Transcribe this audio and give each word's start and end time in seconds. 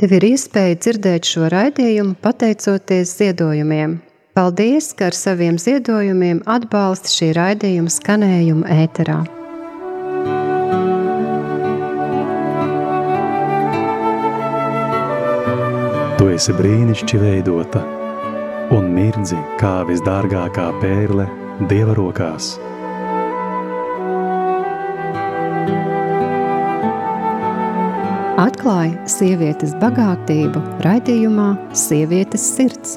Tev 0.00 0.14
ir 0.16 0.24
iespēja 0.30 0.78
dzirdēt 0.80 1.28
šo 1.28 1.50
raidījumu 1.52 2.14
pateicoties 2.24 3.10
ziedojumiem. 3.18 3.98
Paldies, 4.32 4.94
ka 4.96 5.10
ar 5.10 5.16
saviem 5.18 5.58
ziedojumiem 5.60 6.38
atbalsti 6.48 7.12
šī 7.12 7.28
raidījuma 7.36 7.92
skanējumu 7.92 8.64
ēterā. 8.64 9.18
Tu 16.16 16.32
esi 16.32 16.56
brīnišķīgi 16.56 17.20
veidota 17.20 17.84
un 18.72 18.88
mirdzi 18.96 19.36
kā 19.60 19.82
visdārgākā 19.90 20.70
pērle 20.80 21.28
Dieva 21.68 21.92
rokās. 22.00 22.54
Atklāja 28.40 28.96
sievietes 29.10 29.74
bagātību 29.82 30.62
raidījumā 30.86 31.50
Sievietes 31.76 32.46
sirds. 32.54 32.94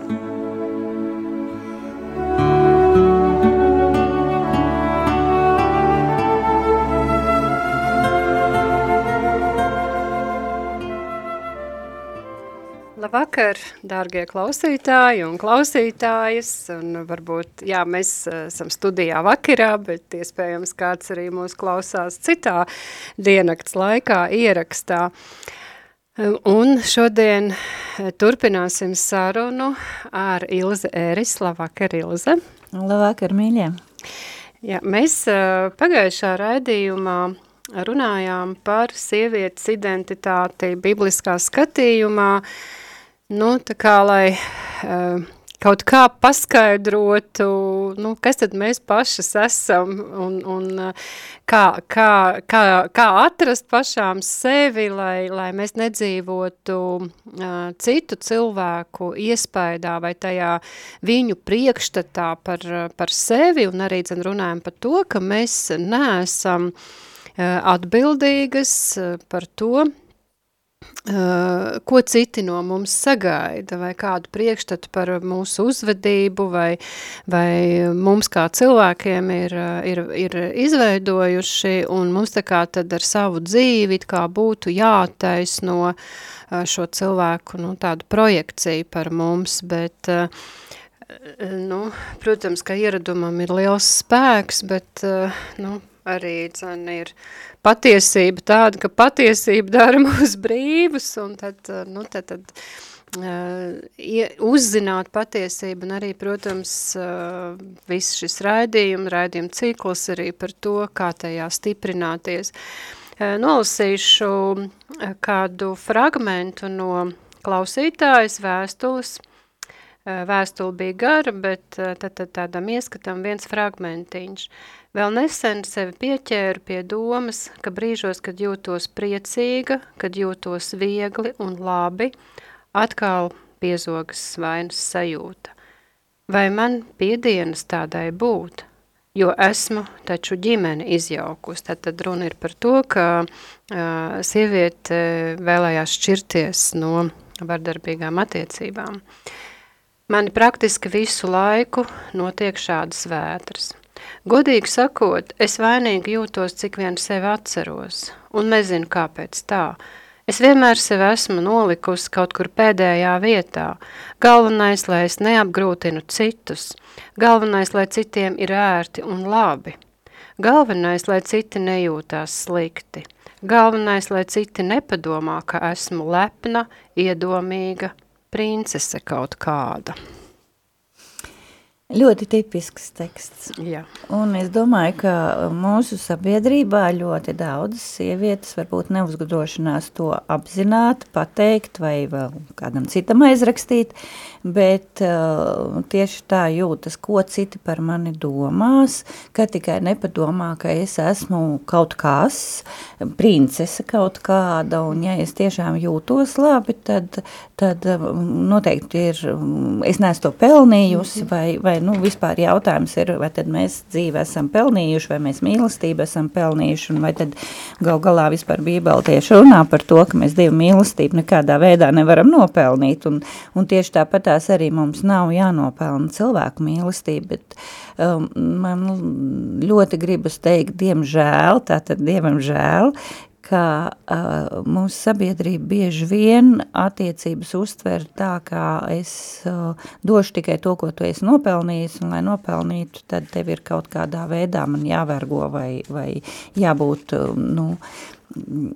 Labvakar, 13.34 13.58
dārgie 13.82 14.28
klausītāji 14.30 15.23
un 15.26 15.40
klausītājas, 15.42 16.50
un 16.70 17.00
varbūt, 17.10 17.64
jā, 17.66 17.80
mēs 17.82 18.28
eh, 18.30 18.44
esam 18.52 18.70
studijā 18.70 19.23
vakarā, 19.26 19.72
bet 19.82 20.14
iespējams 20.14 20.76
kāds 20.78 21.09
arī 21.16 21.32
mūs 21.34 21.56
klausās 21.58 22.20
citā 22.22 22.68
diennakts 23.18 23.73
laikā 23.73 24.28
ierakstā. 24.30 25.08
Un 26.46 26.78
šodien 26.86 27.50
eh, 27.56 28.12
turpināsim 28.14 28.94
sarunu 28.94 29.72
ar 30.14 30.45
Ilze 30.54 30.94
Ēris. 30.94 31.34
Labvakar, 31.42 31.98
Ilze. 32.04 32.38
Labvakar, 32.70 33.34
mīļie. 33.34 33.72
Jā, 34.61 34.84
mēs 34.86 35.17
eh, 35.26 35.72
pagājušā 35.81 36.36
raidījumā 36.38 37.17
runājām 37.89 38.54
par 38.61 38.94
sievietes 38.94 39.73
identitāti 39.73 40.76
bibliskā 40.78 41.39
skatījumā, 41.42 42.31
uh, 42.38 42.80
Nu, 43.34 43.56
tā 43.58 43.73
kā, 43.73 43.95
lai 44.06 44.36
uh, 44.36 45.23
kaut 45.64 45.81
kā 45.89 46.03
paskaidrotu, 46.22 47.45
nu, 47.98 48.12
kas 48.22 48.38
tad 48.44 48.52
mēs 48.53 48.78
pašas 48.78 49.31
esam 49.42 49.95
un, 50.22 50.36
un 50.45 50.67
uh, 50.92 51.08
kā, 51.50 51.64
kā, 51.89 52.09
kā, 52.45 52.61
kā 52.94 53.06
atrast 53.23 53.66
pašām 53.73 54.22
sevi, 54.22 54.86
lai, 54.94 55.31
lai 55.34 55.48
mēs 55.58 55.73
nedzīvotu 55.81 56.78
uh, 57.00 57.56
citu 57.81 58.20
cilvēku 58.22 59.16
iespaidā 59.23 59.95
vai 60.04 60.14
tajā 60.14 60.52
viņu 61.02 61.39
priekšstatā 61.42 62.30
par, 62.45 62.70
par 62.94 63.16
sevi. 63.17 63.66
Un 63.72 63.81
arī 63.88 64.04
dzen 64.06 64.22
runājam 64.30 64.61
par 64.61 64.78
to, 64.78 65.02
ka 65.09 65.23
mēs 65.23 65.58
neesam 65.81 66.70
atbildīgas 67.34 68.78
par 69.26 69.50
to, 69.58 69.88
Uh, 69.88 70.03
ko 71.84 72.02
citi 72.08 72.44
no 72.48 72.62
mums 72.64 72.94
sagaida, 72.95 73.76
vai 73.81 73.92
kādu 74.00 74.31
priekšstatu 74.31 74.88
par 74.95 75.09
mūsu 75.20 75.66
uzvedību, 75.67 76.45
vai, 76.53 76.70
vai 77.28 77.92
mums 77.92 78.31
kā 78.31 78.45
cilvēkiem 78.48 79.31
ir, 79.36 79.56
ir, 79.89 80.04
ir 80.16 80.38
izveidojuši, 80.64 81.76
un 81.92 82.14
mums 82.16 82.36
tā 82.38 82.45
kā 82.48 82.64
tad 82.72 82.95
ar 82.95 83.04
savu 83.04 83.44
dzīvi 83.44 84.00
kā 84.08 84.23
būtu 84.31 84.72
jātaisno 84.72 85.80
uh, 85.92 85.95
šo 86.64 86.88
cilvēku 86.88 87.59
nu, 87.59 87.76
tādu 87.76 88.08
projekciju 88.08 88.88
par 88.88 89.11
mums, 89.11 89.59
bet 89.67 90.08
uh, 90.08 90.28
nu, 91.44 91.86
protams, 92.23 92.64
ka 92.64 92.80
ieradumam 92.80 93.44
ir 93.44 93.52
liels 93.52 93.89
spēks, 94.00 94.64
bet 94.70 95.04
nu, 95.61 95.82
arī 96.09 96.37
dzen, 96.53 96.87
ir 96.91 97.11
patiesība 97.65 98.43
tāda, 98.53 98.81
ka 98.81 98.91
patiesība 98.91 99.77
dara 99.77 100.02
mūs 100.05 100.37
brīvus, 100.41 101.11
un 101.23 101.37
tad, 101.39 101.59
eh, 101.69 101.83
nu, 101.89 102.05
tad, 102.09 102.31
tad 102.31 102.49
uh, 103.19 103.77
uzzināt 104.43 105.11
patiesību, 105.15 105.87
un 105.87 105.95
arī, 105.99 106.14
protams, 106.17 106.73
uh, 106.99 107.53
viss 107.89 108.19
šis 108.19 108.41
raidījuma, 108.45 109.11
raidījuma 109.14 109.53
cikls 109.53 110.09
arī 110.15 110.31
par 110.36 110.55
to, 110.59 110.81
kā 110.93 111.14
tajā 111.25 111.49
stiprināties. 111.53 112.53
Uh, 112.53 113.35
nolasīšu 113.39 114.31
kādu 115.23 115.73
fragmentu 115.77 116.70
no 116.71 117.11
klausītājas 117.43 118.39
vēstules, 118.43 119.17
Vēstule 120.03 120.75
bija 120.75 120.93
gara, 120.99 121.31
bet 121.31 121.77
tad, 121.77 122.09
tad 122.17 122.31
tādam 122.36 122.65
ieskatam 122.73 123.21
viens 123.23 123.47
fragmentiņš. 123.47 124.49
Vēl 124.93 125.14
nesen 125.15 125.61
sevi 125.64 125.95
pieķēru 126.02 126.59
pie 126.67 126.81
domas, 126.83 127.45
ka 127.64 127.71
brīžos, 127.71 128.19
kad 128.19 128.41
jūtos 128.44 128.89
priecīga, 128.91 129.80
kad 129.97 130.19
jūtos 130.19 130.74
viegli 130.75 131.31
un 131.39 131.56
labi, 131.56 132.09
atkal 132.75 133.31
piezogas 133.63 134.25
vainas 134.44 134.81
sajūta. 134.91 135.56
Vai 136.27 136.50
man 136.51 136.81
piedienas 137.00 137.63
tādai 137.63 138.09
būt? 138.12 138.65
Jo 139.15 139.31
esmu 139.38 139.85
taču 140.07 140.35
ģimeni 140.35 140.88
izjaukus. 140.97 141.63
Tad, 141.63 141.80
tad 141.85 142.01
runa 142.03 142.27
ir 142.27 142.35
par 142.41 142.56
to, 142.57 142.75
ka 142.83 143.07
uh, 143.24 144.19
sieviete 144.25 145.00
vēlējās 145.39 145.95
šķirties 145.95 146.68
no 146.81 147.07
vardarbīgām 147.39 148.19
attiecībām. 148.24 149.00
Mani 150.12 150.33
praktiski 150.36 150.91
visu 150.91 151.31
laiku 151.31 151.86
notiek 152.13 152.59
šādas 152.59 153.07
vētras– 153.07 153.71
Godīgi 154.31 154.69
sakot, 154.71 155.33
es 155.39 155.57
vainīgi 155.59 156.15
jūtos, 156.15 156.56
cik 156.59 156.77
vien 156.80 156.97
sevi 157.00 157.27
atceros, 157.27 158.06
un 158.31 158.51
nezinu, 158.53 158.88
kāpēc 158.91 159.41
tā. 159.51 159.63
Es 160.27 160.39
vienmēr 160.39 160.80
sevi 160.80 161.09
esmu 161.12 161.41
nolikusi 161.44 162.12
kaut 162.15 162.31
kur 162.36 162.47
pēdējā 162.47 163.18
vietā. 163.24 163.65
Galvenais, 164.24 164.86
lai 164.88 165.01
es 165.09 165.19
neapgrūtinu 165.19 166.06
citus. 166.07 166.69
Galvenais, 167.19 167.74
lai 167.75 167.83
citiem 167.91 168.38
ir 168.39 168.53
ērti 168.56 169.03
un 169.03 169.25
labi. 169.27 169.75
Galvenais, 170.39 171.03
lai 171.12 171.19
citi 171.27 171.59
nejūtās 171.59 172.38
slikti. 172.45 173.03
Galvenais, 173.44 174.07
lai 174.07 174.24
citi 174.24 174.63
nepadomā, 174.63 175.41
ka 175.44 175.59
esmu 175.74 176.07
lepna, 176.15 176.69
iedomīga 176.95 177.91
princese 178.33 179.04
kaut 179.06 179.38
kāda. 179.38 179.94
Ļoti 181.92 182.25
tipisks 182.31 182.86
teksts. 182.95 183.50
Jā. 183.60 183.81
Un 184.07 184.31
es 184.39 184.48
domāju, 184.54 184.95
ka 185.01 185.16
mūsu 185.54 185.98
sabiedrībā 186.00 186.88
ļoti 186.95 187.36
daudzas 187.38 187.83
sievietes 188.00 188.56
varbūt 188.56 188.88
neuzgudrošinās 188.95 189.89
to 190.00 190.07
apzināt, 190.31 191.04
pateikt 191.13 191.81
vai 191.83 192.07
vēl 192.10 192.31
kādam 192.57 192.88
citam 192.89 193.25
aizrakstīt, 193.27 193.92
bet 194.48 195.04
uh, 195.04 195.83
tieši 195.92 196.24
tā 196.31 196.45
jūtas, 196.56 196.95
ko 196.98 197.19
citi 197.27 197.60
par 197.60 197.83
mani 197.83 198.15
domās, 198.15 199.01
ka 199.36 199.45
tikai 199.51 199.81
nepadomā, 199.83 200.54
ka 200.63 200.71
es 200.71 200.95
esmu 201.04 201.60
kaut 201.69 201.98
kas, 202.00 202.63
princese 203.19 203.83
kaut 203.86 204.21
kāda, 204.24 204.81
un 204.88 205.04
ja 205.04 205.18
es 205.19 205.36
tiešām 205.36 205.77
jūtos 205.83 206.39
labi, 206.39 206.80
tad, 206.88 207.21
tad 207.60 207.86
noteikti 207.86 209.06
ir, 209.12 209.24
es 209.86 210.00
neesmu 210.00 210.24
to 210.24 210.33
pelnījusi, 210.42 211.21
mm 211.21 211.27
-hmm. 211.27 211.31
vai, 211.36 211.60
vai 211.74 211.80
nu, 211.84 211.95
vispār 212.01 212.39
jautājums 212.44 212.94
ir, 213.01 213.13
vai 213.22 213.30
tad 213.34 213.50
mēs 213.51 213.81
dzīvi 213.94 214.22
esam 214.22 214.50
pelnījuši, 214.54 215.10
vai 215.12 215.19
mēs 215.28 215.42
mīlestību 215.45 216.06
esam 216.06 216.30
pelnījuši, 216.34 216.89
un 216.94 217.01
vai 217.04 217.13
tad 217.18 217.36
gal 217.84 218.01
galā 218.04 218.30
vispār 218.34 218.62
Bībeli 218.66 219.06
tieši 219.07 219.39
runā 219.39 219.63
par 219.69 219.86
to, 219.88 220.00
ka 220.10 220.19
mēs 220.19 220.36
Dievu 220.38 220.56
mīlestību 220.60 221.22
nekādā 221.22 221.57
veidā 221.62 221.89
nevaram 221.95 222.30
nopelnīt, 222.33 223.07
un, 223.09 223.21
un 223.57 223.69
tieši 223.69 223.95
tāpatās 223.97 224.51
arī 224.53 224.69
mums 224.74 225.03
nav 225.07 225.33
jānopelna 225.33 226.13
cilvēku 226.13 226.65
mīlestību, 226.68 227.30
bet 227.33 227.57
um, 227.97 228.30
man 228.63 228.88
ļoti 229.63 230.01
gribas 230.01 230.39
teikt, 230.44 230.77
diemžēl, 230.81 231.63
tātad 231.69 232.03
Dievam 232.03 232.42
žēl, 232.44 232.94
ka 233.44 233.66
uh, 233.92 234.62
mūsu 234.63 235.10
sabiedrība 235.10 235.68
bieži 235.74 236.07
vien 236.07 236.54
attiecības 236.72 237.51
uztver 237.60 238.06
tā, 238.18 238.38
kā 238.48 238.66
es 238.94 239.13
uh, 239.50 239.75
došu 240.06 240.38
tikai 240.40 240.57
to, 240.63 240.78
ko 240.80 240.92
tu 240.95 241.06
esi 241.07 241.25
nopelnījis, 241.28 242.00
un 242.04 242.16
lai 242.16 242.24
nopelnītu, 242.25 243.04
tad 243.12 243.28
tev 243.34 243.51
ir 243.51 243.63
kaut 243.68 243.90
kādā 243.92 244.25
veidā 244.31 244.63
man 244.69 244.86
jāvergo 244.88 245.50
vai, 245.54 245.84
vai 245.92 246.10
jābūt, 246.60 247.16
uh, 247.19 247.36
nu, 247.36 247.74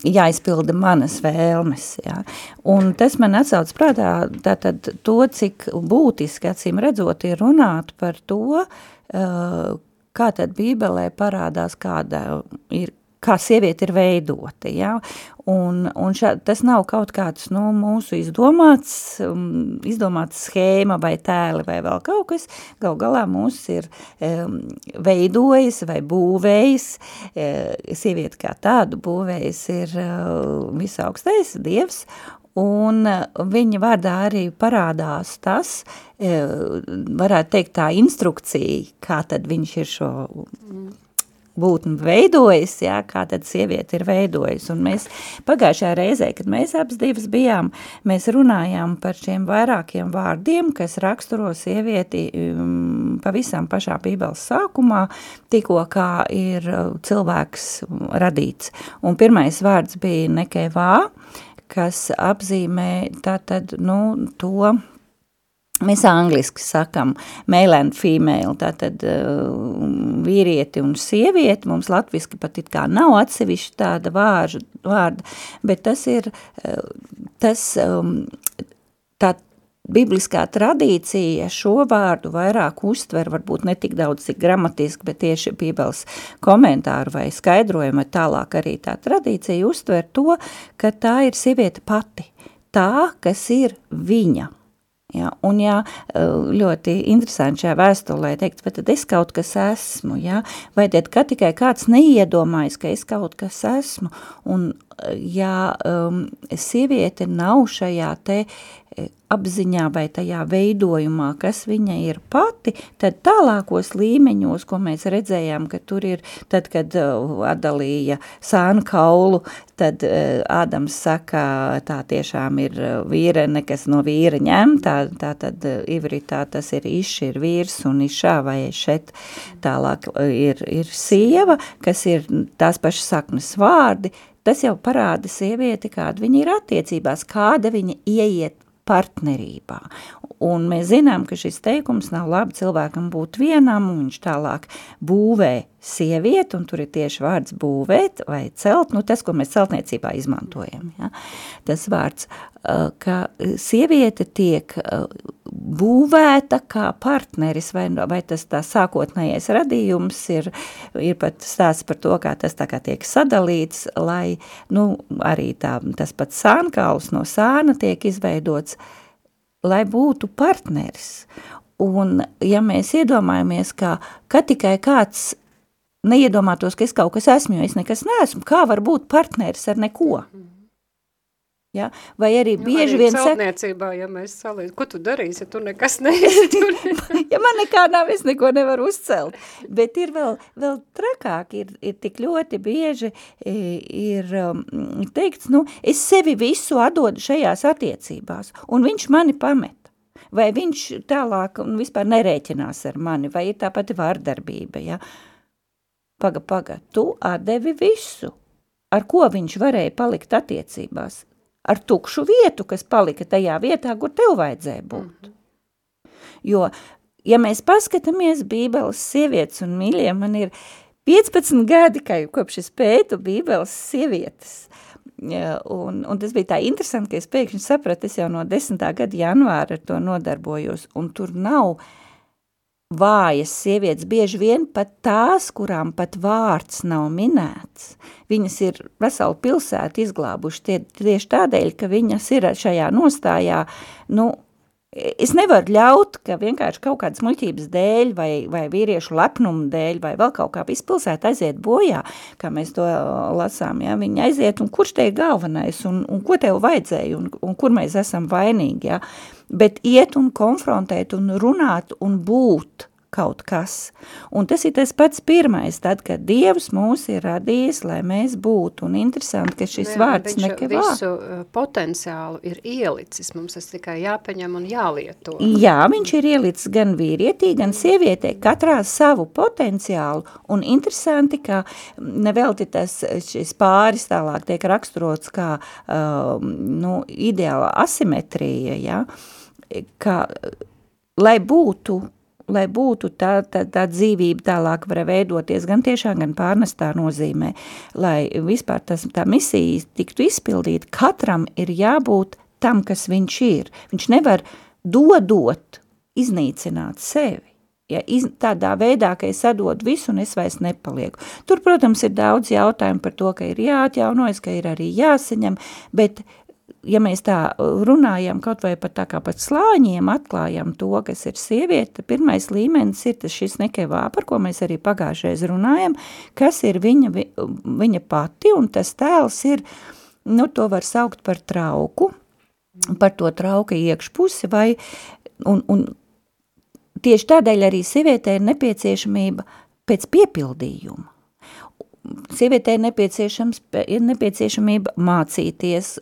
jāizpilda 0.06 0.76
manas 0.78 1.18
vēlmes. 1.24 1.88
Ja? 2.06 2.22
Un 2.68 2.92
tas 3.00 3.18
man 3.22 3.40
atsauc 3.40 3.72
prātā 3.78 4.12
tātad 4.46 4.92
to, 5.08 5.18
cik 5.40 5.70
būtiski, 5.74 6.52
acīm 6.52 6.84
redzot, 6.84 7.26
ir 7.26 7.40
runāt 7.42 7.96
par 7.98 8.20
to, 8.30 8.66
uh, 8.68 9.74
kā 10.18 10.32
tad 10.36 10.56
Bībelē 10.58 11.10
parādās, 11.16 11.78
kāda 11.80 12.42
ir 12.74 12.94
kā 13.24 13.38
sieviete 13.42 13.88
ir 13.88 13.94
veidota, 13.96 14.70
ja? 14.70 14.98
un, 15.48 15.86
un 15.96 16.16
šā, 16.18 16.34
tas 16.46 16.62
nav 16.68 16.84
kaut 16.90 17.14
kāds, 17.16 17.48
nu, 17.56 17.70
mūsu 17.76 18.18
izdomāts, 18.20 18.94
um, 19.24 19.78
izdomāts 19.88 20.44
schēma 20.50 21.00
vai 21.02 21.16
tēli 21.24 21.64
vai 21.68 21.80
vēl 21.86 22.02
kaut 22.06 22.28
kas, 22.34 22.48
gal 22.84 22.98
galā 23.00 23.24
mūs 23.30 23.60
ir 23.74 23.88
um, 24.20 24.60
veidojis 25.08 25.84
vai 25.88 26.02
būvējis, 26.06 26.88
uh, 26.98 27.94
sieviete 27.96 28.42
kā 28.44 28.56
tādu 28.62 29.00
būvējis 29.04 29.62
ir 29.78 29.96
uh, 30.04 30.68
visaugstais 30.78 31.56
dievs, 31.64 32.04
un 32.58 33.06
viņa 33.54 33.82
vārdā 33.82 34.14
arī 34.28 34.48
parādās 34.50 35.36
tas, 35.46 35.84
varētu 36.18 37.52
teikt 37.54 37.76
tā 37.78 37.92
instrukcija, 37.94 38.96
kā 39.04 39.22
tad 39.30 39.46
viņš 39.46 39.76
ir 39.78 39.92
šo 39.92 40.10
būtni 41.60 41.98
veidojis, 42.02 42.76
jā, 42.86 43.00
kā 43.08 43.26
tad 43.30 43.46
sieviete 43.48 43.98
ir 43.98 44.06
veidojis. 44.08 44.70
Un 44.74 44.84
mēs 44.86 45.08
pagājušajā 45.48 45.94
reizē, 45.98 46.32
kad 46.38 46.50
mēs 46.52 46.76
abas 46.78 47.00
divas 47.02 47.28
bijām, 47.32 47.72
mēs 48.08 48.30
runājām 48.34 48.98
par 49.04 49.18
šiem 49.18 49.48
vairākiem 49.50 50.12
vārdiem, 50.14 50.72
kas 50.78 51.00
raksturo 51.04 51.54
sievieti 51.58 52.28
um, 52.34 53.18
pavisam 53.24 53.70
pašā 53.72 54.00
bībeles 54.04 54.46
sākumā, 54.52 55.08
tikko 55.54 55.84
kā 55.92 56.12
ir 56.34 56.68
uh, 56.72 56.94
cilvēks 57.04 57.70
radīts. 58.24 58.74
Un 59.06 59.18
pirmais 59.20 59.62
vārds 59.66 60.00
bija 60.02 60.30
nekevā, 60.42 60.92
kas 61.72 62.08
apzīmē 62.16 62.92
tātad, 63.26 63.76
nu, 63.82 64.28
to 64.40 64.78
Mēs 65.86 66.02
angliski 66.10 66.64
sakam 66.64 67.12
male 67.46 67.78
and 67.78 67.94
female, 67.94 68.56
tātad 68.58 69.04
uh, 69.06 69.52
vīrieti 70.26 70.82
un 70.82 70.96
sievieti, 70.98 71.70
mums 71.70 71.92
latviski 71.94 72.40
pat 72.42 72.58
it 72.58 72.72
kā 72.74 72.88
nav 72.90 73.14
atsevišķi 73.20 73.76
tāda 73.78 74.14
vāžu, 74.16 74.64
vārda, 74.88 75.22
bet 75.62 75.84
tas 75.86 76.08
ir, 76.10 76.32
uh, 76.66 76.82
tas, 77.44 77.68
um, 77.84 78.24
tā 79.22 79.36
bibliskā 79.88 80.44
tradīcija 80.52 81.48
šo 81.54 81.86
vārdu 81.90 82.34
vairāk 82.34 82.82
uztver, 82.88 83.30
varbūt 83.32 83.70
ne 83.70 83.78
tik 83.80 83.96
daudz, 83.98 84.26
cik 84.28 84.42
gramatiski, 84.42 85.06
bet 85.08 85.22
tieši 85.24 85.54
bībeles 85.62 86.04
komentāru 86.44 87.14
vai 87.20 87.30
skaidrojumu, 87.34 88.02
vai 88.02 88.10
tālāk 88.18 88.60
arī 88.60 88.78
tā 88.84 88.98
tradīcija 88.98 89.62
uztver 89.68 90.10
to, 90.10 90.36
ka 90.78 90.92
tā 90.92 91.20
ir 91.30 91.38
sieviete 91.38 91.86
pati, 91.86 92.28
tā, 92.74 93.14
kas 93.24 93.46
ir 93.54 93.78
viņa, 93.94 94.50
Ja, 95.18 95.32
un 95.48 95.62
jā, 95.62 95.82
ļoti 96.14 96.98
interesanti 97.14 97.66
šajā 97.66 97.76
vēstulē 97.80 98.34
teikt, 98.42 98.64
bet 98.66 98.78
tad 98.80 98.90
es 98.94 99.06
kaut 99.10 99.34
kas 99.36 99.56
esmu, 99.58 100.18
ja, 100.22 100.44
vai 100.78 100.88
tad, 100.94 101.10
ka 101.14 101.26
tikai 101.28 101.54
kāds 101.58 101.88
neiedomājas, 101.92 102.78
ka 102.82 102.92
es 102.94 103.06
kaut 103.08 103.38
kas 103.40 103.64
esmu, 103.68 104.12
un 104.46 104.70
ja 105.14 105.76
um, 105.86 106.26
sieviete 106.50 107.28
nav 107.30 107.68
šajā 107.70 108.12
te 108.26 108.38
apziņā 109.28 109.90
vai 109.92 110.06
tajā 110.14 110.44
veidojumā, 110.48 111.34
kas 111.40 111.66
viņa 111.68 111.98
ir 112.06 112.20
pati, 112.32 112.72
tad 113.02 113.20
tālākos 113.26 113.92
līmeņos, 114.00 114.64
ko 114.68 114.80
mēs 114.80 115.04
redzējām, 115.12 115.68
ka 115.72 115.82
tur 115.84 116.06
ir, 116.08 116.24
tad, 116.52 116.70
kad 116.72 116.96
uh, 116.96 117.44
atdalīja 117.50 118.20
sānu 118.40 118.86
kaulu, 118.88 119.42
tad 119.80 120.06
uh, 120.08 120.46
Ādams 120.48 120.96
saka, 120.96 121.42
tā 121.88 122.00
tiešām 122.08 122.62
ir 122.64 122.80
vīrene, 123.12 123.66
kas 123.68 123.86
no 123.92 124.00
vīra 124.06 124.40
ņem, 124.44 124.78
tā, 124.86 124.96
tā 125.20 125.34
tad 125.40 125.66
ivritā 125.68 126.46
tas 126.52 126.72
ir 126.78 126.88
iš, 126.88 127.18
ir 127.28 127.42
vīrs 127.44 127.82
un 127.90 128.00
išā 128.08 128.38
vai 128.48 128.60
šet, 128.76 129.12
tālāk 129.64 130.08
ir, 130.24 130.64
ir 130.72 130.88
sieva, 130.88 131.60
kas 131.84 132.06
ir 132.08 132.24
tās 132.58 132.80
pašas 132.80 133.12
saknes 133.12 133.52
vārdi, 133.60 134.14
tas 134.48 134.64
jau 134.64 134.78
parāda 134.80 135.28
sievieti, 135.28 135.92
kāda 135.92 136.24
viņa 136.24 136.40
ir 136.40 136.54
attiecībās, 136.56 137.28
kāda 137.28 137.74
viņa 137.76 138.00
ieiet 138.08 138.64
partnerībā. 138.88 139.80
Un 140.48 140.68
mēs 140.70 140.92
zinām, 140.92 141.26
ka 141.26 141.38
šis 141.40 141.60
teikums 141.66 142.12
nav 142.14 142.30
labi 142.30 142.58
cilvēkam 142.60 143.10
būt 143.14 143.40
vienam, 143.42 143.90
un 143.90 144.04
viņš 144.06 144.20
tālāk 144.22 144.68
būvē 145.02 145.54
sievieti, 145.82 146.58
un 146.58 146.68
tur 146.70 146.84
ir 146.84 146.92
tieši 146.94 147.24
vārds 147.26 147.56
būvēt 147.58 148.26
vai 148.30 148.48
celt, 148.58 148.94
nu 148.94 149.02
tas, 149.08 149.24
ko 149.26 149.34
mēs 149.38 149.56
celtniecībā 149.56 150.14
izmantojam. 150.20 150.92
Ja? 151.00 151.10
Tas 151.66 151.88
vārds, 151.90 152.30
ka 153.00 153.18
sieviete 153.56 154.26
tiek 154.26 154.74
būvēta 155.48 156.60
kā 156.68 156.90
partneris, 157.00 157.70
vai, 157.76 157.88
vai 158.10 158.20
tas 158.28 158.44
tā 158.50 158.60
sākotnējais 158.66 159.50
radījums 159.56 160.20
ir, 160.36 160.50
ir 161.00 161.16
pat 161.20 161.40
stāsts 161.46 161.88
par 161.88 162.00
to, 162.04 162.16
kā 162.24 162.34
tas 162.40 162.58
tā 162.58 162.68
kā 162.70 162.82
tiek 162.84 163.06
sadalīts, 163.08 163.88
lai, 163.96 164.38
nu, 164.74 164.90
arī 165.24 165.54
tā, 165.60 165.78
tas 165.98 166.14
pats 166.18 166.44
sānkauls 166.44 167.12
no 167.16 167.24
sāna 167.28 167.78
tiek 167.80 168.04
izveidots, 168.10 168.78
lai 169.64 169.84
būtu 169.88 170.30
partneris. 170.36 171.26
Un, 171.84 172.24
ja 172.42 172.62
mēs 172.66 172.96
iedomājamies, 172.98 173.74
ka, 173.78 173.98
ka 174.28 174.42
tikai 174.42 174.76
kāds 174.82 175.36
neiedomātos, 176.08 176.76
ka 176.78 176.88
es 176.88 176.96
kaut 176.96 177.14
kas 177.16 177.30
esmu, 177.38 177.60
jo 177.60 177.68
es 177.68 177.78
nekas 177.78 178.04
neesmu, 178.08 178.44
kā 178.48 178.66
var 178.70 178.82
būt 178.86 179.08
partneris 179.12 179.68
ar 179.72 179.80
neko? 179.82 180.24
Ja? 181.76 181.90
Vai 182.18 182.32
arī 182.40 182.56
jo, 182.56 182.64
bieži 182.64 182.96
arī 182.96 183.00
vien 183.02 183.14
saka... 183.14 183.34
ja 183.94 184.08
mēs 184.10 184.34
salīdz, 184.40 184.72
ko 184.78 184.88
tu 184.90 185.02
darīsi, 185.04 185.44
ja 185.44 185.50
tu 185.52 185.60
nekas 185.64 186.00
neesi? 186.06 186.62
ja 187.34 187.42
man 187.44 187.60
nekā 187.62 187.84
nav, 187.92 188.12
es 188.14 188.24
neko 188.28 188.54
nevaru 188.56 188.88
uzcelt. 188.88 189.36
Bet 189.70 190.00
ir 190.00 190.14
vēl, 190.16 190.38
vēl 190.58 190.80
trakāk, 190.98 191.58
ir, 191.60 191.76
ir 191.84 191.98
tik 192.02 192.22
ļoti 192.24 192.62
bieži 192.64 193.12
ir 193.46 194.32
um, 194.40 194.64
teikts, 195.14 195.52
nu, 195.54 195.66
es 195.84 196.02
sevi 196.02 196.38
visu 196.40 196.80
atdodu 196.82 197.22
šajās 197.28 197.68
attiecībās, 197.68 198.56
un 198.72 198.88
viņš 198.88 199.10
mani 199.14 199.36
pamet. 199.38 199.76
Vai 200.34 200.50
viņš 200.56 200.88
tālāk 201.08 201.62
un 201.64 201.78
vispār 201.80 202.08
nerēķinās 202.10 202.84
ar 202.90 202.98
mani, 203.00 203.30
vai 203.32 203.50
ir 203.52 203.60
tā 203.62 203.70
pati 203.76 203.96
vārdarbība, 203.96 204.82
ja? 204.84 204.98
Paga, 206.18 206.42
paga, 206.42 206.82
tu 206.92 207.12
atdevi 207.22 207.76
visu. 207.78 208.34
Ar 208.92 209.04
ko 209.08 209.28
viņš 209.30 209.58
varēja 209.62 209.94
palikt 209.96 210.34
attiecībās? 210.34 211.27
Ar 211.68 211.82
tukšu 211.84 212.26
vietu, 212.28 212.66
kas 212.68 212.86
palika 212.88 213.28
tajā 213.28 213.60
vietā, 213.64 213.96
kur 214.00 214.14
tev 214.16 214.38
vajadzēja 214.40 214.86
būt. 214.88 215.32
Jo, 216.48 216.68
ja 217.28 217.40
mēs 217.42 217.64
paskatāmies 217.66 218.46
bībeles 218.48 219.02
sievietes 219.14 219.66
un 219.66 219.76
mīļie, 219.80 220.10
man 220.16 220.38
ir 220.40 220.54
15 221.08 221.66
gadi, 221.68 222.04
kā 222.04 222.22
kopš 222.32 222.62
es 222.64 222.72
pētu 222.72 223.20
bībeles 223.24 223.74
sievietes, 223.92 224.58
un, 225.18 226.04
un 226.06 226.20
tas 226.22 226.34
bija 226.36 226.54
tā 226.54 226.64
interesanti, 226.64 227.16
ka 227.16 227.22
es 227.22 227.30
pēkšņi 227.32 227.64
sapratu, 227.64 228.08
es 228.08 228.20
jau 228.20 228.30
no 228.32 228.44
10. 228.48 228.80
gada 228.80 229.24
janvāra 229.24 229.80
ar 229.80 229.84
to 229.84 230.02
nodarbojos, 230.04 230.88
un 230.96 231.10
tur 231.16 231.34
nav 231.36 231.76
uh, 231.76 231.88
vājas 232.88 233.52
sievietes, 233.52 234.08
bieži 234.08 234.40
vien 234.40 234.66
pat 234.72 234.94
tās, 235.04 235.50
kurām 235.52 235.92
pat 235.96 236.16
vārds 236.24 236.86
nav 236.88 237.10
minēts. 237.12 237.98
Viņas 238.32 238.58
ir 238.64 238.82
veselu 239.04 239.36
pilsētu 239.44 240.06
izglābuši 240.06 240.64
tie, 240.64 240.82
tieši 240.96 241.32
tādēļ, 241.36 241.72
ka 241.76 241.92
viņas 241.92 242.32
ir 242.38 242.52
šajā 242.56 242.88
nostājā, 242.96 243.66
nu, 244.16 244.30
es 244.96 245.34
nevaru 245.36 245.76
ļaut, 245.76 246.22
ka 246.24 246.40
vienkārši 246.40 246.82
kaut 246.88 247.02
kādas 247.04 247.22
muļķības 247.28 247.68
dēļ 247.76 248.16
vai, 248.16 248.32
vai 248.52 248.64
vīriešu 248.72 249.20
lepnuma 249.20 249.68
dēļ 249.74 250.00
vai 250.04 250.16
vēl 250.20 250.32
kaut 250.40 250.56
kā 250.56 250.64
vispilsēta 250.68 251.34
aiziet 251.34 251.60
bojā, 251.60 252.06
kā 252.40 252.52
mēs 252.56 252.72
to 252.78 252.88
lasām, 253.36 253.84
ja, 253.84 254.00
viņi 254.00 254.30
aiziet 254.30 254.64
un 254.64 254.72
kurš 254.72 254.96
te 254.96 255.10
ir 255.10 255.18
galvenais 255.20 255.84
un, 255.90 256.06
un 256.08 256.24
ko 256.24 256.40
tev 256.40 256.64
vajadzēja 256.64 257.20
un, 257.20 257.28
un 257.44 257.60
kur 257.60 257.76
mēs 257.76 258.00
esam 258.00 258.32
vainīgi, 258.32 258.96
ja, 258.96 259.04
bet 259.50 259.80
iet 259.84 260.18
un 260.20 260.32
konfrontēt 260.36 261.16
un 261.18 261.34
runāt 261.42 261.96
un 262.04 262.20
būt 262.26 262.88
kaut 263.18 263.42
kas. 263.48 263.92
Un 264.36 264.48
tas 264.48 264.66
ir 264.68 264.74
tas 264.76 264.92
pats 264.96 265.22
pirmais, 265.24 265.80
tad, 265.82 266.04
kad 266.06 266.26
Dievs 266.28 266.70
mūs 266.76 267.08
ir 267.12 267.24
radījis, 267.26 267.82
lai 267.88 268.02
mēs 268.06 268.36
būtu. 268.44 268.86
Un 268.88 268.98
interesanti, 269.00 269.56
ka 269.62 269.68
šis 269.70 269.94
Jā, 269.94 270.00
vārds 270.02 270.36
nekavā. 270.40 270.82
Visu 270.92 271.12
uh, 271.16 271.40
potenciālu 271.56 272.42
ir 272.48 272.60
ielicis, 272.68 273.32
mums 273.38 273.58
tas 273.58 273.70
tikai 273.72 274.00
jāpaņem 274.04 274.60
un 274.60 274.68
jālieto. 274.70 275.38
Jā, 275.40 275.80
viņš 275.94 276.14
ir 276.20 276.30
ielicis 276.34 276.72
gan 276.74 276.94
vīrietī, 277.00 277.54
gan 277.58 277.74
sievietē, 277.76 278.36
katrā 278.44 278.82
savu 278.88 279.28
potenciālu. 279.40 280.28
Un 280.54 280.66
interesanti, 280.68 281.40
ka 281.44 281.64
nevelti 281.98 282.68
tas 282.76 283.00
šis 283.24 283.56
pāris 283.58 284.10
tālāk 284.12 284.46
tiek 284.52 284.68
raksturots 284.68 285.34
kā 285.34 285.56
uh, 285.58 286.38
nu, 286.44 287.02
ideāla 287.08 287.72
asimetrija, 287.88 288.78
ja? 288.84 289.02
Ka 290.02 290.20
lai 291.18 291.40
būtu 291.40 292.02
lai 292.48 292.64
būtu 292.72 293.10
tā, 293.20 293.42
tā, 293.44 293.66
tā 293.68 293.86
dzīvība 293.92 294.46
tālāk 294.48 294.88
var 294.88 295.04
veidoties 295.10 295.66
gan 295.68 295.82
tiešā, 295.84 296.14
gan 296.20 296.32
pārnestā 296.38 296.94
nozīmē, 296.96 297.52
lai 298.00 298.30
vispār 298.48 298.84
tas, 298.88 299.04
tā 299.14 299.26
misija 299.28 299.84
tiktu 300.00 300.28
izpildīta, 300.28 300.88
katram 300.96 301.44
ir 301.60 301.74
jābūt 301.76 302.38
tam, 302.64 302.86
kas 302.88 303.08
viņš 303.12 303.42
ir. 303.50 303.74
Viņš 303.92 304.08
nevar 304.16 304.46
dodot, 304.88 305.82
iznīcināt 306.18 307.04
sevi. 307.04 307.44
Ja, 307.88 308.02
iz, 308.04 308.26
tādā 308.42 308.74
veidā, 308.76 309.14
ka 309.16 309.30
es 309.30 309.46
atdodu 309.48 309.86
visu 309.88 310.12
un 310.12 310.20
es 310.20 310.34
vairs 310.36 310.58
nepalieku. 310.60 311.22
Tur, 311.48 311.62
protams, 311.64 312.02
ir 312.04 312.12
daudz 312.18 312.52
jautājumu 312.52 313.00
par 313.04 313.14
to, 313.16 313.32
ka 313.38 313.48
ir 313.48 313.62
jāatjaunojas, 313.64 314.42
ka 314.44 314.52
ir 314.58 314.68
arī 314.74 314.90
jāsaņem, 314.98 315.56
bet 315.96 316.20
ja 316.88 317.02
mēs 317.04 317.24
tā 317.26 317.38
runājam 317.58 318.40
kaut 318.44 318.64
vai 318.66 318.76
pat 318.80 318.96
tā 319.00 319.06
kā 319.10 319.22
pat 319.24 319.42
slāņiem 319.42 320.10
atklājam 320.12 320.74
to, 320.80 320.92
kas 321.08 321.26
ir 321.30 321.40
sieviete, 321.40 322.06
pirmais 322.06 322.50
līmenis 322.54 323.06
ir 323.10 323.20
tas 323.24 323.34
šis 323.34 323.58
nekevā, 323.62 324.08
par 324.14 324.28
ko 324.30 324.40
mēs 324.44 324.64
arī 324.66 324.80
pagājušreiz 324.82 325.46
runājam, 325.52 325.98
kas 326.38 326.64
ir 326.68 326.82
viņa, 326.84 327.14
viņa 327.84 328.04
pati, 328.08 328.54
un 328.56 328.72
tas 328.74 328.94
tēls 329.00 329.44
ir, 329.50 329.64
nu, 330.28 330.48
to 330.48 330.68
var 330.72 330.86
saukt 330.86 331.24
par 331.28 331.40
trauku, 331.40 332.12
par 333.00 333.16
to 333.18 333.32
trauka 333.34 333.76
iekšpusi, 333.76 334.52
vai, 334.52 334.68
un, 335.46 335.64
un 335.72 335.88
Tieši 337.04 337.28
tādēļ 337.30 337.68
arī 337.68 337.84
sievietē 337.86 338.38
ir 338.38 338.46
nepieciešamība 338.48 339.46
pēc 339.88 340.08
piepildījuma. 340.14 341.06
Sievietē 342.38 342.78
ir, 342.78 342.82
nepieciešams, 342.86 343.60
ir 343.84 344.04
nepieciešamība 344.08 344.94
mācīties, 344.96 345.98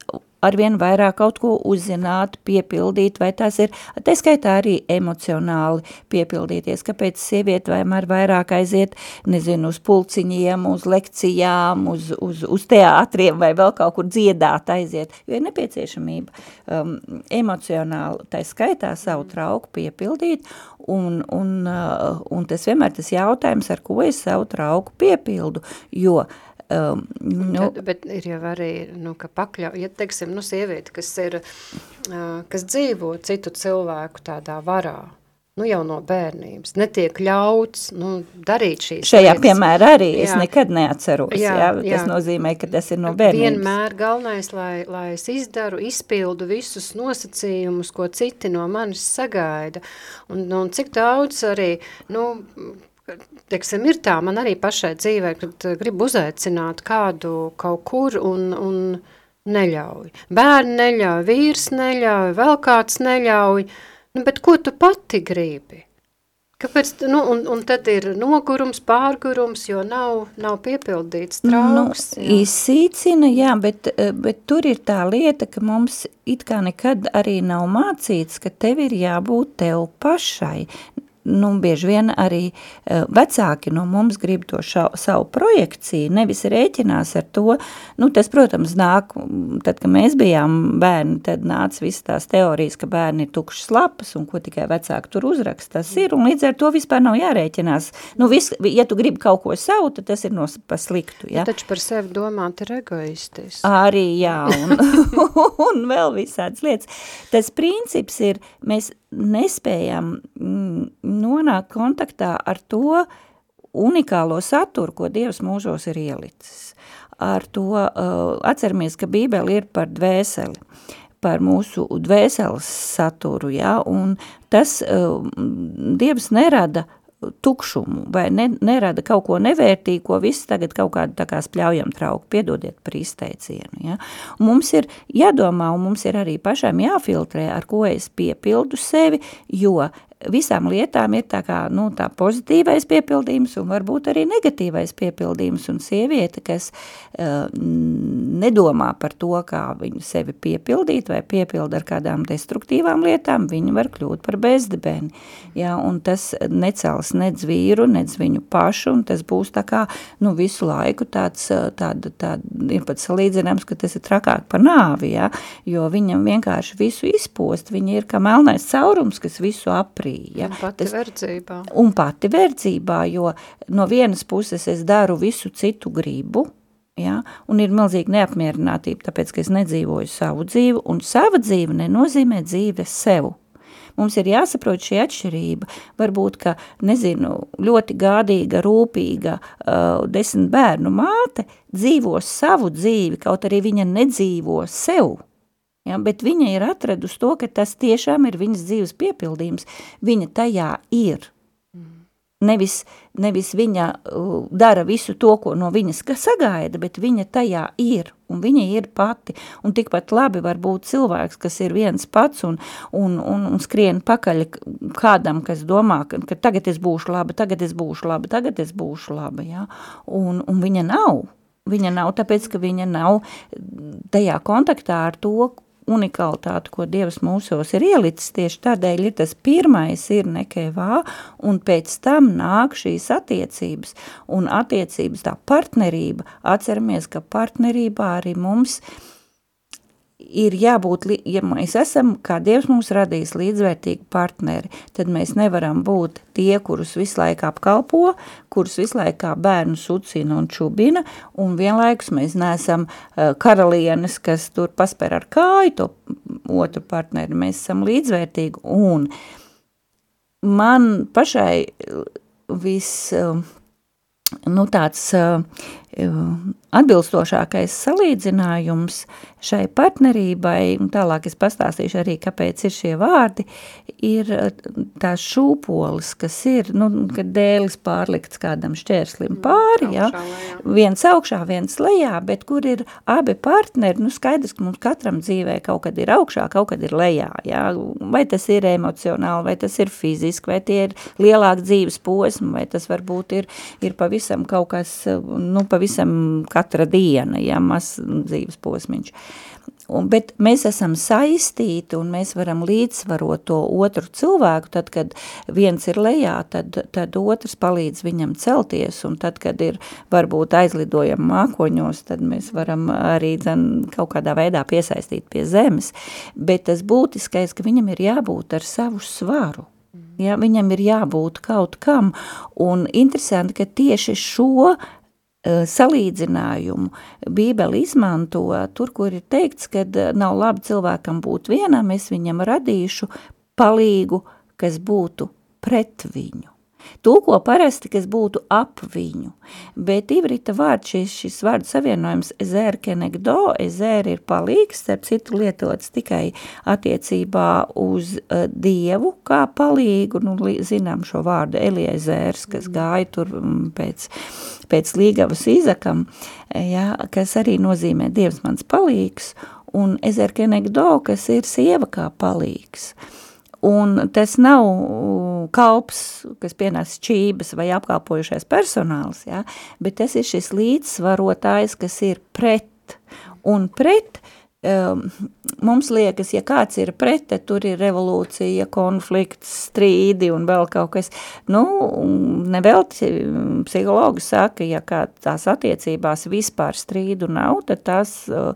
arvien 0.46 0.78
vairāk 0.82 1.18
kaut 1.20 1.40
ko 1.42 1.56
uzzināt, 1.66 2.38
piepildīt, 2.48 3.20
vai 3.22 3.32
tas 3.38 3.58
ir, 3.64 3.74
tā 4.06 4.16
skaitā 4.18 4.58
arī 4.62 4.78
emocionāli 4.92 5.86
piepildīties, 6.14 6.84
kāpēc 6.86 7.20
sieviete 7.22 7.74
vienmēr 7.74 8.08
vairāk 8.10 8.56
aiziet, 8.58 8.96
nezinu, 9.30 9.72
uz 9.74 9.80
pulciņiem, 9.86 10.68
uz 10.70 10.86
lekcijām, 10.90 11.88
uz, 11.92 12.12
uz, 12.22 12.46
uz 12.48 12.68
teātriem 12.72 13.40
vai 13.42 13.54
vēl 13.58 13.74
kaut 13.78 13.98
kur 13.98 14.10
dziedāt 14.10 14.70
aiziet, 14.76 15.14
jo 15.26 15.38
ir 15.38 15.46
nepieciešamība 15.48 16.46
um, 16.70 16.96
emocionāli, 17.34 18.30
tā 18.32 18.44
skaitā 18.46 18.94
savu 19.00 19.28
trauku 19.30 19.72
piepildīt, 19.76 20.46
un, 20.92 21.22
un, 21.34 21.54
uh, 21.66 22.22
un 22.34 22.46
tas 22.50 22.68
vienmēr 22.70 22.94
tas 22.96 23.12
jautājums, 23.14 23.72
ar 23.74 23.82
ko 23.86 24.02
es 24.06 24.22
savu 24.26 24.46
trauku 24.50 24.94
piepildu, 25.02 25.64
jo 25.96 26.20
uh, 26.22 26.42
Um, 26.70 27.04
nu, 27.22 27.68
bet, 27.76 27.84
bet 27.86 28.06
ir 28.10 28.26
jau 28.26 28.40
arī, 28.50 28.72
nu, 28.98 29.14
ka 29.14 29.30
pakļau, 29.30 29.76
ja 29.78 29.90
teiksim, 29.94 30.32
nu, 30.34 30.42
sieviete, 30.42 30.90
kas 30.96 31.12
ir, 31.22 31.38
uh, 32.10 32.42
kas 32.50 32.66
dzīvo 32.66 33.12
citu 33.22 33.54
cilvēku 33.54 34.24
tādā 34.26 34.56
varā, 34.66 34.98
nu, 35.56 35.68
jau 35.70 35.84
no 35.86 36.00
bērnības, 36.04 36.74
netiek 36.80 37.20
ļauts, 37.22 37.92
nu, 37.96 38.16
darīt 38.48 38.88
šīs 38.88 39.12
Šajā 39.12 39.36
lietas. 39.36 39.44
piemēra 39.46 39.92
arī 40.00 40.10
jā. 40.16 40.24
es 40.26 40.34
nekad 40.42 40.74
neatceros, 40.74 41.36
jā, 41.38 41.54
jā, 41.62 41.70
tas 41.78 41.86
jā. 41.92 42.02
nozīmē, 42.10 42.56
ka 42.60 42.72
tas 42.74 42.90
ir 42.92 43.00
no 43.04 43.14
bērnības. 43.14 43.46
Vienmēr 43.46 43.96
galvenais, 44.02 44.50
lai, 44.58 44.74
lai 44.90 45.06
es 45.14 45.30
izdaru, 45.32 45.80
izpildu 45.86 46.50
visus 46.50 46.90
nosacījumus, 46.98 47.94
ko 47.94 48.10
citi 48.10 48.50
no 48.52 48.66
manis 48.74 49.06
sagaida, 49.06 49.86
un, 50.34 50.44
un 50.50 50.74
cik 50.74 50.90
daudz 50.98 51.46
arī, 51.54 51.76
nu, 52.10 52.28
teiksim, 53.52 53.86
ir 53.90 54.00
tā, 54.04 54.18
man 54.26 54.40
arī 54.42 54.56
pašai 54.60 54.96
dzīvē, 55.00 55.34
kad 55.42 55.70
eh, 55.70 55.78
gribu 55.80 56.10
uzaicināt 56.10 56.84
kādu 56.86 57.52
kaut 57.62 57.86
kur 57.88 58.20
un, 58.22 58.52
un 58.54 58.78
neļauj. 59.46 60.14
Bērni 60.34 60.78
neļauj, 60.80 61.26
vīrs 61.28 61.68
neļauj, 61.76 62.38
vēl 62.38 62.56
kāds 62.66 63.02
neļauj, 63.04 63.68
nu, 64.16 64.24
bet 64.26 64.42
ko 64.46 64.58
tu 64.58 64.74
pati 64.74 65.22
gribi? 65.26 65.84
Kāpēc, 66.56 66.94
nu, 67.12 67.20
un, 67.34 67.42
un 67.52 67.62
tad 67.68 67.86
ir 67.92 68.14
nogurums, 68.16 68.80
pārgurums, 68.88 69.66
jo 69.68 69.82
nav, 69.86 70.30
nav 70.40 70.62
piepildīts 70.64 71.44
trauks. 71.44 72.06
Nu, 72.16 72.24
jā. 72.24 72.38
Izsīcina, 72.46 73.28
jā, 73.28 73.52
bet, 73.62 73.92
eh, 73.92 74.14
bet 74.16 74.46
tur 74.50 74.66
ir 74.66 74.80
tā 74.88 75.04
lieta, 75.12 75.50
ka 75.52 75.62
mums 75.62 76.06
it 76.26 76.48
kā 76.48 76.62
nekad 76.64 77.12
arī 77.14 77.42
nav 77.46 77.68
mācīts, 77.70 78.40
ka 78.42 78.50
tev 78.50 78.80
ir 78.88 78.96
jābūt 78.98 79.58
tev 79.62 79.90
pašai 80.02 80.64
nu, 81.26 81.52
bieži 81.62 81.90
vien 81.90 82.12
arī 82.14 82.44
uh, 82.52 83.04
vecāki 83.10 83.74
no 83.74 83.86
mums 83.90 84.20
grib 84.22 84.46
to 84.50 84.62
šau, 84.66 84.88
savu 85.00 85.28
projekciju, 85.36 86.14
nevis 86.14 86.46
rēķinās 86.52 87.16
ar 87.20 87.28
to, 87.36 87.58
nu, 88.02 88.10
tas, 88.14 88.30
protams, 88.32 88.76
nāk, 88.80 89.16
tad, 89.66 89.82
kad 89.82 89.90
mēs 89.92 90.18
bijām 90.20 90.80
bērni, 90.82 91.20
tad 91.26 91.46
nāca 91.48 91.84
visas 91.84 92.06
tās 92.06 92.30
teorijas, 92.32 92.78
ka 92.80 92.90
bērni 92.92 93.28
ir 93.28 93.34
tukšas 93.36 93.72
lapas 93.74 94.16
un 94.20 94.28
ko 94.30 94.42
tikai 94.44 94.68
vecāki 94.72 95.12
tur 95.14 95.28
uzraksta, 95.32 95.80
tas 95.80 95.92
ir, 96.00 96.14
un 96.16 96.28
līdz 96.30 96.50
ar 96.50 96.58
to 96.60 96.72
vispār 96.76 97.04
nav 97.04 97.18
jārēķinās. 97.20 97.92
Nu, 98.22 98.30
vis, 98.32 98.52
ja 98.70 98.86
tu 98.88 98.98
gribi 99.00 99.22
kaut 99.22 99.44
ko 99.44 99.56
savu, 99.60 99.92
tad 99.96 100.08
tas 100.10 100.26
ir 100.28 100.36
no 100.36 100.48
pa 100.68 100.78
sliktu, 100.80 101.30
ja? 101.30 101.44
Nu, 101.44 101.50
taču 101.52 101.68
par 101.70 101.82
sevi 101.82 102.14
domāt 102.16 102.62
ir 102.66 102.76
egoistis. 102.80 103.62
Arī, 103.68 104.06
jā, 104.22 104.38
un, 104.54 104.76
un 105.68 105.86
vēl 105.90 106.16
visādas 106.20 106.64
lietas. 106.66 106.92
Tas 107.32 107.52
princips 107.56 108.22
ir, 108.24 108.42
mēs 108.66 108.92
nespējam 109.16 110.18
mm, 110.40 110.90
nonākt 111.04 111.72
kontaktā 111.74 112.36
ar 112.38 112.60
to 112.72 113.06
unikālo 113.76 114.40
saturu, 114.44 114.94
ko 114.96 115.10
Dievs 115.12 115.42
mūžos 115.44 115.88
ir 115.92 116.00
ielicis. 116.00 116.74
Ar 117.20 117.46
to 117.48 117.72
uh, 117.76 118.36
atceramies, 118.48 118.98
ka 119.00 119.08
Bībeli 119.08 119.60
ir 119.62 119.68
par 119.72 119.88
dvēseli, 119.92 120.60
par 121.24 121.44
mūsu 121.44 121.88
dvēseles 122.04 122.68
saturu, 122.68 123.52
ja, 123.56 123.78
un 123.88 124.18
tas 124.52 124.78
uh, 124.84 125.24
Dievs 126.00 126.30
nerada 126.36 126.86
tukšumu 127.46 128.06
vai 128.14 128.28
ne, 128.34 128.50
nerada 128.66 129.04
kaut 129.06 129.26
ko 129.30 129.40
nevērtīgu, 129.42 130.04
ko 130.06 130.20
viss 130.24 130.48
tagad 130.50 130.76
kaut 130.78 130.94
kādu 130.96 131.18
tā 131.20 131.28
kā 131.30 131.42
spļaujam 131.44 131.94
trauku, 131.96 132.26
piedodiet 132.34 132.78
par 132.86 132.98
izteicienu. 133.00 133.82
Ja? 133.86 134.00
Un 134.40 134.50
mums 134.50 134.74
ir 134.78 134.90
jādomā 135.14 135.72
un 135.76 135.86
mums 135.88 136.06
ir 136.08 136.20
arī 136.22 136.38
pašām 136.42 136.82
jāfiltrē, 136.84 137.50
ar 137.56 137.68
ko 137.70 137.86
es 137.90 138.10
piepildu 138.10 138.80
sevi, 138.80 139.22
jo 139.50 139.80
visām 140.34 140.70
lietām 140.72 141.16
ir 141.18 141.26
tā 141.32 141.42
kā, 141.46 141.66
nu, 141.74 141.88
tā 141.96 142.08
pozitīvais 142.10 142.88
piepildījums 142.90 143.56
un 143.62 143.70
varbūt 143.72 144.10
arī 144.12 144.26
negatīvais 144.30 144.94
piepildījums, 144.98 145.68
un 145.74 145.80
sieviete, 145.84 146.44
kas 146.46 146.72
uh, 146.72 147.48
nedomā 147.56 148.92
par 149.00 149.16
to, 149.18 149.34
kā 149.48 149.64
viņu 149.80 150.02
sevi 150.06 150.36
piepildīt 150.46 151.10
vai 151.12 151.22
piepilda 151.26 151.80
ar 151.80 151.88
kādām 151.88 152.26
destruktīvām 152.28 153.06
lietām, 153.06 153.48
viņa 153.52 153.76
var 153.76 153.90
kļūt 153.94 154.24
par 154.26 154.40
bezdebeni, 154.42 155.12
jā, 155.58 155.76
un 155.78 156.00
tas 156.06 156.32
necels 156.50 157.14
nec 157.18 157.44
vīru, 157.48 157.88
nec 157.92 158.16
viņu 158.20 158.44
pašu, 158.52 158.96
un 158.96 159.04
tas 159.08 159.24
būs 159.28 159.54
tā 159.56 159.66
kā, 159.68 159.86
nu, 160.24 160.36
visu 160.38 160.68
laiku 160.70 161.08
tāds, 161.10 161.48
tāda, 161.80 162.12
tāda, 162.12 162.56
ir 162.74 162.86
pat 162.88 163.02
salīdzināms, 163.02 163.68
ka 163.68 163.78
tas 163.80 163.98
ir 163.98 164.06
trakāk 164.06 164.48
par 164.52 164.64
nāvi, 164.64 165.14
jā, 165.16 165.30
jo 165.70 165.88
viņam 165.92 166.26
vienkārši 166.28 166.80
visu 166.80 167.10
izpost, 167.10 167.72
viņa 167.74 168.00
ir 168.00 168.10
kā 168.10 168.22
melnais 168.24 168.66
caurums, 168.72 169.22
kas 169.24 169.40
visu 169.44 169.72
aprī, 170.16 170.36
Ja? 170.36 170.48
Un 170.48 170.58
pati 170.60 170.84
Tas, 170.84 170.94
verdzībā. 170.94 171.62
Un 171.76 171.94
pati 171.94 172.30
verdzībā, 172.30 173.06
jo 173.12 173.34
no 173.70 173.88
vienas 173.88 174.24
puses 174.24 174.68
es 174.68 174.84
daru 174.84 175.18
visu 175.18 175.50
citu 175.50 175.90
gribu, 175.90 176.48
ja? 176.98 177.24
un 177.48 177.60
ir 177.60 177.70
milzīga 177.70 178.12
neapmierinātība, 178.12 179.10
tāpēc, 179.10 179.32
ka 179.32 179.42
es 179.42 179.50
nedzīvoju 179.50 180.08
savu 180.08 180.46
dzīvi, 180.46 180.82
un 180.86 181.02
sava 181.02 181.40
dzīve 181.40 181.74
nenozīmē 181.74 182.44
dzīve 182.44 182.86
sev. 182.86 183.34
Mums 183.96 184.18
ir 184.18 184.28
jāsaprot 184.28 184.82
šī 184.84 184.98
atšķirība. 185.06 185.70
Varbūt, 185.98 186.36
ka, 186.36 186.58
nezinu, 186.84 187.48
ļoti 187.64 187.96
gādīga, 187.96 188.60
rūpīga 188.66 189.38
uh, 189.40 190.04
desmit 190.12 190.50
bērnu 190.52 190.92
māte 190.92 191.46
dzīvo 191.72 192.20
savu 192.20 192.74
dzīvi, 192.76 193.22
kaut 193.24 193.48
arī 193.48 193.62
viņa 193.70 193.88
nedzīvo 193.88 194.66
sev. 194.68 195.16
Ja, 195.86 196.00
bet 196.02 196.26
viņa 196.26 196.50
ir 196.56 196.66
atradusi 196.66 197.20
to, 197.22 197.36
ka 197.38 197.48
tas 197.62 197.76
tiešām 197.78 198.26
ir 198.26 198.40
viņas 198.42 198.66
dzīves 198.66 198.96
piepildījums. 198.98 199.68
Viņa 200.06 200.32
tajā 200.34 200.70
ir. 200.96 201.30
Nevis, 202.44 202.82
nevis 203.16 203.54
viņa 203.56 203.86
uh, 204.12 204.48
dara 204.52 204.84
visu 204.84 205.14
to, 205.16 205.32
ko 205.40 205.54
no 205.56 205.70
viņas 205.72 206.02
sagaida, 206.20 206.78
bet 206.82 207.00
viņa 207.00 207.26
tajā 207.32 207.62
ir, 207.80 208.12
un 208.28 208.42
viņa 208.44 208.66
ir 208.76 208.90
pati. 208.94 209.34
Un 209.64 209.72
tikpat 209.74 210.12
labi 210.12 210.42
var 210.44 210.60
būt 210.60 210.86
cilvēks, 210.90 211.40
kas 211.40 211.60
ir 211.64 211.74
viens 211.74 212.06
pats 212.06 212.44
un, 212.44 212.60
un, 212.92 213.16
un, 213.20 213.48
un 213.54 213.64
skrien 213.64 214.02
pakaļ 214.02 214.44
kādam, 215.00 215.42
kas 215.48 215.64
domā, 215.64 216.04
ka, 216.10 216.20
ka 216.28 216.36
tagad 216.36 216.68
es 216.68 216.78
būšu 216.78 217.16
laba, 217.16 217.34
tagad 217.34 217.64
es 217.64 217.74
būšu 217.74 218.12
laba, 218.12 218.28
tagad 218.28 218.60
es 218.60 218.76
būšu 218.76 219.16
laba, 219.16 219.46
ja? 219.46 219.68
un, 220.06 220.44
un 220.44 220.62
viņa 220.62 220.86
nav. 220.92 221.24
Viņa 221.66 221.90
nav 221.96 222.12
tāpēc, 222.20 222.52
ka 222.52 222.60
viņa 222.62 222.86
nav 222.86 223.24
tajā 224.14 224.36
kontaktā 224.46 225.00
ar 225.08 225.16
to, 225.18 225.54
unikalitāti, 225.88 226.72
ko 226.74 226.88
Dievs 226.90 227.22
mūsos 227.26 227.74
ir 227.78 227.86
ielicis, 227.86 228.34
tieši 228.36 228.62
tādēļ 228.68 229.08
ir 229.10 229.18
tas 229.22 229.36
pirmais 229.36 230.06
ir 230.14 230.30
nekēvā, 230.30 231.02
un 231.46 231.60
pēc 231.64 231.98
tam 232.06 232.32
nāk 232.40 232.78
šīs 232.80 233.10
attiecības, 233.16 233.96
un 234.28 234.50
attiecības 234.52 235.26
tā 235.28 235.36
partnerība, 235.50 236.26
atceramies, 236.56 237.10
ka 237.12 237.22
partnerībā 237.22 238.16
arī 238.20 238.36
mums 238.38 238.80
ir 238.82 239.15
ir 240.20 240.56
jābūt, 240.56 241.08
ja 241.28 241.42
mēs 241.46 241.76
esam, 241.80 242.14
kā 242.24 242.38
Dievs 242.44 242.68
mums 242.72 242.92
radījis 242.96 243.36
līdzvērtīgi 243.38 244.08
partneri, 244.12 244.72
tad 244.96 245.10
mēs 245.12 245.36
nevaram 245.36 245.82
būt 245.86 246.22
tie, 246.38 246.56
kurus 246.64 246.96
visu 246.98 247.20
laiku 247.20 247.50
apkalpo, 247.50 248.04
kurus 248.54 248.78
visu 248.80 249.00
laiku 249.00 249.34
bērnu 249.44 249.76
sucina 249.80 250.38
un 250.40 250.48
čubina, 250.52 251.04
un 251.42 251.58
vienlaikus 251.60 252.14
mēs 252.16 252.38
neesam 252.40 252.88
uh, 252.88 253.34
karalienes, 253.42 254.18
kas 254.24 254.50
tur 254.56 254.72
pasper 254.76 255.18
ar 255.20 255.28
kāju 255.32 255.76
to 255.80 255.90
otru 256.64 256.84
partneri, 256.86 257.36
mēs 257.36 257.64
esam 257.64 257.84
līdzvērtīgi, 257.88 258.64
un 258.64 259.10
man 260.46 261.06
pašai 261.14 261.66
vis, 262.62 262.90
nu 264.46 264.68
tāds 264.72 265.10
atbilstošākais 266.76 267.76
salīdzinājums 267.86 269.04
šai 269.46 269.66
partnerībai, 269.78 270.78
un 270.82 270.90
tālāk 270.94 271.28
es 271.30 271.38
pastāstīšu 271.38 272.00
arī, 272.02 272.16
kāpēc 272.22 272.64
ir 272.66 272.74
šie 272.74 272.94
vārdi, 272.98 273.46
ir 274.06 274.32
eh, 274.34 274.48
tās 275.02 275.22
šūpolis, 275.24 276.14
kas 276.20 276.38
ir, 276.50 276.72
nu, 276.76 276.90
kad 277.14 277.30
dēlis 277.36 277.78
pārlikts 277.86 278.42
kādam 278.42 278.76
šķērslim 278.78 279.36
mm, 279.36 279.42
pāri, 279.44 279.92
ja, 279.96 280.10
viens 280.66 281.06
augšā, 281.08 281.44
viens 281.50 281.78
lejā, 281.82 282.18
bet 282.26 282.46
kur 282.50 282.66
ir 282.66 282.86
abi 283.12 283.36
partneri, 283.38 284.02
nu, 284.02 284.12
skaidrs, 284.14 284.56
ka 284.58 284.66
mums 284.66 284.82
katram 284.84 285.22
dzīvē 285.24 285.60
kaut 285.66 285.86
kad 285.86 286.02
ir 286.02 286.12
augšā, 286.16 286.48
kaut 286.54 286.72
kad 286.74 286.84
ir 286.86 286.96
lejā, 286.96 287.30
ja, 287.48 287.68
vai 288.02 288.26
tas 288.30 288.48
ir 288.54 288.66
emocionāli, 288.70 289.50
vai 289.52 289.56
tas 289.62 289.78
ir 289.82 289.94
fiziski, 289.94 290.52
vai 290.56 290.62
tie 290.66 290.82
ir 290.90 290.98
lielāk 291.22 291.62
dzīves 291.64 292.00
posmi, 292.06 292.52
vai 292.58 292.66
tas 292.70 292.90
varbūt 292.90 293.38
ir, 293.38 293.50
ir 293.86 293.98
pavisam 293.98 294.48
kaut 294.50 294.72
kas, 294.74 294.98
nu, 295.06 295.66
pavisam 295.70 296.44
katra 296.66 296.86
diena, 296.90 297.40
ja, 297.42 297.62
maz 297.62 297.96
dzīves 298.02 298.58
posmiņš. 298.62 299.14
Un, 299.86 300.08
bet 300.10 300.32
mēs 300.42 300.64
esam 300.66 300.96
saistīti 300.98 301.94
un 302.00 302.10
mēs 302.10 302.32
varam 302.34 302.64
līdzsvarot 302.66 303.44
to 303.52 303.60
otru 303.86 304.10
cilvēku, 304.18 304.72
tad, 304.74 304.90
kad 304.94 305.14
viens 305.46 305.86
ir 305.86 306.00
lejā, 306.02 306.40
tad, 306.50 306.80
tad 306.96 307.18
otrs 307.20 307.54
palīdz 307.62 308.02
viņam 308.06 308.34
celties, 308.42 309.04
un 309.06 309.20
tad, 309.22 309.38
kad 309.44 309.62
ir 309.62 309.78
varbūt 310.14 310.58
aizlidojam 310.58 311.22
mākoņos, 311.30 312.02
tad 312.10 312.26
mēs 312.26 312.50
varam 312.58 312.90
arī 312.90 313.36
dzen, 313.42 313.86
kaut 313.94 314.16
kādā 314.16 314.34
veidā 314.38 314.66
piesaistīt 314.66 315.30
pie 315.30 315.46
zemes, 315.46 315.92
bet 316.34 316.66
tas 316.72 316.82
būtiskais, 316.82 317.54
ka 317.54 317.66
viņam 317.66 317.94
ir 317.94 318.06
jābūt 318.08 318.58
ar 318.58 318.66
savu 318.66 319.04
svaru. 319.06 319.70
Ja, 320.18 320.38
viņam 320.40 320.72
ir 320.74 320.82
jābūt 320.82 321.42
kaut 321.46 321.78
kam, 321.84 322.14
un 322.56 322.88
interesanti, 322.90 323.54
ka 323.60 323.68
tieši 323.68 324.16
šo 324.18 324.76
salīdzinājumu 325.46 326.90
Bībeli 327.30 327.84
izmanto 327.86 328.48
tur, 328.74 328.92
kur 328.96 329.14
ir 329.14 329.26
teikts, 329.30 329.70
ka 329.70 329.86
eh, 329.86 330.12
nav 330.18 330.38
labi 330.40 330.66
cilvēkam 330.66 331.22
būt 331.22 331.52
vienam, 331.54 331.92
es 331.94 332.10
viņam 332.14 332.42
radīšu 332.50 333.10
palīgu, 333.60 334.24
kas 334.58 334.80
būtu 334.82 335.30
pret 335.66 336.08
viņu. 336.14 336.55
Tulko 337.06 337.38
parasti, 337.46 337.90
kas 337.94 338.08
būtu 338.10 338.40
ap 338.50 338.82
viņu, 338.90 339.30
bet 339.78 340.10
ivrita 340.16 340.56
vārds, 340.58 340.90
šis, 340.90 341.12
šis 341.22 341.36
vārdu 341.46 341.68
savienojums 341.70 342.32
ezēr 342.42 342.80
kenegdo, 342.82 343.52
ezēr 343.62 344.08
ir 344.10 344.24
palīgs, 344.26 344.80
starp 344.82 345.04
citu 345.06 345.38
lietots 345.38 345.92
tikai 345.94 346.32
attiecībā 346.66 347.50
uz 347.78 348.16
uh, 348.18 348.48
Dievu 348.50 349.12
kā 349.28 349.44
palīgu, 349.54 350.24
nu, 350.26 350.34
zinām 350.66 351.04
šo 351.06 351.22
vārdu 351.28 351.62
Eliezērs, 351.62 352.48
kas 352.50 352.72
gāja 352.74 353.06
tur 353.20 353.36
um, 353.38 353.68
pēc, 353.78 354.08
pēc 354.72 354.96
līgavas 354.98 355.46
izakam, 355.52 356.08
ja, 356.50 356.96
kas 357.14 357.36
arī 357.38 357.60
nozīmē 357.62 358.10
Dievs 358.18 358.42
mans 358.48 358.66
palīgs, 358.66 359.36
un 359.78 360.00
ezēr 360.02 360.34
kenegdo, 360.34 361.04
kas 361.06 361.28
ir 361.30 361.46
sieva 361.46 361.86
kā 361.86 362.10
palīgs. 362.18 362.96
Uh, 362.96 363.22
Un 363.66 363.98
tas 364.14 364.36
nav 364.38 364.66
kalps, 365.56 366.00
kas 366.42 366.54
pienes 366.58 367.00
čības 367.04 367.56
vai 367.58 367.72
apkalpojušais 367.74 368.46
personāls, 368.50 369.24
ja? 369.30 369.44
bet 369.82 369.98
tas 370.02 370.16
ir 370.20 370.28
šis 370.28 370.52
līdzsvarotājs, 370.54 371.78
kas 371.80 372.00
ir 372.06 372.22
pret. 372.36 372.98
Un 373.46 373.68
pret 373.70 374.20
um, 374.66 375.02
mums 375.66 375.90
liekas, 375.94 376.34
ja 376.36 376.42
kāds 376.46 376.80
ir 376.82 376.92
pret, 376.98 377.28
tad 377.32 377.46
tur 377.50 377.66
ir 377.66 377.80
revolūcija, 377.82 378.68
konflikts, 378.74 379.52
strīdi 379.70 380.32
un 380.34 380.48
vēl 380.50 380.68
kaut 380.74 380.94
kas. 380.98 381.12
Nu, 381.52 381.64
nevelti 382.52 383.12
psihologi 383.68 384.26
saka, 384.26 384.66
ja 384.68 384.82
kā 384.86 385.06
tās 385.24 385.48
attiecībās 385.52 386.28
vispār 386.32 386.78
strīdu 386.78 387.30
nav, 387.32 387.64
tad 387.70 387.86
tās, 387.88 388.18
uh, 388.30 388.54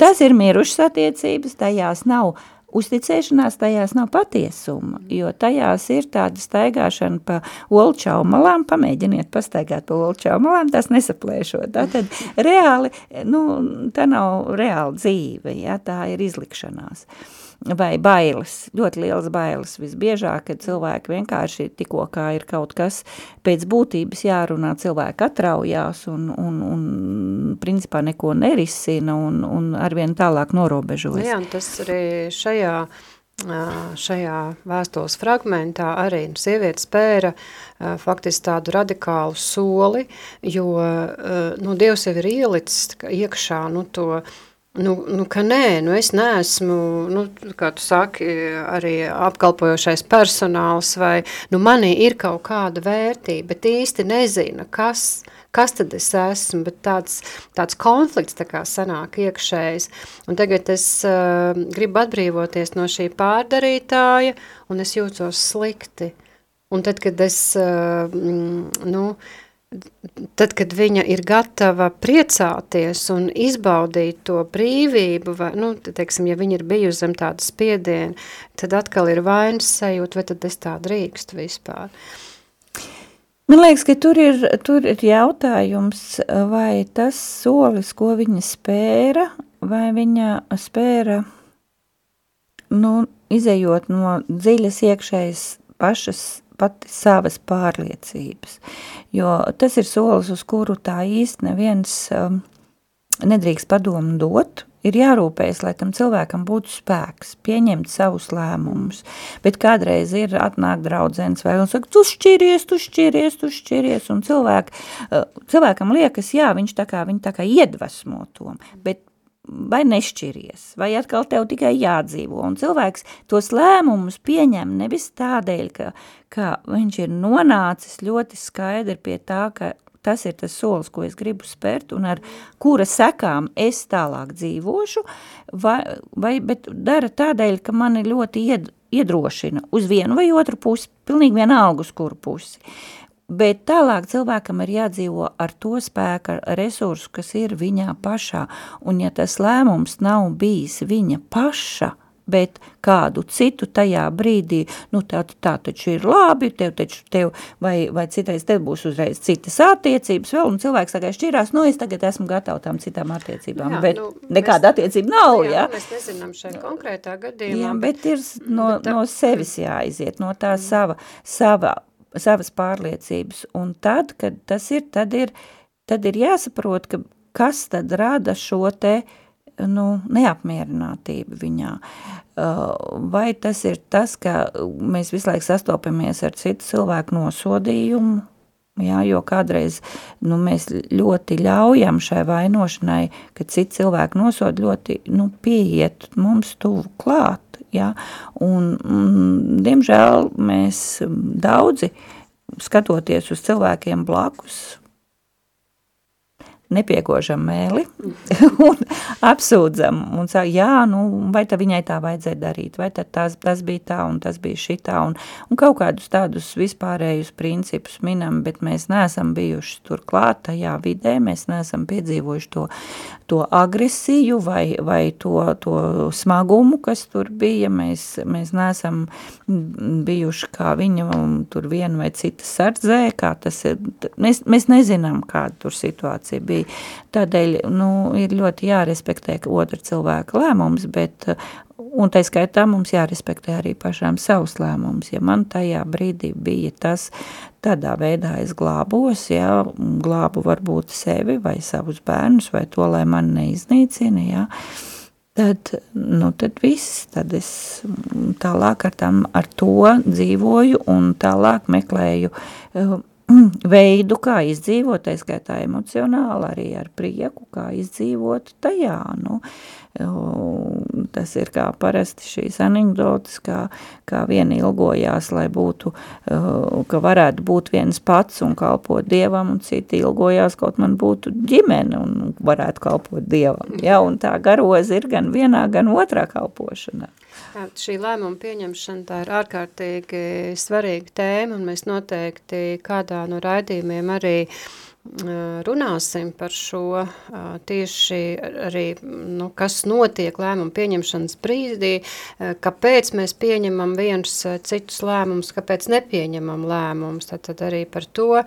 tas 0.00 0.24
ir 0.24 0.36
mirušas 0.36 0.86
attiecības, 0.90 1.60
tajās 1.60 2.06
nav 2.08 2.36
uzticēšanās 2.78 3.58
tajās 3.60 3.94
nav 3.98 4.10
patiesuma, 4.14 5.02
jo 5.12 5.32
tajās 5.32 5.88
ir 5.94 6.08
tāda 6.12 6.40
staigāšana 6.42 7.20
pa 7.26 7.40
olčaumalām, 7.72 8.66
pamēģiniet 8.68 9.30
pastaigāt 9.34 9.86
pa 9.90 10.00
olčaumalām, 10.08 10.72
tas 10.72 10.90
nesaplēšot. 10.92 11.70
Tā 11.76 11.86
tad 11.92 12.18
reāli, 12.36 12.92
nu, 13.28 13.44
tā 13.94 14.08
nav 14.10 14.52
reāla 14.58 14.96
dzīve, 14.96 15.56
ja, 15.62 15.78
tā 15.82 16.04
ir 16.14 16.24
izlikšanās. 16.30 17.06
Uh, 17.06 17.41
vai 17.78 17.96
bailes, 18.02 18.66
ļoti 18.76 19.04
lielas 19.04 19.28
bailes 19.32 19.76
visbiežāk, 19.80 20.48
kad 20.50 20.62
cilvēki 20.64 21.14
vienkārši 21.14 21.68
tikko 21.78 22.06
kā 22.12 22.32
ir 22.36 22.46
kaut 22.48 22.74
kas 22.78 23.02
pēc 23.46 23.66
būtības 23.70 24.24
jārunā, 24.26 24.74
cilvēki 24.82 25.26
atraujās 25.28 26.04
un, 26.12 26.28
un, 26.34 26.60
un 26.66 26.84
principā 27.62 28.02
neko 28.04 28.34
nerisina 28.38 29.16
un, 29.16 29.42
un 29.46 29.72
arvien 29.78 30.16
tālāk 30.18 30.54
norobežojas. 30.56 31.26
Jā, 31.28 31.40
tas 31.52 31.72
arī 31.86 32.04
šajā 32.34 32.76
šajā 33.42 34.38
vēstules 34.68 35.16
fragmentā 35.18 35.96
arī 35.98 36.28
nu, 36.30 36.38
sieviete 36.38 36.82
spēra 36.82 37.32
faktiski 37.98 38.44
tādu 38.46 38.74
radikālu 38.76 39.34
soli, 39.34 40.04
jo 40.42 40.76
nu, 41.58 41.74
Dievs 41.74 42.06
jau 42.06 42.14
ir 42.14 42.28
ielicis 42.28 42.94
iekšā 43.02 43.64
nu, 43.72 43.82
to 43.90 44.22
Nu, 44.72 44.94
nu, 45.04 45.26
ka 45.28 45.42
nē, 45.44 45.82
nu 45.84 45.92
es 45.92 46.14
neesmu, 46.16 46.76
nu, 47.12 47.26
kā 47.60 47.68
tu 47.76 47.82
saki, 47.84 48.24
arī 48.72 48.92
apkalpojošais 49.04 50.00
personāls, 50.08 50.94
vai 50.96 51.18
nu, 51.52 51.60
manī 51.60 51.90
ir 52.06 52.16
kaut 52.16 52.40
kāda 52.48 52.80
vērtība, 52.86 53.50
bet 53.50 53.68
īsti 53.68 54.06
nezina, 54.08 54.64
kas, 54.72 55.26
kas 55.52 55.76
tad 55.76 55.92
es 55.98 56.08
esmu, 56.16 56.62
bet 56.70 56.80
tāds, 56.88 57.18
tāds 57.52 57.76
konflikts 57.76 58.38
tā 58.40 58.48
kā 58.48 58.64
sanāk 58.64 59.20
iekšējs. 59.26 59.90
Un 60.32 60.40
tagad 60.40 60.72
es 60.72 60.88
uh, 61.04 61.52
gribu 61.76 62.06
atbrīvoties 62.06 62.72
no 62.78 62.88
šī 62.88 63.10
pārdarītāja, 63.20 64.38
un 64.72 64.80
es 64.80 64.96
jūtos 64.96 65.50
slikti. 65.52 66.14
Un 66.72 66.80
tad, 66.80 67.04
kad 67.04 67.20
es, 67.20 67.42
uh, 67.60 68.08
nu, 68.08 69.04
uh, 69.12 69.40
tad, 70.38 70.54
kad 70.58 70.74
viņa 70.76 71.04
ir 71.12 71.22
gatava 71.26 71.88
priecāties 72.02 73.04
un 73.14 73.28
izbaudīt 73.30 74.22
to 74.28 74.42
brīvību, 74.52 75.36
vai, 75.38 75.52
nu, 75.58 75.72
teiksim, 75.76 76.28
ja 76.30 76.36
viņa 76.38 76.58
ir 76.58 76.66
bijusi 76.68 77.04
zem 77.04 77.16
tāda 77.18 77.44
spiediena, 77.44 78.16
tad 78.58 78.76
atkal 78.76 79.10
ir 79.12 79.22
vainas 79.26 79.70
sajūta, 79.80 80.20
vai 80.20 80.26
tad 80.32 80.44
es 80.48 80.58
tā 80.62 80.76
drīkstu 80.82 81.40
vispār. 81.40 81.92
Man 83.50 83.60
liekas, 83.60 83.84
ka 83.84 83.96
tur 84.00 84.16
ir, 84.20 84.44
tur 84.64 84.86
ir 84.88 85.02
jautājums, 85.04 86.20
vai 86.48 86.84
tas 86.94 87.18
solis, 87.18 87.90
ko 87.96 88.14
viņa 88.16 88.44
spēra, 88.46 89.26
vai 89.60 89.90
viņa 89.92 90.28
spēra, 90.60 91.22
nu, 92.72 92.92
izējot 93.32 93.90
no 93.92 94.20
dziļas 94.28 94.78
iekšējas 94.88 95.44
pašas 95.80 96.41
pati 96.60 96.90
savas 96.92 97.38
pārliecības. 97.38 98.58
Jo 99.14 99.38
tas 99.58 99.78
ir 99.80 99.88
solis, 99.88 100.32
uz 100.32 100.44
kuru 100.48 100.76
tā 100.76 101.02
īsti 101.06 101.48
neviens 101.48 101.94
um, 102.16 102.42
nedrīkst 103.22 103.68
padomu 103.70 104.16
dot, 104.20 104.64
ir 104.86 104.96
jārūpējas, 104.98 105.62
lai 105.66 105.74
tam 105.78 105.92
cilvēkam 105.94 106.46
būtu 106.48 106.72
spēks, 106.72 107.36
pieņemt 107.46 107.90
savus 107.90 108.30
lēmumus. 108.34 109.02
Bet 109.44 109.60
kādreiz 109.62 110.14
ir 110.18 110.34
atnāk 110.38 110.82
draudzens 110.86 111.46
vai 111.46 111.58
un 111.60 111.70
saka, 111.70 111.90
tu 111.92 112.02
šķiries, 112.06 112.66
tu 112.70 112.80
šķiries, 112.82 113.38
tu 113.42 113.52
šķiries, 113.52 114.10
un 114.14 114.24
cilvēk, 114.26 114.74
uh, 115.10 115.24
cilvēkam 115.52 115.94
liekas, 115.94 116.34
jā, 116.36 116.50
viņš 116.58 116.76
tā 116.78 116.88
kā, 116.90 117.06
viņi 117.08 117.24
tā 117.24 117.34
kā 117.36 117.46
iedvesmo 117.46 118.26
tom, 118.36 118.58
bet 118.82 119.04
vai 119.48 119.82
nešķiries, 119.88 120.72
vai 120.78 120.92
atkal 120.98 121.26
tev 121.28 121.48
tikai 121.50 121.72
jādzīvo, 121.74 122.42
un 122.46 122.56
cilvēks 122.60 123.06
tos 123.30 123.50
lēmumus 123.54 124.20
pieņem 124.22 124.76
nevis 124.78 125.10
tādēļ, 125.18 125.70
ka, 125.74 125.92
ka 126.32 126.50
viņš 126.70 126.98
ir 127.02 127.14
nonācis 127.14 127.98
ļoti 128.06 128.38
skaidri 128.38 128.96
pie 129.02 129.18
tā, 129.18 129.48
ka 129.54 129.72
tas 130.02 130.24
ir 130.26 130.36
tas 130.38 130.54
solis, 130.54 130.90
ko 130.90 131.04
es 131.06 131.16
gribu 131.18 131.46
spērt, 131.46 131.94
un 131.94 132.06
ar 132.10 132.22
kura 132.62 132.86
sekām 132.86 133.50
es 133.58 133.84
tālāk 133.90 134.34
dzīvošu, 134.34 135.04
vai, 135.62 135.80
vai, 136.14 136.36
bet 136.42 136.70
dara 136.70 137.10
tādēļ, 137.10 137.60
ka 137.62 137.74
mani 137.74 138.06
ļoti 138.06 138.46
ied, 138.46 138.72
iedrošina 138.92 139.66
uz 139.72 139.86
vienu 139.90 140.18
vai 140.18 140.26
otru 140.34 140.58
pusi, 140.60 140.90
pilnīgi 141.08 141.38
vienalga 141.38 141.86
uz 141.86 141.94
kuru 141.96 142.18
pusi. 142.18 142.58
Uh, 142.58 143.01
Bet 143.32 143.64
tālāk 143.70 144.10
cilvēkam 144.10 144.60
ir 144.64 144.74
jādzīvo 144.74 145.30
ar 145.40 145.54
to 145.56 145.78
spēku, 145.80 146.36
ar 146.36 146.58
resursu, 146.58 147.08
kas 147.16 147.32
ir 147.38 147.56
viņā 147.56 147.94
pašā. 148.04 148.44
Un 148.84 149.00
ja 149.00 149.12
tas 149.14 149.38
lēmums 149.40 150.02
nav 150.04 150.28
bijis 150.36 150.82
viņa 150.84 151.20
paša, 151.32 151.94
bet 152.32 152.60
kādu 152.84 153.24
citu 153.28 153.66
tajā 153.66 154.04
brīdī, 154.14 154.62
nu 154.94 155.02
tā, 155.06 155.22
tā 155.42 155.54
taču 155.62 155.94
ir 155.96 156.06
labi, 156.06 156.50
tev 156.54 156.74
taču, 156.78 157.02
tev, 157.12 157.32
vai, 157.62 157.88
vai 157.94 158.06
citais 158.12 158.46
tev 158.46 158.62
būs 158.66 158.84
uzreiz 158.90 159.20
citas 159.22 159.58
attiecības 159.64 160.34
vēl, 160.36 160.50
un 160.50 160.58
cilvēks 160.62 160.96
tagad 160.96 161.16
šķirās, 161.16 161.52
nu 161.56 161.66
es 161.68 161.80
tagad 161.80 162.04
esmu 162.10 162.28
gatava 162.30 162.62
tām 162.62 162.80
citām 162.82 163.14
attiecībām, 163.16 163.78
jā, 163.78 163.82
bet 163.84 164.02
nu, 164.02 164.10
nekāda 164.38 164.70
mēs, 164.70 164.76
attiecība 164.76 165.14
nav, 165.14 165.38
jā. 165.46 165.54
jā. 165.54 165.64
Nu, 165.68 165.76
mēs 165.78 165.88
nezinām 165.96 166.34
šeit 166.38 166.58
konkrētā 166.62 167.16
gadījumā. 167.22 167.62
Jā, 167.64 167.72
bet 167.86 168.10
ir 168.12 168.20
no, 168.46 168.68
bet 168.76 168.86
tā, 168.86 168.96
no 168.96 169.06
sevis 169.10 169.56
jāiziet, 169.62 170.22
no 170.22 170.34
tā 170.38 170.54
sava, 170.62 170.98
sava 171.26 171.80
savas 172.20 172.52
pārliecības. 172.54 173.46
Un 173.58 173.74
tad, 173.80 174.16
kad 174.20 174.38
tas 174.48 174.70
ir, 174.74 174.86
tad 174.92 175.14
ir, 175.16 175.32
tad 175.88 176.06
ir 176.08 176.18
jāsaprot, 176.20 176.88
ka 176.90 177.02
kas 177.36 177.66
tad 177.72 177.92
rada 177.96 178.34
šo 178.36 178.70
te 178.70 179.00
nu, 179.68 179.86
neapmierinātību 180.08 181.38
viņā. 181.40 181.72
Vai 183.12 183.30
tas 183.36 183.64
ir 183.68 183.80
tas, 183.92 184.16
ka 184.16 184.50
mēs 184.64 185.12
visu 185.12 185.28
laiku 185.30 185.46
sastopamies 185.46 186.22
ar 186.24 186.36
citu 186.38 186.64
cilvēku 186.66 187.16
nosodījumu, 187.16 188.20
Jā, 188.80 189.02
jo 189.04 189.18
kādreiz 189.20 189.82
nu, 190.24 190.38
mēs 190.40 190.70
ļoti 190.72 191.36
ļaujam 191.44 191.98
šai 192.00 192.22
vainošanai, 192.24 193.10
ka 193.36 193.44
citi 193.44 193.76
cilvēki 193.76 194.16
nosod 194.16 194.62
ļoti 194.64 194.96
nu, 195.12 195.26
pieiet 195.44 196.08
mums 196.16 196.54
tuvu 196.56 196.86
klāt. 196.96 197.51
Jā, 197.72 197.92
un, 198.42 198.74
mm, 198.76 199.62
diemžēl 199.66 200.32
mēs 200.36 201.02
daudzi 201.42 201.92
skatoties 202.60 203.30
uz 203.32 203.42
cilvēkiem 203.46 204.04
blakus, 204.08 204.62
nepiekožam 206.72 207.42
mēli 207.46 207.84
un 208.68 208.80
apsūdzam 209.24 210.00
un 210.18 210.30
saka, 210.30 210.48
jā, 210.48 210.70
nu, 210.90 211.02
vai 211.34 211.44
tā 211.48 211.58
viņai 211.60 211.82
tā 211.88 211.98
vajadzēja 212.02 212.40
darīt, 212.40 212.78
vai 212.80 212.88
tas, 212.94 213.36
tas 213.40 213.64
bija 213.66 213.84
tā 213.92 214.00
un 214.08 214.18
tas 214.22 214.40
bija 214.42 214.60
šitā 214.64 215.02
un, 215.08 215.16
un 215.48 215.60
kaut 215.60 215.78
kādus 215.82 216.10
tādus 216.12 216.52
vispārējus 216.58 217.32
principus 217.38 218.00
minam, 218.04 218.42
bet 218.46 218.62
mēs 218.64 218.88
neesam 218.92 219.34
bijuši 219.36 219.80
tur 219.88 220.04
klāt 220.08 220.44
tajā 220.48 220.78
vidē, 220.84 221.18
mēs 221.22 221.46
neesam 221.52 221.86
piedzīvojuši 221.90 222.52
to, 222.56 222.68
to 223.32 223.40
agresiju 223.50 224.38
vai, 224.44 224.76
vai 224.80 225.12
to, 225.18 225.54
to 225.60 225.74
smagumu, 226.12 226.76
kas 226.84 227.06
tur 227.08 227.30
bija, 227.32 227.70
mēs, 227.72 228.02
mēs 228.28 228.52
neesam 228.52 229.06
bijuši 230.04 230.50
kā 230.52 230.74
viņa 230.76 231.06
tur 231.52 231.70
viena 231.72 232.02
vai 232.02 232.10
cita 232.12 232.44
sardzē, 232.44 233.00
kā 233.16 233.32
tas 233.40 233.62
ir, 233.70 233.80
mēs, 234.20 234.42
mēs 234.44 234.68
nezinām, 234.68 235.22
kāda 235.30 235.56
tur 235.64 235.72
situācija 235.72 236.44
bija. 236.44 236.68
Tādēļ 237.16 237.62
nu, 237.72 237.88
ir 238.20 238.36
ļoti 238.36 238.68
jārespektē 238.68 239.38
otra 239.48 239.80
cilvēka 239.80 240.36
lēmums, 240.44 240.84
bet 240.92 241.32
Un 241.82 242.10
tā 242.12 242.22
skaitā 242.26 242.64
mums 242.68 242.92
jārespektē 242.94 243.56
arī 243.58 243.72
pašām 243.78 244.18
savus 244.20 244.58
lēmumus. 244.62 245.12
Ja 245.12 245.22
man 245.24 245.44
tajā 245.50 245.82
brīdī 245.88 246.32
bija 246.34 246.72
tas, 246.84 247.08
tādā 247.64 247.96
veidā 248.00 248.36
es 248.42 248.54
glābos, 248.58 249.26
ja 249.32 249.62
glābu 249.76 250.44
varbūt 250.46 250.94
sevi 250.94 251.38
vai 251.42 251.58
savus 251.64 252.00
bērnus 252.04 252.50
vai 252.54 252.64
to, 252.70 252.86
lai 252.90 253.04
man 253.08 253.32
neiznīcina, 253.36 254.24
ja, 254.26 254.46
tad, 255.38 255.74
nu, 255.94 256.32
tad 256.38 256.58
viss, 256.62 257.06
tad 257.12 257.32
es 257.36 257.52
tālāk 258.42 258.88
ar, 258.88 258.98
tam, 258.98 259.22
ar 259.32 259.48
to 259.48 259.94
dzīvoju 260.06 260.84
un 260.92 261.14
tālāk 261.20 261.70
meklēju 261.72 262.32
veidu, 263.74 264.18
kā 264.22 264.40
izdzīvot, 264.50 265.04
tā 265.06 265.14
skaitā 265.20 265.60
emocionāli, 265.64 266.48
arī 266.50 266.66
ar 266.80 266.90
prieku, 266.96 267.46
kā 267.54 267.70
izdzīvot 267.78 268.54
tajā. 268.64 268.98
Nu, 269.22 269.40
tas 269.92 271.34
ir 271.36 271.50
kā 271.52 271.66
parasti 271.78 272.24
šīs 272.24 272.58
anekdotas, 272.64 273.38
kā, 273.44 273.66
kā 274.08 274.22
viena 274.28 274.56
ilgojās, 274.56 275.28
lai 275.36 275.48
būtu, 275.52 275.92
ka 276.88 277.00
varētu 277.04 277.44
būt 277.44 277.72
viens 277.74 278.00
pats 278.00 278.40
un 278.44 278.54
kalpot 278.58 279.04
Dievam, 279.08 279.50
un 279.52 279.60
citi 279.64 280.00
ilgojās, 280.00 280.56
kaut 280.56 280.80
man 280.80 280.96
būtu 281.00 281.34
ģimene 281.48 281.98
un 281.98 282.32
varētu 282.40 282.86
kalpot 282.86 283.26
Dievam. 283.28 283.76
Ja, 283.84 284.00
un 284.00 284.16
tā 284.22 284.32
garoza 284.42 284.96
ir 284.96 285.08
gan 285.12 285.32
vienā, 285.34 285.66
gan 285.72 285.92
otrā 285.92 286.24
kalpošanā. 286.30 287.10
Jā, 287.52 287.66
šī 287.76 287.98
lēmuma 288.00 288.38
pieņemšana 288.40 289.04
tā 289.08 289.20
ir 289.24 289.32
ārkārtīgi 289.42 290.22
svarīga 290.60 291.16
tēma, 291.20 291.58
un 291.58 291.68
mēs 291.68 291.84
noteikti 291.88 292.80
kādā 292.84 293.26
no 293.28 293.40
raidījumiem 293.44 294.12
arī 294.16 294.36
runāsim 295.02 296.30
par 296.38 296.50
šo 296.54 297.06
tieši 297.66 298.20
arī, 298.68 298.84
nu, 299.02 299.50
kas 299.54 299.82
notiek 299.88 300.36
lēmumu 300.38 300.70
pieņemšanas 300.74 301.38
brīdī, 301.42 301.92
kāpēc 302.38 303.12
mēs 303.18 303.34
pieņemam 303.34 303.96
viens 303.98 304.36
citus 304.62 305.02
lēmumus, 305.02 305.52
kāpēc 305.56 305.88
nepieņemam 305.90 306.66
lēmumus, 306.70 307.32
tad, 307.32 307.42
tad 307.48 307.64
arī 307.66 307.82
par 307.84 308.06
to, 308.06 308.44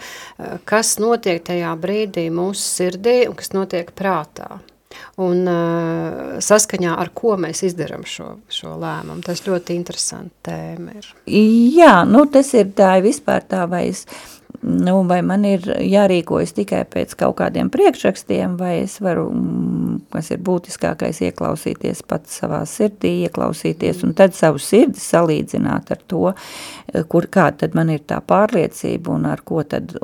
kas 0.65 0.96
notiek 1.04 1.44
tajā 1.44 1.76
brīdī 1.76 2.30
mūsu 2.32 2.63
sirdī 2.63 3.26
un 3.28 3.36
kas 3.36 3.52
notiek 3.56 3.91
prātā 3.91 4.56
un 5.22 5.46
uh, 5.48 6.36
saskaņā 6.44 6.96
ar 7.00 7.12
ko 7.15 7.36
mēs 7.39 7.63
izdarām 7.70 8.06
šo, 8.08 8.36
šo 8.52 8.76
lēmumu. 8.82 9.24
Tas 9.26 9.44
ļoti 9.46 9.78
interesanti 9.78 10.34
tēma 10.50 10.98
ir. 11.00 11.10
Jā, 11.76 11.98
nu 12.10 12.26
tas 12.32 12.52
ir 12.58 12.72
tā 12.78 12.96
vispār 13.04 13.46
tā, 13.48 13.65
vai 13.72 13.86
es, 13.91 14.06
nu, 14.65 14.95
vai 15.08 15.19
man 15.25 15.45
ir 15.47 15.65
jārīkojas 15.69 16.56
tikai 16.58 16.82
pēc 16.89 17.13
kaut 17.19 17.38
kādiem 17.39 17.69
priekšrakstiem, 17.73 18.58
vai 18.60 18.73
es 18.82 18.97
varu, 19.04 19.28
mm, 19.30 19.99
kas 20.15 20.32
ir 20.34 20.41
būtiskākais, 20.45 21.21
ieklausīties 21.30 22.04
pats 22.10 22.41
savā 22.41 22.63
sirdī, 22.69 23.13
ieklausīties 23.28 24.04
un 24.08 24.15
tad 24.17 24.36
savu 24.38 24.62
sirdi 24.62 25.01
salīdzināt 25.01 25.93
ar 25.95 26.04
to, 26.10 26.25
kur, 27.12 27.30
kā 27.32 27.51
tad 27.58 27.78
man 27.78 27.93
ir 27.93 28.04
tā 28.10 28.19
pārliecība 28.25 29.15
un 29.15 29.30
ar 29.30 29.45
ko 29.45 29.63
tad 29.69 29.95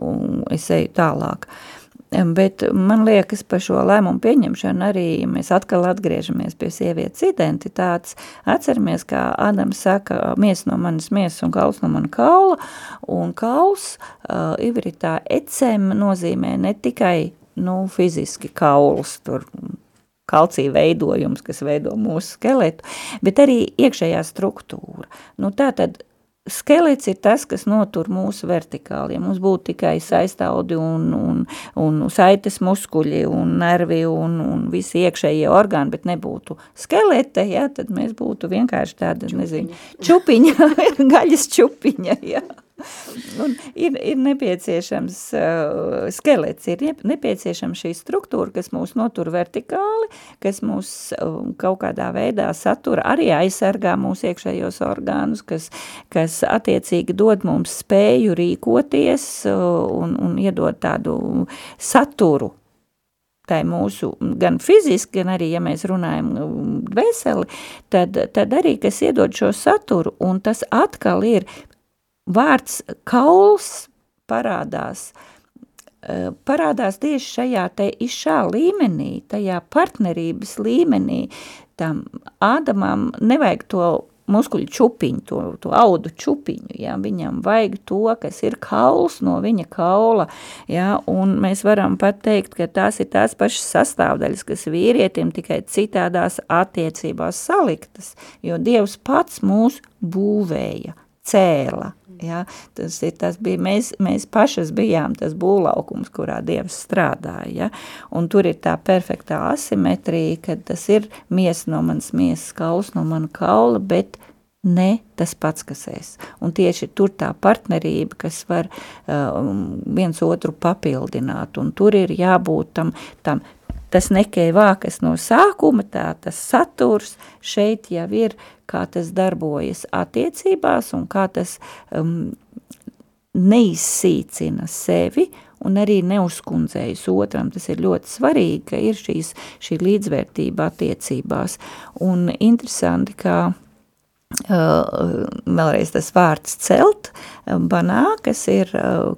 es 0.51 0.69
eju 0.71 0.93
tālāk. 0.97 1.47
Uh, 1.49 1.80
Bet 2.11 2.63
man 2.75 3.05
liekas, 3.07 3.39
par 3.47 3.61
šo 3.63 3.85
lēmumu 3.87 4.19
pieņemšanu 4.19 4.83
arī, 4.83 5.05
mēs 5.31 5.47
atkal 5.55 5.85
atgriežamies 5.87 6.57
pie 6.59 6.67
sievietes 6.73 7.23
identitātes, 7.23 8.17
atceramies, 8.43 9.05
kā 9.07 9.29
Ādams 9.39 9.79
saka, 9.85 10.33
miesa 10.35 10.67
no 10.67 10.79
manas 10.81 11.07
miesas 11.15 11.39
un 11.47 11.53
kauls 11.55 11.79
no 11.79 11.87
mana 11.93 12.11
kaula, 12.11 12.57
un 13.07 13.31
kauls 13.31 13.93
uh, 13.95 14.57
ivritā 14.59 15.21
ecem 15.31 15.93
nozīmē 15.95 16.57
ne 16.59 16.75
tikai 16.75 17.31
nu, 17.63 17.77
fiziski 17.95 18.51
kauls, 18.51 19.15
tur 19.23 19.47
kalcija 20.31 20.75
veidojums, 20.75 21.39
kas 21.47 21.63
veido 21.63 21.95
mūsu 21.99 22.35
skeletu, 22.35 22.83
bet 23.23 23.39
arī 23.39 23.61
iekšējā 23.79 24.19
struktūra. 24.27 25.07
Nu, 25.39 25.55
tā 25.55 25.71
tad 25.79 26.03
Skelets 26.51 27.07
ir 27.07 27.19
tas, 27.23 27.45
kas 27.49 27.65
notur 27.69 28.09
mūsu 28.11 28.49
vertikāli. 28.49 29.15
Ja 29.15 29.23
mums 29.23 29.39
būtu 29.41 29.71
tikai 29.71 29.95
saistaudi 30.03 30.77
un, 30.79 31.09
un, 31.15 31.43
un 31.79 32.01
saites 32.13 32.59
muskuļi 32.63 33.23
un 33.29 33.57
nervi 33.61 34.03
un, 34.09 34.39
un 34.43 34.65
visi 34.73 35.05
iekšējie 35.05 35.47
orgāni, 35.51 35.93
bet 35.93 36.07
nebūtu 36.09 36.57
skelete, 36.77 37.45
ja, 37.49 37.67
tad 37.73 37.93
mēs 37.93 38.15
būtu 38.17 38.51
vienkārši 38.51 38.97
tāda, 38.99 39.31
čupiņa. 39.31 39.41
nezinu, 39.41 39.79
čupiņa, 40.03 40.71
gaļas 41.15 41.47
čupiņa, 41.55 42.19
ja. 42.35 42.43
Un 43.43 43.55
ir, 43.75 43.95
ir 43.95 44.19
nepieciešams 44.21 45.17
uh, 45.37 46.07
skelets, 46.13 46.67
ir 46.71 46.83
nepieciešama 47.07 47.77
šī 47.77 47.93
struktūra, 47.97 48.51
kas 48.55 48.71
mūs 48.75 48.95
notur 48.99 49.31
vertikāli, 49.33 50.11
kas 50.43 50.61
mūs 50.65 50.93
uh, 51.17 51.41
kaut 51.61 51.81
kādā 51.83 52.11
veidā 52.15 52.49
satura, 52.57 53.05
arī 53.13 53.31
aizsargā 53.35 53.97
mūsu 53.99 54.31
iekšējos 54.31 54.81
orgānus, 54.87 55.43
kas, 55.47 55.69
kas 56.13 56.41
attiecīgi 56.47 57.15
dod 57.17 57.45
mums 57.47 57.81
spēju 57.83 58.37
rīkoties 58.37 59.27
uh, 59.51 59.67
un, 60.01 60.17
un 60.21 60.39
iedod 60.41 60.81
tādu 60.81 61.19
saturu 61.81 62.53
tai 63.51 63.63
mūsu 63.67 64.13
gan 64.39 64.59
fiziski, 64.63 65.19
gan 65.19 65.33
arī, 65.35 65.51
ja 65.55 65.61
mēs 65.63 65.83
runājam 65.89 66.31
veseli, 66.95 67.47
tad, 67.91 68.17
tad 68.35 68.55
arī, 68.55 68.77
kas 68.81 69.01
iedod 69.03 69.35
šo 69.35 69.51
saturu, 69.55 70.15
un 70.23 70.39
tas 70.43 70.63
atkal 70.71 71.25
ir 71.27 71.47
vārds 72.35 72.81
kauls 73.09 73.87
parādās, 74.31 75.11
eh, 76.01 76.29
parādās 76.45 76.99
tieši 77.01 77.33
šajā 77.37 77.65
te 77.75 77.89
izšā 78.07 78.39
līmenī, 78.51 79.23
tajā 79.27 79.61
partnerības 79.69 80.57
līmenī, 80.59 81.25
tam 81.77 82.05
Ādamam 82.41 83.11
nevajag 83.21 83.67
to 83.67 83.85
muskuļu 84.31 84.69
čupiņu, 84.71 85.21
to, 85.27 85.39
to 85.63 85.73
audu 85.75 86.11
čupiņu, 86.23 86.75
ja, 86.79 86.95
viņam 87.01 87.41
vajag 87.45 87.77
to, 87.89 88.03
kas 88.21 88.41
ir 88.47 88.57
kauls 88.61 89.19
no 89.25 89.39
viņa 89.43 89.67
kaula, 89.73 90.27
ja, 90.71 90.99
un 91.09 91.37
mēs 91.43 91.65
varam 91.67 91.97
pat 92.01 92.21
teikt, 92.25 92.55
ka 92.59 92.69
tās 92.71 93.01
ir 93.03 93.11
tās 93.13 93.35
pašas 93.37 93.67
sastāvdaļas, 93.75 94.45
kas 94.47 94.67
vīrietim 94.71 95.33
tikai 95.35 95.61
citādās 95.67 96.39
attiecībās 96.47 97.39
saliktas, 97.49 98.13
jo 98.45 98.59
Dievs 98.61 98.97
pats 99.03 99.41
mūs 99.45 99.81
būvēja, 100.01 100.95
cēla, 101.27 101.91
Ja? 102.21 102.45
Tas, 102.73 102.99
ir, 103.03 103.15
tas 103.17 103.37
bija, 103.41 103.59
mēs, 103.61 103.91
mēs 104.01 104.27
pašas 104.29 104.71
bijām 104.77 105.15
tas 105.17 105.33
būvlaukums, 105.37 106.11
kurā 106.13 106.39
Dievs 106.45 106.77
strādāja. 106.85 107.51
Ja? 107.55 107.69
Un 108.13 108.29
tur 108.31 108.47
ir 108.49 108.59
tā 108.61 108.75
perfektā 108.77 109.41
asimetrija, 109.51 110.39
kad 110.49 110.65
tas 110.69 110.87
ir 110.93 111.09
miesa 111.33 111.71
no 111.73 111.81
manas 111.85 112.11
miesas, 112.13 112.51
kauls 112.57 112.93
no 112.97 113.05
mana 113.07 113.29
kaula, 113.33 113.81
bet 113.81 114.19
ne 114.61 114.99
tas 115.17 115.33
pats, 115.33 115.65
kas 115.65 115.87
es. 115.89 116.11
Un 116.41 116.53
tieši 116.53 116.91
tur 116.93 117.09
tā 117.17 117.31
partnerība, 117.33 118.19
kas 118.25 118.43
var 118.49 118.69
uh, 118.69 119.49
viens 119.97 120.21
otru 120.21 120.53
papildināt, 120.53 121.57
un 121.57 121.71
tur 121.73 121.97
ir 121.97 122.13
jābūt 122.13 122.75
tam, 122.77 122.93
tam 123.25 123.41
tas 123.91 124.09
nekēja 124.13 124.55
vākas 124.55 125.01
no 125.03 125.13
sākuma, 125.19 125.83
tā 125.83 126.11
tas 126.23 126.39
saturs 126.39 127.17
šeit 127.43 127.91
jau 127.91 128.07
ir, 128.15 128.37
kā 128.69 128.85
tas 128.87 129.11
darbojas 129.15 129.85
attiecībās 129.91 130.93
un 130.95 131.07
kā 131.11 131.27
tas 131.33 131.57
um, 131.91 132.31
neizsīcina 133.35 134.67
sevi 134.67 135.27
un 135.65 135.77
arī 135.79 135.99
neuzkundzējas 136.07 137.05
otram. 137.11 137.51
Tas 137.53 137.67
ir 137.69 137.83
ļoti 137.83 138.15
svarīgi, 138.15 138.61
ka 138.71 138.79
ir 138.81 138.97
šīs, 138.97 139.33
šī 139.61 139.79
līdzvērtība 139.81 140.71
attiecībās. 140.71 141.57
Un 142.07 142.29
interesanti, 142.39 143.15
ka 143.19 143.51
vēlreiz 144.47 145.93
tas 145.95 146.09
vārds 146.15 146.57
celt, 146.63 147.11
banā, 147.45 148.03
kas 148.25 148.43
ir, 148.51 148.71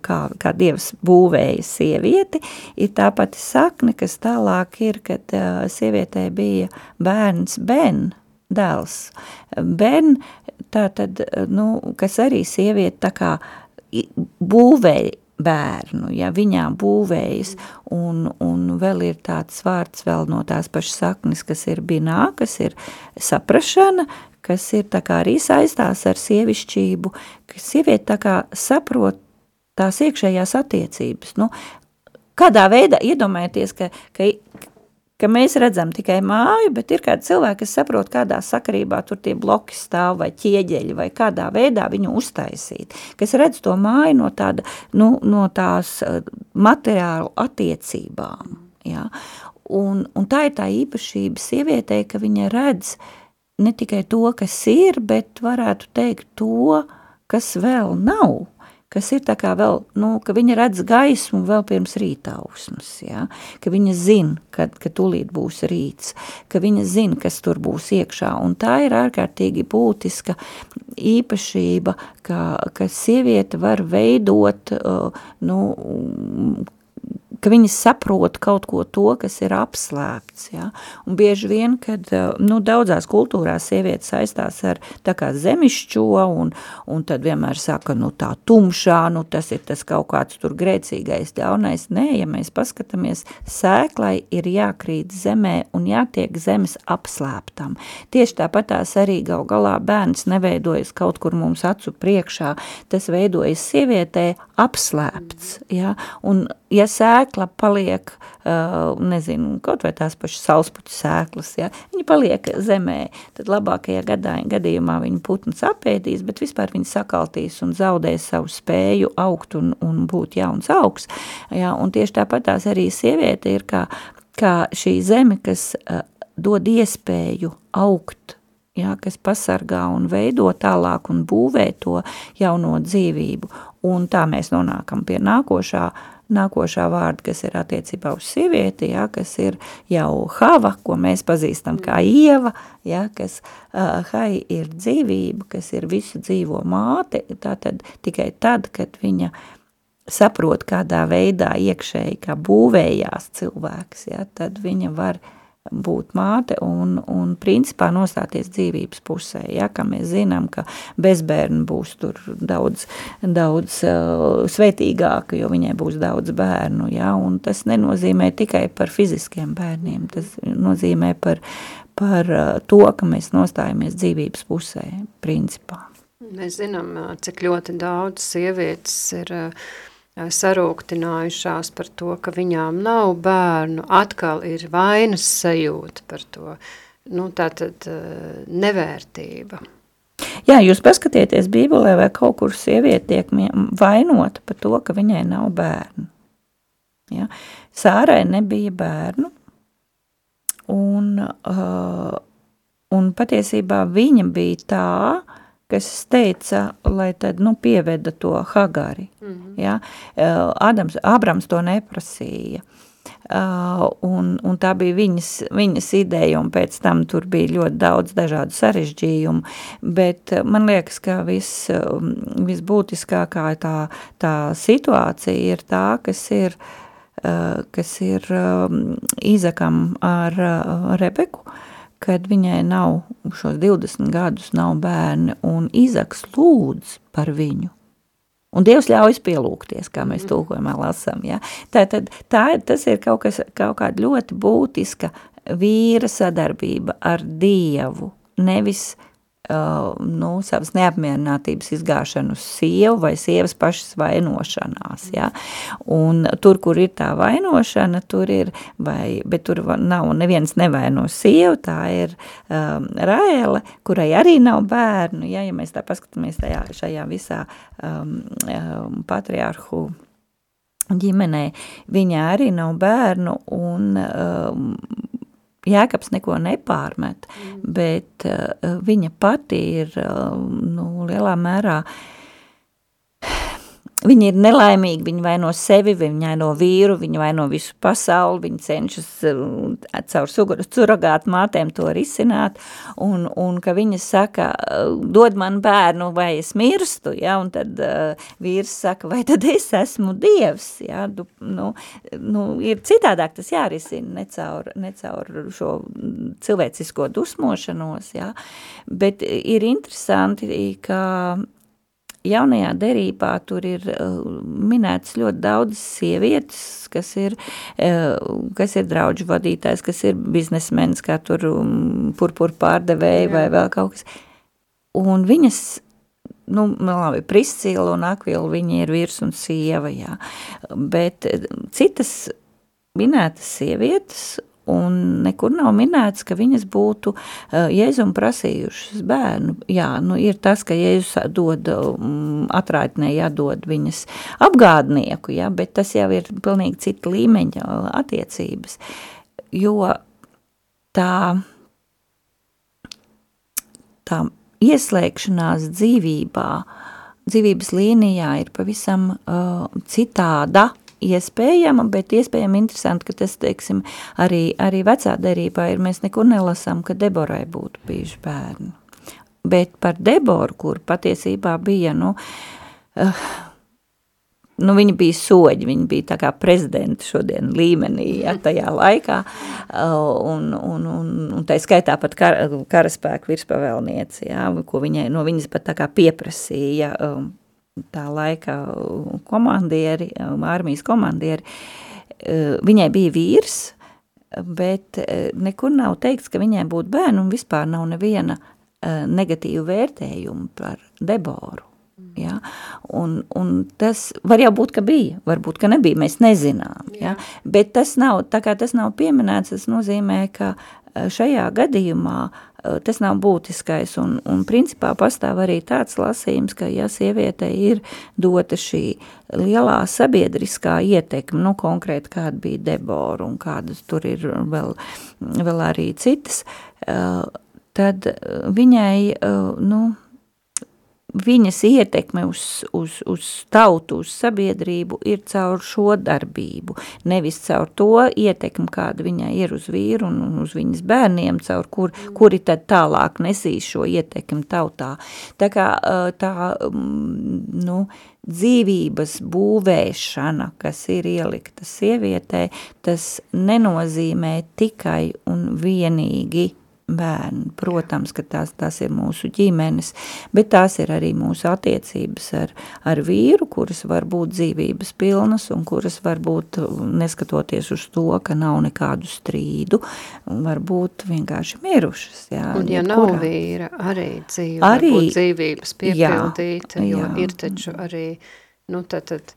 kā, 0.05 0.19
kā 0.41 0.53
dievs 0.57 0.91
būvēja 1.05 1.65
sievieti, 1.67 2.41
ir 2.75 2.93
tā 2.97 3.09
pati 3.15 3.41
sakne, 3.41 3.95
kas 3.97 4.17
tālāk 4.23 4.79
ir, 4.85 5.01
kad 5.05 5.35
sievietē 5.71 6.29
bija 6.33 6.69
bērns 7.03 7.59
Ben, 7.63 8.13
dēls. 8.53 9.11
Ben, 9.57 10.17
tā 10.73 10.87
tad, 10.95 11.21
nu, 11.49 11.77
kas 11.99 12.19
arī 12.23 12.43
sieviete 12.47 13.03
tā 13.07 13.13
kā 13.15 13.35
būvēja 14.41 15.19
bērnu, 15.43 16.11
ja 16.13 16.29
viņā 16.33 16.67
būvējas, 16.79 17.55
un, 17.93 18.27
un 18.43 18.75
vēl 18.81 19.01
ir 19.09 19.17
tāds 19.25 19.63
vārds 19.65 20.05
vēl 20.07 20.29
no 20.31 20.43
tās 20.47 20.69
pašas 20.71 20.99
saknes, 21.01 21.43
kas 21.47 21.65
ir 21.71 21.81
binā, 21.85 22.29
kas 22.37 22.59
ir 22.63 22.77
saprašana, 23.17 24.05
kas 24.43 24.65
ir 24.75 24.85
arī 25.15 25.37
saistās 25.39 26.03
ar 26.09 26.19
sievišķību, 26.19 27.13
ka 27.47 27.59
sieviete 27.59 28.17
saprot 28.53 29.19
tās 29.77 30.01
iekšējās 30.03 30.55
attiecības. 30.59 31.37
Nu, 31.39 31.49
kādā 32.37 32.67
veidā 32.71 32.99
iedomājieties, 33.01 33.73
ka, 33.77 33.89
ka, 34.13 34.27
ka 35.21 35.29
mēs 35.31 35.55
redzam 35.61 35.93
tikai 35.95 36.19
māju, 36.25 36.73
bet 36.75 36.91
ir 36.93 37.03
kādi 37.05 37.25
cilvēki, 37.29 37.61
kas 37.63 37.77
saprot, 37.79 38.11
kādā 38.13 38.41
sakarībā 38.43 39.01
tur 39.07 39.21
tie 39.23 39.33
bloki 39.39 39.77
stāv 39.77 40.19
vai 40.21 40.29
ķieģeļi 40.35 40.97
vai 40.97 41.07
kādā 41.15 41.47
veidā 41.55 41.87
viņu 41.93 42.13
uztaisīt, 42.19 42.93
kas 43.19 43.37
redz 43.39 43.63
to 43.63 43.77
māju 43.79 44.19
no, 44.19 44.29
tāda, 44.35 44.67
nu, 44.99 45.15
no 45.23 45.47
tās 45.55 46.01
eh, 46.05 46.21
materiālu 46.53 47.33
attiecībām. 47.47 48.59
Ja? 48.91 49.07
Un, 49.73 50.03
un 50.19 50.25
tā 50.29 50.49
ir 50.49 50.55
tā 50.57 50.67
īpašība 50.83 51.39
sievietei, 51.39 52.03
ka 52.05 52.19
viņa 52.21 52.49
redz 52.51 52.97
uh, 52.97 53.11
ne 53.61 53.73
tikai 53.73 54.03
to, 54.09 54.25
kas 54.37 54.55
ir, 54.71 54.99
bet 55.01 55.43
varētu 55.43 55.91
teikt 55.93 56.27
to, 56.39 56.83
kas 57.29 57.53
vēl 57.61 57.93
nav, 57.99 58.47
kas 58.93 59.09
ir 59.15 59.23
tā 59.25 59.33
kā 59.39 59.53
vēl, 59.57 59.81
nu, 59.97 60.09
ka 60.25 60.35
viņa 60.37 60.57
redz 60.57 60.83
gaismu 60.85 61.41
vēl 61.47 61.63
pirms 61.69 61.95
rītausmas, 62.01 62.89
ja? 63.05 63.25
ka 63.61 63.73
viņa 63.73 63.95
zina, 63.97 64.37
kad, 64.53 64.75
ka 64.81 64.91
tūlīt 64.93 65.31
būs 65.33 65.63
rīts, 65.69 66.13
ka 66.51 66.61
viņa 66.63 66.85
zina, 66.89 67.17
kas 67.21 67.39
tur 67.45 67.61
būs 67.63 67.89
iekšā, 67.97 68.35
un 68.43 68.53
tā 68.59 68.83
ir 68.85 68.97
ārkārtīgi 68.97 69.65
būtiska 69.69 70.37
īpašība, 70.97 71.97
ka, 72.25 72.39
ka 72.73 72.89
sieviete 72.89 73.61
var 73.61 73.81
veidot, 73.81 74.75
uh, 74.77 75.25
nu, 75.45 75.59
ka 77.43 77.51
viņi 77.51 77.69
saprot 77.71 78.37
kaut 78.43 78.65
ko 78.69 78.83
to, 78.87 79.09
kas 79.19 79.41
ir 79.43 79.53
apslēpts. 79.55 80.47
Ja? 80.53 80.69
Un 81.07 81.17
bieži 81.19 81.49
vien, 81.51 81.75
kad 81.81 82.07
eh, 82.15 82.31
nu, 82.39 82.61
daudzās 82.63 83.07
kultūrās 83.11 83.67
sievietes 83.71 84.13
saistās 84.13 84.61
ar 84.67 84.79
zemišķo, 85.03 86.05
un, 86.39 86.53
un 86.87 87.03
tad 87.07 87.25
vienmēr 87.25 87.59
saka, 87.59 87.95
nu 87.97 88.11
tā 88.15 88.33
tumšā, 88.47 89.01
nu 89.13 89.25
tas 89.27 89.51
ir 89.51 89.63
tas 89.67 89.83
kaut 89.87 90.07
kāds 90.13 90.39
tur 90.39 90.55
grēcīgais, 90.55 91.35
ļaunais. 91.37 91.89
Nē, 91.93 92.07
ja 92.21 92.27
mēs 92.29 92.51
paskatāmies, 92.53 93.25
sēklai 93.49 94.23
ir 94.31 94.47
jākrīt 94.47 95.11
zemē 95.13 95.55
un 95.75 95.87
jātiek 95.89 96.35
zemes 96.39 96.77
apslēptam. 96.87 97.75
Tieši 98.13 98.39
tāpat 98.39 98.71
tās 98.71 98.95
arī 98.99 99.19
gal 99.27 99.43
galā 99.49 99.75
bērns 99.83 100.27
neveidojas 100.31 100.93
kaut 100.95 101.19
kur 101.19 101.35
mums 101.35 101.65
acu 101.67 101.91
priekšā, 101.91 102.55
tas 102.93 103.09
veidojas 103.11 103.63
sievietē 103.73 104.33
apslēpts. 104.61 105.57
Ja? 105.73 105.97
Un 106.23 106.45
ja 106.73 106.87
sēkla 106.89 107.32
paliek, 107.33 108.11
uh, 108.45 108.99
nezinu, 109.01 109.57
kaut 109.65 109.83
vai 109.85 109.93
tās 109.95 110.15
pašas 110.19 110.45
sauspuķu 110.47 110.93
sēklas, 110.93 111.53
ja, 111.59 111.69
viņi 111.93 112.05
paliek 112.07 112.49
zemē, 112.63 112.99
tad 113.37 113.51
labākajā 113.51 114.03
gadā, 114.07 114.35
gadījumā 114.53 114.99
viņa 115.03 115.21
putns 115.25 115.63
apēdīs, 115.67 116.23
bet 116.27 116.43
vispār 116.43 116.73
viņa 116.73 116.89
sakaltīs 116.91 117.61
un 117.65 117.73
zaudēs 117.77 118.29
savu 118.33 118.51
spēju 118.51 119.13
augt 119.21 119.57
un, 119.59 119.73
un 119.83 120.05
būt 120.09 120.37
jauns 120.39 120.69
augs. 120.73 121.09
Ja, 121.53 121.73
un 121.73 121.93
tieši 121.93 122.19
tāpat 122.21 122.47
tās 122.49 122.69
arī 122.69 122.89
sieviete 122.93 123.53
ir 123.57 123.67
kā, 123.69 123.87
kā 124.39 124.55
šī 124.73 124.97
zeme, 125.05 125.39
kas 125.43 125.71
uh, 125.83 126.05
dod 126.37 126.67
iespēju 126.67 127.51
augt, 127.77 128.37
ja, 128.77 128.95
kas 129.01 129.17
pasargā 129.21 129.85
un 129.93 130.07
veido 130.11 130.49
tālāk 130.57 131.09
un 131.13 131.23
būvē 131.29 131.67
to 131.83 132.01
jauno 132.39 132.79
dzīvību. 132.81 133.51
Un 133.83 134.07
tā 134.07 134.23
mēs 134.29 134.53
nonākam 134.53 135.03
pie 135.05 135.19
nākošā 135.19 135.89
nākošā 136.33 136.87
vārda, 136.91 137.27
kas 137.29 137.43
ir 137.47 137.57
attiecībā 137.59 138.13
uz 138.17 138.27
sievieti, 138.33 138.91
ja, 138.93 139.07
kas 139.11 139.35
ir 139.41 139.57
jau 139.91 140.25
hava, 140.39 140.75
ko 140.83 140.97
mēs 140.99 141.25
pazīstam 141.27 141.79
kā 141.83 141.99
ieva, 142.03 142.53
ja, 142.87 143.07
kas 143.15 143.39
uh, 143.41 144.01
hai 144.13 144.41
ir 144.51 144.71
dzīvība, 144.73 145.49
kas 145.55 145.73
ir 145.77 145.87
visu 145.91 146.21
dzīvo 146.23 146.63
māte, 146.67 147.23
tātad 147.43 147.85
tikai 148.05 148.31
tad, 148.39 148.71
kad 148.73 148.97
viņa 149.03 149.31
saprot 150.11 150.65
kādā 150.67 151.05
veidā 151.07 151.53
iekšēji, 151.55 152.19
kā 152.25 152.35
būvējās 152.35 153.31
cilvēks, 153.39 154.09
ja, 154.11 154.27
tad 154.35 154.59
viņa 154.63 154.91
var 154.97 155.21
uh, 155.21 155.39
būt 155.71 156.11
māte 156.17 156.57
un, 156.63 156.97
un 157.07 157.35
principā 157.39 157.87
nostāties 157.95 158.49
dzīvības 158.51 159.03
pusē, 159.07 159.43
ja, 159.47 159.69
ka 159.71 159.85
mēs 159.87 160.09
zinām, 160.11 160.49
ka 160.51 160.65
bezbērni 160.99 161.63
būs 161.69 161.95
tur 162.01 162.19
daudz, 162.39 162.83
daudz 163.23 163.79
uh, 163.87 164.43
svētīgāka, 164.51 165.37
jo 165.39 165.51
viņai 165.53 165.75
būs 165.79 165.99
daudz 166.01 166.35
bērnu, 166.35 166.89
ja, 166.91 167.13
tas 167.45 167.63
nenozīmē 167.69 168.33
tikai 168.35 168.65
par 168.75 168.91
fiziskiem 168.91 169.55
bērniem, 169.55 170.09
tas 170.11 170.35
nozīmē 170.43 171.13
par, 171.23 171.39
par 171.95 172.27
uh, 172.27 172.59
to, 172.67 172.83
ka 172.99 173.07
mēs 173.07 173.31
nostājamies 173.35 173.95
dzīvības 173.95 174.45
pusē, 174.51 174.85
principā. 175.23 175.79
Mēs 176.33 176.59
zinām, 176.59 176.95
cik 177.23 177.43
ļoti 177.43 177.75
daudz 177.79 178.23
sievietes 178.35 178.99
ir 179.15 179.31
uh, 179.31 179.65
sarūktinājušās 180.17 181.71
par 181.73 181.89
to, 181.97 182.15
ka 182.21 182.33
viņām 182.35 182.81
nav 182.85 183.15
bērnu, 183.25 183.85
atkal 183.89 184.43
ir 184.45 184.67
vainas 184.73 185.25
sajūta 185.41 186.05
par 186.07 186.25
to. 186.31 186.57
Nu, 187.11 187.27
tā 187.35 187.49
tad 187.51 187.87
nevērtība. 188.47 189.59
Jā, 190.47 190.59
jūs 190.63 190.79
paskatieties 190.83 191.49
Bībelē, 191.51 191.95
vai 191.99 192.09
kaut 192.13 192.37
kur 192.39 192.53
sieviete 192.55 193.09
tiek 193.09 193.31
vainota 193.79 194.43
par 194.45 194.59
to, 194.61 194.73
ka 194.85 194.95
viņai 194.95 195.23
nav 195.27 195.49
bērnu. 195.57 196.07
Ja? 197.13 197.27
Sārai 197.75 198.21
nebija 198.29 198.71
bērnu, 198.71 199.31
un, 200.71 201.09
uh, 201.19 202.15
un 202.95 203.09
patiesībā 203.17 203.83
viņa 203.91 204.27
bija 204.33 204.67
tā, 204.73 204.89
kas 205.73 205.89
teica, 206.13 206.67
lai 206.85 207.11
tad, 207.17 207.41
nu, 207.41 207.55
pieveda 207.57 208.11
to 208.11 208.35
Hagari. 208.53 209.09
Mm 209.21 209.33
-hmm. 209.33 209.61
ja? 209.61 209.79
Adams, 210.59 210.97
Abrams 211.03 211.47
to 211.47 211.61
neprasīja. 211.61 212.61
Uh, 213.33 213.87
un, 214.01 214.33
un 214.43 214.57
tā 214.59 214.73
bija 214.75 214.93
viņas, 214.95 215.29
viņas 215.55 215.87
ideja, 215.95 216.39
un 216.39 216.51
pēc 216.51 216.75
tam 216.83 217.05
tur 217.07 217.23
bija 217.25 217.53
ļoti 217.55 217.79
daudz 217.79 218.13
dažādu 218.13 218.51
sarežģījumu, 218.51 219.41
bet 219.81 220.33
man 220.43 220.67
liekas, 220.67 220.99
ka 220.99 221.21
vis, 221.23 221.71
visbūtiskākā 222.49 223.45
tā, 223.63 223.87
tā 224.19 224.33
situācija 224.53 225.55
ir 225.55 225.63
tā, 225.63 225.97
kas 226.03 226.31
ir, 226.35 226.57
uh, 227.23 227.63
kas 227.71 228.01
ir 228.01 228.27
um, 228.29 228.97
Izakam 229.23 229.95
ar 230.01 230.33
uh, 230.33 230.95
Rebeku, 230.99 231.47
uh, 231.47 231.72
kad 232.03 232.27
viņai 232.27 232.59
nav 232.67 233.01
šos 233.39 233.55
20 233.61 234.11
gadus, 234.11 234.51
nav 234.57 234.75
bērni, 234.83 235.37
un 235.47 235.69
Izaks 235.71 236.25
lūdz 236.35 236.97
par 237.15 237.31
viņu. 237.33 237.71
Un 238.53 238.65
Dievs 238.67 238.89
ļauj 238.91 239.17
pielūgties, 239.25 239.89
kā 239.89 240.03
mēs 240.05 240.27
tulkojumā 240.29 240.75
lasām. 240.77 241.23
Ja? 241.25 241.39
Tā, 241.73 241.87
tad, 241.89 242.11
tā, 242.29 242.45
tas 242.61 242.85
ir 242.89 242.99
kaut, 243.01 243.23
kas, 243.25 243.39
kaut 243.57 243.79
kāda 243.79 244.03
ļoti 244.03 244.37
būtiska 244.37 245.09
vīra 245.57 246.09
sadarbība 246.11 246.99
ar 247.01 247.23
Dievu, 247.23 248.11
nevis 248.37 248.93
nu, 249.51 250.29
savas 250.39 250.69
neapmierinātības 250.71 251.73
izgāšanu 251.75 252.37
uz 252.37 252.43
sievu 252.43 252.95
vai 253.01 253.13
sievas 253.19 253.51
pašas 253.59 253.97
vainošanās. 253.99 255.09
Ja? 255.11 255.31
Un 255.91 256.23
tur, 256.39 256.61
kur 256.63 256.79
ir 256.79 256.93
tā 256.95 257.09
vainošana, 257.19 257.99
tur 258.07 258.31
ir, 258.31 258.53
vai, 258.79 259.19
bet 259.27 259.43
tur 259.49 259.59
nav, 259.81 260.07
neviens 260.15 260.55
nevaino 260.55 261.09
sievu, 261.11 261.57
tā 261.59 261.77
ir 261.91 262.15
um, 262.47 262.87
Raēle, 262.95 263.65
kurai 263.83 264.13
arī 264.15 264.37
nav 264.39 264.63
bērnu, 264.71 265.27
ja, 265.27 265.43
ja 265.43 265.55
mēs 265.55 265.75
tā 265.75 265.83
paskatāmies 265.83 266.39
tajā, 266.39 266.63
šajā 266.79 267.03
visā 267.11 267.43
um, 267.83 268.21
um, 268.47 269.03
patriārhu 269.07 269.89
ģimenē, 270.87 271.49
viņa 271.91 272.27
arī 272.31 272.51
nav 272.55 272.77
bērnu 272.79 273.37
un 273.59 273.91
um, 273.99 274.71
Jēkabs 275.69 276.11
neko 276.11 276.37
nepārmet, 276.43 277.27
mm. 277.29 277.59
bet 277.75 278.25
uh, 278.27 278.79
viņa 278.83 279.11
pati 279.19 279.61
ir 279.83 279.93
uh, 280.01 280.33
nu, 280.35 281.07
lielā 281.07 281.37
mērā 281.39 281.77
Viņi 284.03 284.27
ir 284.33 284.39
nelaimīgi, 284.43 285.03
viņi 285.07 285.21
vaino 285.23 285.49
sevi, 285.55 285.93
viņi 285.95 286.27
vaino 286.27 286.49
vīru, 286.59 286.97
viņi 286.99 287.19
vaino 287.21 287.45
visu 287.51 287.71
pasauli, 287.83 288.41
viņi 288.43 288.59
cenšas 288.65 289.07
uh, 289.29 290.01
caur 290.11 290.27
suragāt 290.27 291.27
mātēm 291.31 291.71
to 291.75 291.87
risināt, 291.95 292.59
un, 292.99 293.29
un 293.39 293.61
ka 293.63 293.75
viņas 293.77 294.09
saka, 294.15 294.49
uh, 294.51 294.97
dod 295.15 295.39
man 295.39 295.61
bērnu, 295.63 296.09
vai 296.17 296.33
es 296.41 296.51
mirstu, 296.59 297.15
ja, 297.15 297.37
un 297.39 297.53
tad 297.55 297.79
uh, 297.79 298.27
vīrs 298.43 298.75
saka, 298.83 299.07
vai 299.13 299.21
tad 299.27 299.47
es 299.47 299.69
esmu 299.79 300.17
dievs, 300.19 300.67
ja, 300.83 301.07
du, 301.07 301.27
nu, 301.39 301.71
nu, 302.19 302.45
ir 302.59 302.83
citādāk 302.83 303.39
tas 303.39 303.55
jārisina, 303.55 304.19
ne 304.19 304.27
caur, 304.35 304.67
ne 304.75 304.91
caur 304.99 305.31
šo 305.55 305.73
cilvēcisko 306.43 307.07
dusmošanos, 307.15 308.11
ja, 308.19 308.33
bet 308.91 309.23
ir 309.23 309.63
interesanti, 309.63 310.51
ka 310.83 311.03
jaunajā 312.27 312.71
derībā 312.79 313.31
tur 313.47 313.65
ir 313.67 313.85
uh, 313.91 314.19
minēts 314.43 315.17
ļoti 315.19 315.41
daudz 315.43 315.79
sievietes, 315.79 316.61
kas 316.93 317.13
ir, 317.19 317.35
uh, 317.77 318.15
kas 318.57 318.77
ir 318.79 318.87
draudžu 318.89 319.27
vadītājs, 319.29 319.83
kas 319.85 320.03
ir 320.07 320.15
biznesmenis, 320.15 321.03
kā 321.05 321.19
tur 321.23 321.43
um, 321.51 322.13
purpur 322.19 322.55
pārdevēji 322.59 323.31
vai 323.33 323.47
vēl 323.53 323.71
kaut 323.73 323.97
kas. 323.97 324.07
Un 324.97 325.25
viņas, 325.27 325.59
nu, 326.53 326.67
labi, 326.79 327.23
Priscila 327.27 327.95
un 327.95 328.05
Akvila, 328.07 328.45
viņi 328.51 328.83
ir 328.85 328.93
virs 328.93 329.19
un 329.25 329.33
sieva, 329.35 329.91
jā. 329.91 330.17
Bet 330.71 331.27
uh, 331.29 331.47
citas 331.75 332.31
minētas 332.99 333.55
sievietes 333.59 334.25
un 334.69 334.97
nekur 335.25 335.51
nav 335.51 335.73
minēts, 335.75 336.23
ka 336.27 336.37
viņas 336.39 336.65
būtu 336.71 337.13
uh, 337.13 337.67
Jēzum 337.73 338.13
prasījušas 338.15 339.03
bērnu. 339.07 339.57
Jā, 339.71 339.89
nu 340.03 340.17
ir 340.19 340.39
tas, 340.43 340.63
ka 340.67 340.77
Jēzus 340.77 341.27
dod 341.35 341.67
um, 341.73 342.45
atrādnē, 342.53 343.11
jādod 343.17 343.67
viņas 343.69 344.05
apgādnieku, 344.43 345.35
jā, 345.35 345.49
bet 345.53 345.75
tas 345.79 345.93
jau 345.97 346.07
ir 346.15 346.29
pilnīgi 346.43 346.79
cita 346.87 347.11
līmeņa 347.11 347.67
attiecības, 348.03 348.77
jo 349.57 349.75
tā, 350.95 351.17
tā 354.07 354.21
ieslēgšanās 354.63 355.67
dzīvībā, 355.73 356.47
dzīvības 357.27 357.73
līnijā 357.75 358.31
ir 358.43 358.53
pavisam 358.55 359.11
uh, 359.15 359.67
citāda, 359.89 360.69
iespējama, 361.09 361.85
bet 361.91 362.15
iespējami 362.15 362.63
interesanti, 362.63 363.09
ka 363.09 363.17
tas, 363.23 363.35
teiksim, 363.41 363.83
arī, 364.21 364.45
arī 364.61 364.83
vecā 364.87 365.17
derībā 365.21 365.69
ir, 365.73 365.83
mēs 365.83 366.03
nekur 366.05 366.27
nelasām, 366.29 366.83
ka 366.85 366.97
Deborai 366.97 367.43
būtu 367.49 367.83
bijuši 367.89 368.19
bērni. 368.23 368.73
Bet 369.43 369.75
par 369.83 369.97
Deboru, 369.99 370.55
kur 370.55 370.79
patiesībā 370.79 371.57
bija, 371.59 371.91
nu, 371.97 372.13
uh, 372.15 373.25
nu, 374.63 374.75
viņa 374.77 374.95
bija 374.99 375.17
soģi, 375.17 375.67
viņa 375.67 375.87
bija 375.91 376.07
tā 376.13 376.17
kā 376.21 376.31
prezidenta 376.37 377.05
šodien 377.05 377.51
līmenī, 377.57 378.07
ja, 378.23 378.37
tajā 378.39 378.71
laikā, 378.71 379.19
uh, 379.25 379.99
un, 380.31 380.49
un, 380.55 380.87
un, 380.87 381.13
un 381.39 381.45
tā 381.49 381.59
skaitā 381.61 381.97
pat 381.99 382.15
kar, 382.19 382.39
karaspēku 382.71 383.33
virspavēlnieci, 383.33 384.29
ja, 384.29 384.47
ko 384.67 384.83
viņai, 384.83 385.09
no 385.13 385.25
viņas 385.27 385.49
pat 385.51 385.67
tā 385.71 385.77
kā 385.77 385.89
pieprasīja, 385.91 386.93
um, 387.03 387.31
tā 387.93 388.05
laika 388.13 388.57
komandieri, 389.29 390.11
armijas 390.19 390.83
komandieri, 390.85 391.43
eh, 392.19 392.57
viņai 392.61 392.89
bija 392.93 393.13
vīrs, 393.13 393.59
bet 394.43 394.99
eh, 395.01 395.29
nekur 395.33 395.73
nav 395.73 395.99
teikts, 396.03 396.29
ka 396.29 396.41
viņai 396.41 396.65
būtu 396.69 396.93
bērni 396.93 397.23
un 397.23 397.29
vispār 397.33 397.69
nav 397.69 397.87
neviena 397.93 398.39
negatīva 398.83 399.61
vērtējuma 399.63 400.49
par 400.59 400.75
Deboru. 400.99 401.63
Ja? 402.19 402.41
Un, 402.91 403.21
un 403.31 403.53
tas 403.79 404.09
var 404.27 404.41
jau 404.43 404.49
būt, 404.51 404.73
ka 404.75 404.81
bija, 404.83 405.21
varbūt, 405.23 405.61
ka 405.61 405.69
nebija, 405.71 405.95
mēs 406.01 406.17
nezinām. 406.19 406.89
Ja? 406.99 407.13
Bet 407.47 407.71
tas 407.77 407.93
nav, 407.95 408.25
tā 408.27 408.41
kā 408.43 408.57
tas 408.59 408.75
nav 408.75 408.91
pieminēts, 408.99 409.53
tas 409.55 409.69
nozīmē, 409.71 410.25
ka 410.35 410.51
šajā 410.91 411.45
gadījumā 411.55 412.17
Eh, 412.27 412.52
tas 412.63 412.99
nav 413.03 413.17
būtiskais, 413.23 413.97
un, 414.01 414.17
un 414.29 414.43
principā 414.47 414.93
pastāv 414.99 415.41
arī 415.43 415.59
tāds 415.65 415.97
lasījums, 415.99 416.55
ka, 416.57 416.69
ja 416.71 416.87
sievietei 416.91 417.51
ir 417.73 417.81
dota 418.15 418.57
šī 418.59 418.83
lielā 419.35 419.81
sabiedriskā 419.89 420.77
ietekme, 420.85 421.41
nu, 421.43 421.55
konkrēti 421.59 422.13
kāda 422.13 422.39
bija 422.43 422.61
Debora 422.71 423.25
un 423.27 423.37
kādas 423.41 423.83
tur 423.87 424.05
ir 424.07 424.23
vēl, 424.53 424.75
vēl 425.19 425.65
arī 425.65 425.89
citas, 425.99 426.43
eh, 426.87 427.23
tad 427.73 428.07
viņai, 428.53 428.97
eh, 429.11 429.41
nu, 429.59 429.83
viņas 431.13 431.59
ietekme 431.67 432.25
uz, 432.25 432.63
uz, 432.73 432.99
uz 433.09 433.27
tautu, 433.53 434.01
uz 434.03 434.11
sabiedrību 434.13 434.99
ir 435.09 435.21
caur 435.29 435.61
šo 435.63 435.95
darbību, 436.01 436.77
nevis 437.09 437.39
caur 437.45 437.69
to 437.77 438.07
ietekmi, 438.09 438.67
kāda 438.73 439.05
viņai 439.05 439.33
ir 439.43 439.53
uz 439.55 439.69
vīru 439.73 440.09
un 440.09 440.39
uz 440.43 440.55
viņas 440.57 440.81
bērniem, 440.89 441.41
caur 441.45 441.69
kur, 441.69 441.93
kuri 442.17 442.41
tad 442.45 442.65
tālāk 442.71 443.21
nesīs 443.23 443.67
šo 443.75 443.85
ietekmi 443.89 444.43
tautā. 444.49 444.95
Tā 445.37 445.51
kā 445.53 445.67
tā, 446.19 446.33
nu, 446.73 447.83
dzīvības 448.23 449.17
būvēšana, 449.33 450.53
kas 450.61 450.85
ir 450.93 451.07
ielikta 451.11 451.67
sievietē, 451.67 452.47
tas 452.85 453.17
nenozīmē 453.35 454.35
tikai 454.59 455.11
un 455.29 455.49
vienīgi 455.59 456.51
bērni. 456.87 457.51
Protams, 457.59 458.11
ka 458.15 458.23
tās, 458.27 458.51
tās 458.59 458.79
ir 458.83 458.91
mūsu 458.93 459.29
ģimenes, 459.33 459.93
bet 460.35 460.49
tās 460.53 460.77
ir 460.83 460.91
arī 460.93 461.13
mūsu 461.17 461.47
attiecības 461.51 462.27
ar, 462.41 462.53
ar 462.89 463.01
vīru, 463.05 463.47
kuras 463.51 463.83
var 463.89 464.07
būt 464.09 464.33
dzīvības 464.35 464.93
pilnas 464.99 465.49
un 465.55 465.63
kuras 465.67 465.99
var 466.03 466.21
būt, 466.23 466.59
neskatoties 466.99 467.71
uz 467.75 467.87
to, 467.93 468.07
ka 468.23 468.35
nav 468.37 468.59
nekādu 468.65 469.09
strīdu, 469.09 469.79
var 470.25 470.59
būt 470.63 471.07
vienkārši 471.09 471.63
mirušas. 471.63 472.27
Jā, 472.33 472.51
un 472.59 472.69
ja 472.71 472.81
jebkurā. 472.81 472.99
nav 473.07 473.23
vīra, 473.23 473.71
arī 473.93 474.09
dzīve 474.27 474.69
arī, 474.73 474.93
dzīvības 475.09 475.75
piepildīta, 475.79 476.83
jā, 476.83 476.87
jo 476.91 477.03
jā. 477.03 477.11
ir 477.23 477.35
taču 477.45 477.75
arī, 477.79 478.07
nu 478.73 478.83
tad, 478.89 479.11
tad 479.13 479.35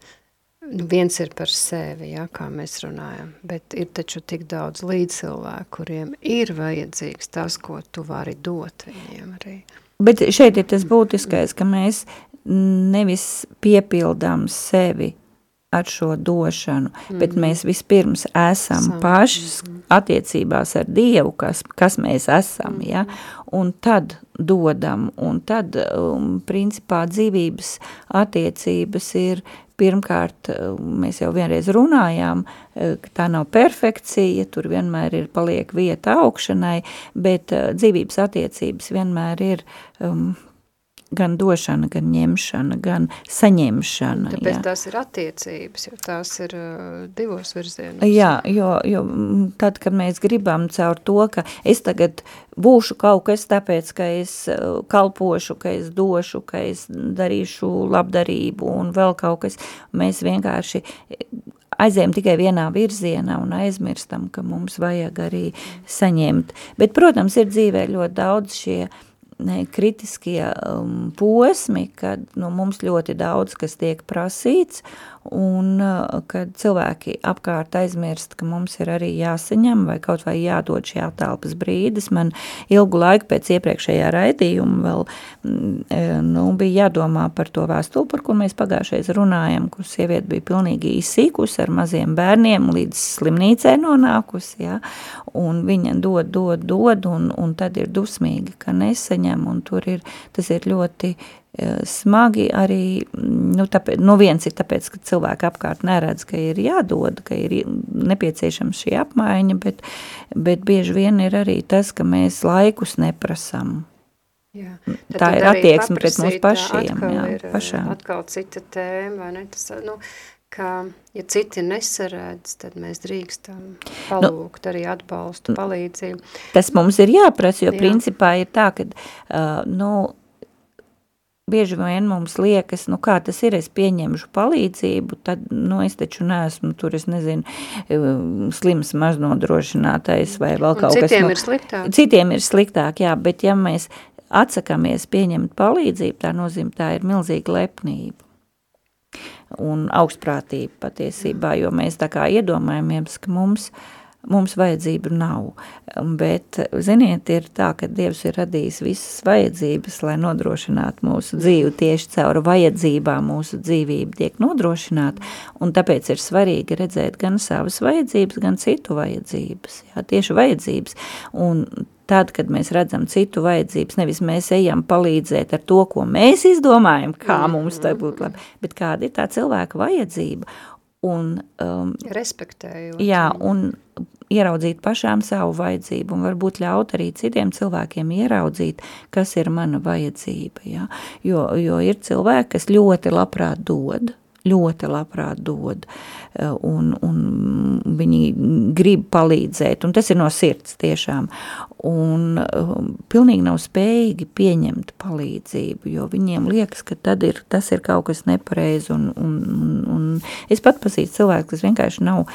Nu, 0.72 0.86
viens 0.90 1.20
ir 1.22 1.30
par 1.36 1.50
sevi, 1.52 2.10
ja, 2.14 2.26
kā 2.32 2.48
mēs 2.50 2.80
runājam, 2.82 3.32
bet 3.46 3.74
ir 3.78 3.90
taču 3.94 4.20
tik 4.20 4.46
daudz 4.50 4.82
līdzcilvēku, 4.86 5.70
kuriem 5.78 6.14
ir 6.20 6.50
vajadzīgs 6.56 7.30
tas, 7.34 7.58
ko 7.62 7.78
tu 7.90 8.02
vari 8.06 8.34
dot 8.34 8.86
viņiem 8.88 9.36
arī. 9.38 9.56
Bet 10.02 10.24
šeit 10.34 10.58
ir 10.60 10.66
tas 10.68 10.84
būtiskais, 10.88 11.54
ka 11.56 11.64
mēs 11.68 12.04
nevis 12.46 13.46
piepildām 13.64 14.46
sevi 14.52 15.14
ar 15.76 15.84
šo 15.90 16.16
došanu, 16.16 16.88
mm 16.88 16.94
-hmm. 17.08 17.18
bet 17.18 17.34
mēs 17.34 17.64
vispirms 17.66 18.26
esam 18.34 18.82
Sam. 18.82 19.00
pašas 19.00 19.62
mm 19.62 19.72
-hmm. 19.72 19.80
attiecībās 19.88 20.76
ar 20.76 20.84
Dievu, 20.88 21.32
kas, 21.32 21.62
kas 21.62 21.98
mēs 21.98 22.38
esam, 22.38 22.72
mm 22.72 22.80
-hmm. 22.80 22.90
ja, 22.90 23.04
un 23.52 23.72
tad 23.80 24.16
dodam, 24.38 25.10
un 25.16 25.40
tad, 25.40 25.76
um, 25.96 26.42
principā, 26.46 27.06
dzīvības 27.06 27.78
attiecības 28.08 29.14
ir 29.14 29.42
Pirmkārt, 29.76 30.48
eh, 30.48 30.70
mēs 30.80 31.20
jau 31.20 31.32
vienreiz 31.36 31.68
runājām, 31.68 32.44
eh, 32.74 32.96
ka 33.00 33.10
tā 33.12 33.28
nav 33.28 33.44
perfekcija, 33.52 34.46
tur 34.50 34.70
vienmēr 34.72 35.14
ir 35.14 35.28
paliek 35.28 35.72
vieta 35.76 36.16
augšanai, 36.22 36.82
bet 37.14 37.52
eh, 37.52 37.74
dzīvības 37.76 38.18
attiecības 38.24 38.88
vienmēr 38.96 39.42
ir 39.44 39.64
um, 40.00 40.36
gan 41.14 41.36
došana, 41.38 41.88
gan 41.92 42.08
ņemšana, 42.10 42.78
gan 42.82 43.08
saņemšana. 43.30 44.32
Tāpēc 44.34 44.56
jā. 44.56 44.62
tās 44.64 44.86
ir 44.88 44.98
attiecības, 44.98 45.86
jo 45.86 46.00
tās 46.02 46.32
ir 46.42 46.56
uh, 46.58 47.04
divos 47.16 47.54
virzienos. 47.56 48.02
Jā, 48.10 48.32
jo, 48.50 48.72
jo 48.86 49.04
tad, 49.60 49.78
kad 49.82 49.94
mēs 49.96 50.18
gribam 50.22 50.68
caur 50.72 50.98
to, 50.98 51.18
ka 51.32 51.46
es 51.64 51.84
tagad 51.86 52.24
būšu 52.58 52.96
kaut 52.98 53.26
kas 53.28 53.46
tāpēc, 53.50 53.92
ka 53.96 54.08
es 54.18 54.34
kalpošu, 54.90 55.58
ka 55.60 55.76
es 55.76 55.92
došu, 55.94 56.42
ka 56.46 56.64
es 56.66 56.86
darīšu 56.90 57.70
labdarību 57.92 58.72
un 58.80 58.94
vēl 58.96 59.14
kaut 59.18 59.44
kas, 59.46 59.60
mēs 59.96 60.24
vienkārši 60.26 60.82
aizējam 61.82 62.14
tikai 62.16 62.36
vienā 62.40 62.68
virzienā 62.74 63.38
un 63.42 63.52
aizmirstam, 63.56 64.30
ka 64.32 64.44
mums 64.46 64.78
vajag 64.82 65.20
arī 65.26 65.44
saņemt. 65.90 66.54
Bet, 66.80 66.94
protams, 66.96 67.36
ir 67.40 67.50
dzīvē 67.50 67.86
ļoti 67.92 68.16
daudz 68.16 68.56
šie 68.56 68.80
uh, 69.38 69.66
kritiskie 69.72 70.40
um, 70.64 71.12
posmi, 71.16 71.86
kad 71.94 72.22
nu, 72.40 72.48
mums 72.50 72.80
ļoti 72.84 73.16
daudz 73.18 73.56
kas 73.58 73.76
tiek 73.76 74.00
prasīts, 74.08 74.80
un 75.34 75.80
uh, 75.82 76.22
kad 76.30 76.52
cilvēki 76.58 77.18
apkārt 77.26 77.76
aizmirst, 77.78 78.36
ka 78.38 78.46
mums 78.48 78.76
ir 78.80 78.90
arī 78.96 79.12
jāsaņem 79.16 79.86
vai 79.88 79.98
kaut 80.02 80.24
vai 80.26 80.36
jādod 80.40 80.86
šī 80.86 81.04
telpas 81.18 81.54
brīdis. 81.58 82.10
Man 82.14 82.32
ilgu 82.72 83.00
laiku 83.00 83.28
pēc 83.30 83.50
iepriekšējā 83.56 84.10
raidījuma 84.14 84.82
vēl 84.86 85.04
mm, 85.06 85.72
e, 85.92 86.00
nu, 86.26 86.46
bija 86.58 86.86
jādomā 86.86 87.28
par 87.36 87.50
to 87.52 87.66
vēstuli, 87.68 88.08
par 88.10 88.22
kur 88.26 88.38
mēs 88.38 88.56
pagājušais 88.58 89.10
runājam, 89.16 89.68
kur 89.72 89.86
sieviete 89.88 90.28
bija 90.30 90.46
pilnīgi 90.52 90.96
izsīkusi 91.00 91.62
ar 91.64 91.72
maziem 91.80 92.16
bērniem 92.18 92.70
līdz 92.76 93.04
slimnīcē 93.16 93.76
nonākusi, 93.82 94.58
ja? 94.66 94.80
un 95.36 95.64
viņa 95.68 95.96
dod, 96.02 96.30
dod, 96.32 96.64
dod, 96.66 97.08
un, 97.10 97.30
un 97.36 97.56
tad 97.58 97.76
ir 97.80 97.90
dusmīgi, 97.92 98.56
ka 98.62 98.74
nesaņem 98.76 99.46
un 99.50 99.62
tur 99.66 99.86
ir, 99.90 100.04
tas 100.36 100.50
ir 100.54 100.68
ļoti 100.68 101.14
smagi 101.88 102.46
arī, 102.52 103.06
nu, 103.16 103.64
tāpēc, 103.70 104.00
nu 104.02 104.16
viens 104.20 104.44
ir 104.48 104.54
tāpēc, 104.56 104.90
ka 104.92 105.00
cilvēki 105.10 105.48
apkārt 105.48 105.84
neredz, 105.86 106.26
ka 106.28 106.36
ir 106.40 106.60
jādod, 106.60 107.22
ka 107.24 107.36
ir 107.38 107.62
nepieciešams 107.66 108.84
šī 108.84 108.96
apmaiņa, 109.00 109.58
bet, 109.64 109.82
bet 110.36 110.64
bieži 110.68 110.96
vien 110.96 111.20
ir 111.24 111.36
arī 111.38 111.62
tas, 111.64 111.94
ka 111.96 112.04
mēs 112.04 112.42
laikus 112.46 112.98
neprasam. 113.00 113.84
Jā. 114.56 114.76
Tad 115.12 115.18
tā 115.20 115.32
ir 115.36 115.44
attieksme 115.50 115.98
pret 116.00 116.16
mums 116.22 116.38
pašiem. 116.44 117.02
Jā, 117.12 117.26
ir, 117.34 117.44
pašām. 117.52 117.90
Atkal 117.92 118.24
cita 118.32 118.62
tēma, 118.72 119.26
vai 119.26 119.32
ne? 119.34 119.42
Tas, 119.52 119.68
nu, 119.84 119.98
ka, 120.52 120.70
ja 121.16 121.24
citi 121.28 121.64
nesaredz, 121.64 122.56
tad 122.62 122.76
mēs 122.80 123.02
drīkstam 123.04 123.58
nu, 123.74 123.96
palūgt 124.08 124.64
nu, 124.64 124.72
arī 124.72 124.84
atbalstu, 124.92 125.56
palīdzību. 125.58 126.22
Tas 126.54 126.72
mums 126.76 127.00
ir 127.04 127.12
jāprasa, 127.12 127.66
jo 127.66 127.74
Jā. 127.74 127.80
principā 127.80 128.36
ir 128.40 128.48
tā, 128.52 128.70
ka, 128.76 128.88
uh, 128.88 129.60
nu, 129.68 129.90
bieži 131.50 131.76
vien 131.78 132.08
mums 132.10 132.32
liekas, 132.42 132.88
nu 132.90 132.96
kā 132.98 133.20
tas 133.22 133.36
ir, 133.46 133.54
es 133.54 133.68
pieņemšu 133.70 134.32
palīdzību, 134.34 135.18
tad, 135.22 135.44
nu, 135.54 135.76
es 135.84 135.94
taču 135.94 136.24
neesmu 136.26 136.72
tur, 136.74 136.96
es 136.98 137.04
nezinu, 137.06 137.46
slims 138.50 138.90
maznodrošinātais 138.98 140.34
vai 140.42 140.56
vēl 140.58 140.74
kaut 140.80 140.98
kas. 140.98 141.06
Citiem 141.12 141.28
nu, 141.28 141.30
ir 141.30 141.38
sliktāk. 141.38 141.92
Citiem 141.94 142.34
ir 142.34 142.42
sliktāk, 142.42 143.04
jā, 143.04 143.12
bet 143.14 143.46
ja 143.46 143.54
mēs 143.54 143.86
atsakāmies 144.26 145.06
pieņemt 145.06 145.54
palīdzību, 145.54 146.18
tā 146.26 146.34
nozīmē, 146.34 146.74
tā 146.74 146.90
ir 146.96 147.06
milzīga 147.06 147.54
lepnība 147.60 149.22
un 149.62 149.86
augstprātība 149.94 150.88
patiesībā, 150.88 151.54
jo 151.62 151.70
mēs 151.70 152.02
tā 152.02 152.10
kā 152.10 152.26
iedomājamies, 152.26 153.20
ka 153.22 153.30
mums, 153.30 153.70
mums 154.30 154.56
vajadzību 154.58 155.12
nav. 155.16 155.48
Bet, 156.20 156.58
ziniet, 156.84 157.30
ir 157.32 157.48
tā, 157.56 157.70
ka 157.78 157.88
Dievs 157.90 158.24
ir 158.26 158.36
radījis 158.40 158.82
visas 158.84 159.24
vajadzības, 159.26 159.98
lai 160.06 160.16
nodrošinātu 160.20 161.06
mūsu 161.06 161.40
dzīvi 161.40 161.72
tieši 161.80 162.12
caur 162.16 162.42
vajadzībām 162.46 163.30
mūsu 163.32 163.60
dzīvība 163.62 164.20
tiek 164.20 164.40
nodrošināta, 164.42 165.24
un 165.62 165.74
tāpēc 165.76 166.12
ir 166.12 166.22
svarīgi 166.22 166.78
redzēt 166.82 167.18
gan 167.20 167.40
savas 167.42 167.80
vajadzības, 167.84 168.40
gan 168.42 168.58
citu 168.60 168.98
vajadzības, 168.98 169.82
jā, 169.92 170.06
tieši 170.14 170.40
vajadzības, 170.40 170.98
un 171.46 171.64
tad, 172.10 172.30
kad 172.34 172.50
mēs 172.52 172.70
redzam 172.74 173.06
citu 173.10 173.42
vajadzības, 173.46 173.98
nevis 174.00 174.22
mēs 174.24 174.52
ejam 174.54 174.84
palīdzēt 174.86 175.56
ar 175.56 175.64
to, 175.66 175.82
ko 175.90 176.06
mēs 176.08 176.46
izdomājam, 176.48 177.14
kā 177.18 177.40
mm. 177.42 177.56
mums 177.56 177.80
tā 177.82 177.96
būtu 177.98 178.26
labi, 178.26 178.46
bet 178.62 178.76
kāda 178.78 179.08
ir 179.08 179.14
tā 179.16 179.26
cilvēka 179.32 179.80
vajadzība. 179.80 180.48
Un, 181.06 181.34
um, 181.62 181.92
Respektējot. 182.14 183.02
Jā, 183.04 183.28
un 183.44 183.68
ieraudzīt 184.32 184.82
pašām 184.84 185.22
savu 185.24 185.54
vajadzību 185.60 186.16
un 186.16 186.26
varbūt 186.26 186.60
ļaut 186.62 186.96
arī 186.98 187.10
citiem 187.16 187.52
cilvēkiem 187.54 188.12
ieraudzīt, 188.18 188.82
kas 189.14 189.36
ir 189.38 189.50
mana 189.54 189.80
vajadzība. 189.82 190.66
Ja? 190.66 190.86
Jo, 191.26 191.48
jo 191.60 191.80
ir 191.84 192.00
cilvēki, 192.02 192.56
kas 192.56 192.70
ļoti 192.72 193.14
labprāt 193.14 193.62
dod, 193.66 194.14
ļoti 194.46 194.90
labprāt 194.90 195.40
dod, 195.42 195.86
eh, 196.34 196.50
un, 196.50 196.92
un 197.02 197.16
viņi 197.98 198.20
grib 198.76 199.06
palīdzēt, 199.14 199.86
un 199.86 199.94
tas 199.96 200.10
ir 200.12 200.20
no 200.20 200.28
sirds 200.32 200.76
tiešām, 200.80 201.28
un 201.86 202.40
um, 202.40 202.92
pilnīgi 203.12 203.44
nav 203.46 203.58
spējīgi 203.62 204.26
pieņemt 204.38 204.94
palīdzību, 205.02 205.90
jo 205.92 206.06
viņiem 206.12 206.48
liekas, 206.50 206.82
ka 206.86 206.96
tad 206.98 207.26
ir, 207.26 207.42
tas 207.52 207.70
ir 207.74 207.82
kaut 207.84 208.08
kas 208.10 208.24
nepareizi, 208.26 208.90
un, 208.94 209.10
un, 209.14 209.36
un, 209.54 209.74
un 209.96 210.06
es 210.52 210.62
pat 210.64 210.80
pazīstu 210.82 211.22
cilvēku, 211.22 211.52
kas 211.54 211.66
vienkārši 211.66 212.06
nav 212.06 212.26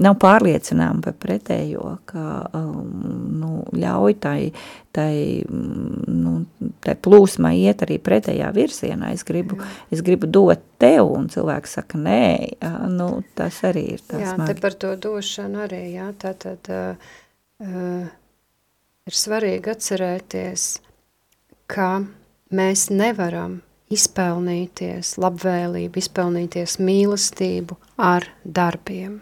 nav 0.00 0.16
pārliecināma 0.20 1.02
par 1.04 1.16
pretējo, 1.20 1.94
ka 2.08 2.24
um, 2.56 2.90
nu, 3.40 3.50
ļauj 3.76 4.16
tai, 4.22 4.50
tai, 4.96 5.14
mm, 5.44 6.04
nu, 6.20 6.34
tai 6.84 6.96
plūsmai 6.96 7.54
iet 7.60 7.84
arī 7.86 8.00
pretējā 8.02 8.50
virzienā. 8.56 9.12
Es 9.16 9.24
gribu, 9.28 9.60
es 9.92 10.04
gribu 10.06 10.30
dot 10.30 10.62
tev, 10.80 11.10
un 11.16 11.28
cilvēks 11.32 11.76
saka, 11.80 12.00
nē, 12.00 12.26
jā, 12.56 12.74
nu, 12.92 13.10
tas 13.38 13.60
arī 13.68 13.86
ir 13.96 14.04
tas. 14.04 14.22
Jā, 14.22 14.36
smagi. 14.36 14.54
te 14.54 14.64
par 14.64 14.78
to 14.80 14.94
došanu 15.08 15.64
arī, 15.66 15.82
jā, 15.96 16.10
tā 16.20 16.34
tad 16.40 16.70
uh, 16.72 18.06
ir 19.10 19.18
svarīgi 19.24 19.74
atcerēties, 19.74 20.70
ka 21.70 21.90
mēs 22.56 22.88
nevaram 22.90 23.60
izpelnīties 23.90 25.16
labvēlību, 25.20 25.98
izpelnīties 25.98 26.78
mīlestību 26.82 27.76
ar 28.00 28.28
darbiem. 28.44 29.18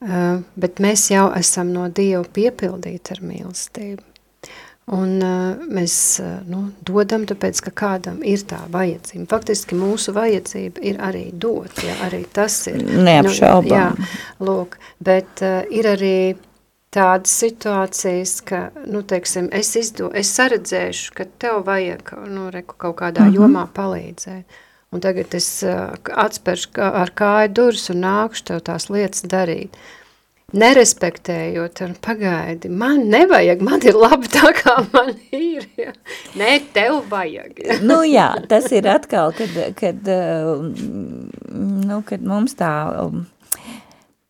Uh, 0.00 0.40
bet 0.56 0.80
mēs 0.80 1.10
jau 1.12 1.26
esam 1.36 1.74
no 1.74 1.88
Dieva 1.92 2.24
piepildīti 2.24 3.12
ar 3.12 3.20
mīlestību. 3.20 4.06
Un 4.96 5.20
uh, 5.22 5.60
mēs 5.70 5.94
uh, 6.22 6.38
nu, 6.48 6.62
dodam, 6.88 7.26
tāpēc, 7.28 7.60
ka 7.66 7.72
kādam 7.82 8.22
ir 8.26 8.40
tā 8.48 8.58
vajadzība. 8.72 9.28
Faktiski 9.30 9.76
mūsu 9.78 10.14
vajadzība 10.16 10.82
ir 10.88 11.02
arī 11.04 11.26
dot, 11.30 11.82
ja 11.84 11.98
arī 12.08 12.24
tas 12.32 12.56
ir. 12.72 12.80
Neapšaubām. 12.80 13.68
Nu, 13.68 13.74
jā, 13.76 14.46
lūk, 14.48 14.80
bet 15.04 15.44
uh, 15.44 15.60
ir 15.68 15.90
arī 15.92 16.16
tādas 16.90 17.36
situācijas, 17.42 18.34
ka, 18.48 18.64
nu, 18.90 19.04
teiksim, 19.06 19.52
es, 19.54 19.70
izdo, 19.78 20.08
es 20.16 20.32
saredzēšu, 20.34 21.14
ka 21.14 21.28
tev 21.38 21.62
vajag, 21.68 22.16
nu, 22.32 22.48
reku, 22.50 22.74
kaut 22.80 22.98
kādā 23.04 23.28
mm 23.28 23.30
-hmm. 23.30 23.38
jomā 23.38 23.68
palīdzēt. 23.76 24.60
Un 24.90 24.98
tagad 24.98 25.34
es 25.38 25.46
atspēršu 25.62 26.82
ar 26.82 27.12
kāju 27.14 27.52
durvis 27.54 27.90
un 27.92 28.00
nākušu 28.02 28.48
tev 28.48 28.62
tās 28.66 28.88
lietas 28.90 29.22
darīt. 29.30 29.76
Nerespektējot, 30.50 31.78
un 31.86 31.92
pagaidi, 32.02 32.66
man 32.74 33.04
nevajag, 33.12 33.60
man 33.62 33.84
ir 33.86 33.94
labi 33.94 34.26
tā, 34.34 34.50
kā 34.58 34.80
man 34.90 35.12
ir. 35.30 35.68
Ja. 35.78 35.94
Nē, 36.40 36.56
tev 36.74 37.04
vajag. 37.12 37.54
Ja. 37.62 37.76
nu 37.86 38.00
jā, 38.02 38.32
tas 38.50 38.66
ir 38.74 38.88
atkal, 38.90 39.30
kad, 39.38 39.54
kad, 39.78 40.10
nu, 41.86 42.00
kad 42.08 42.26
mums 42.26 42.58
tā, 42.58 42.72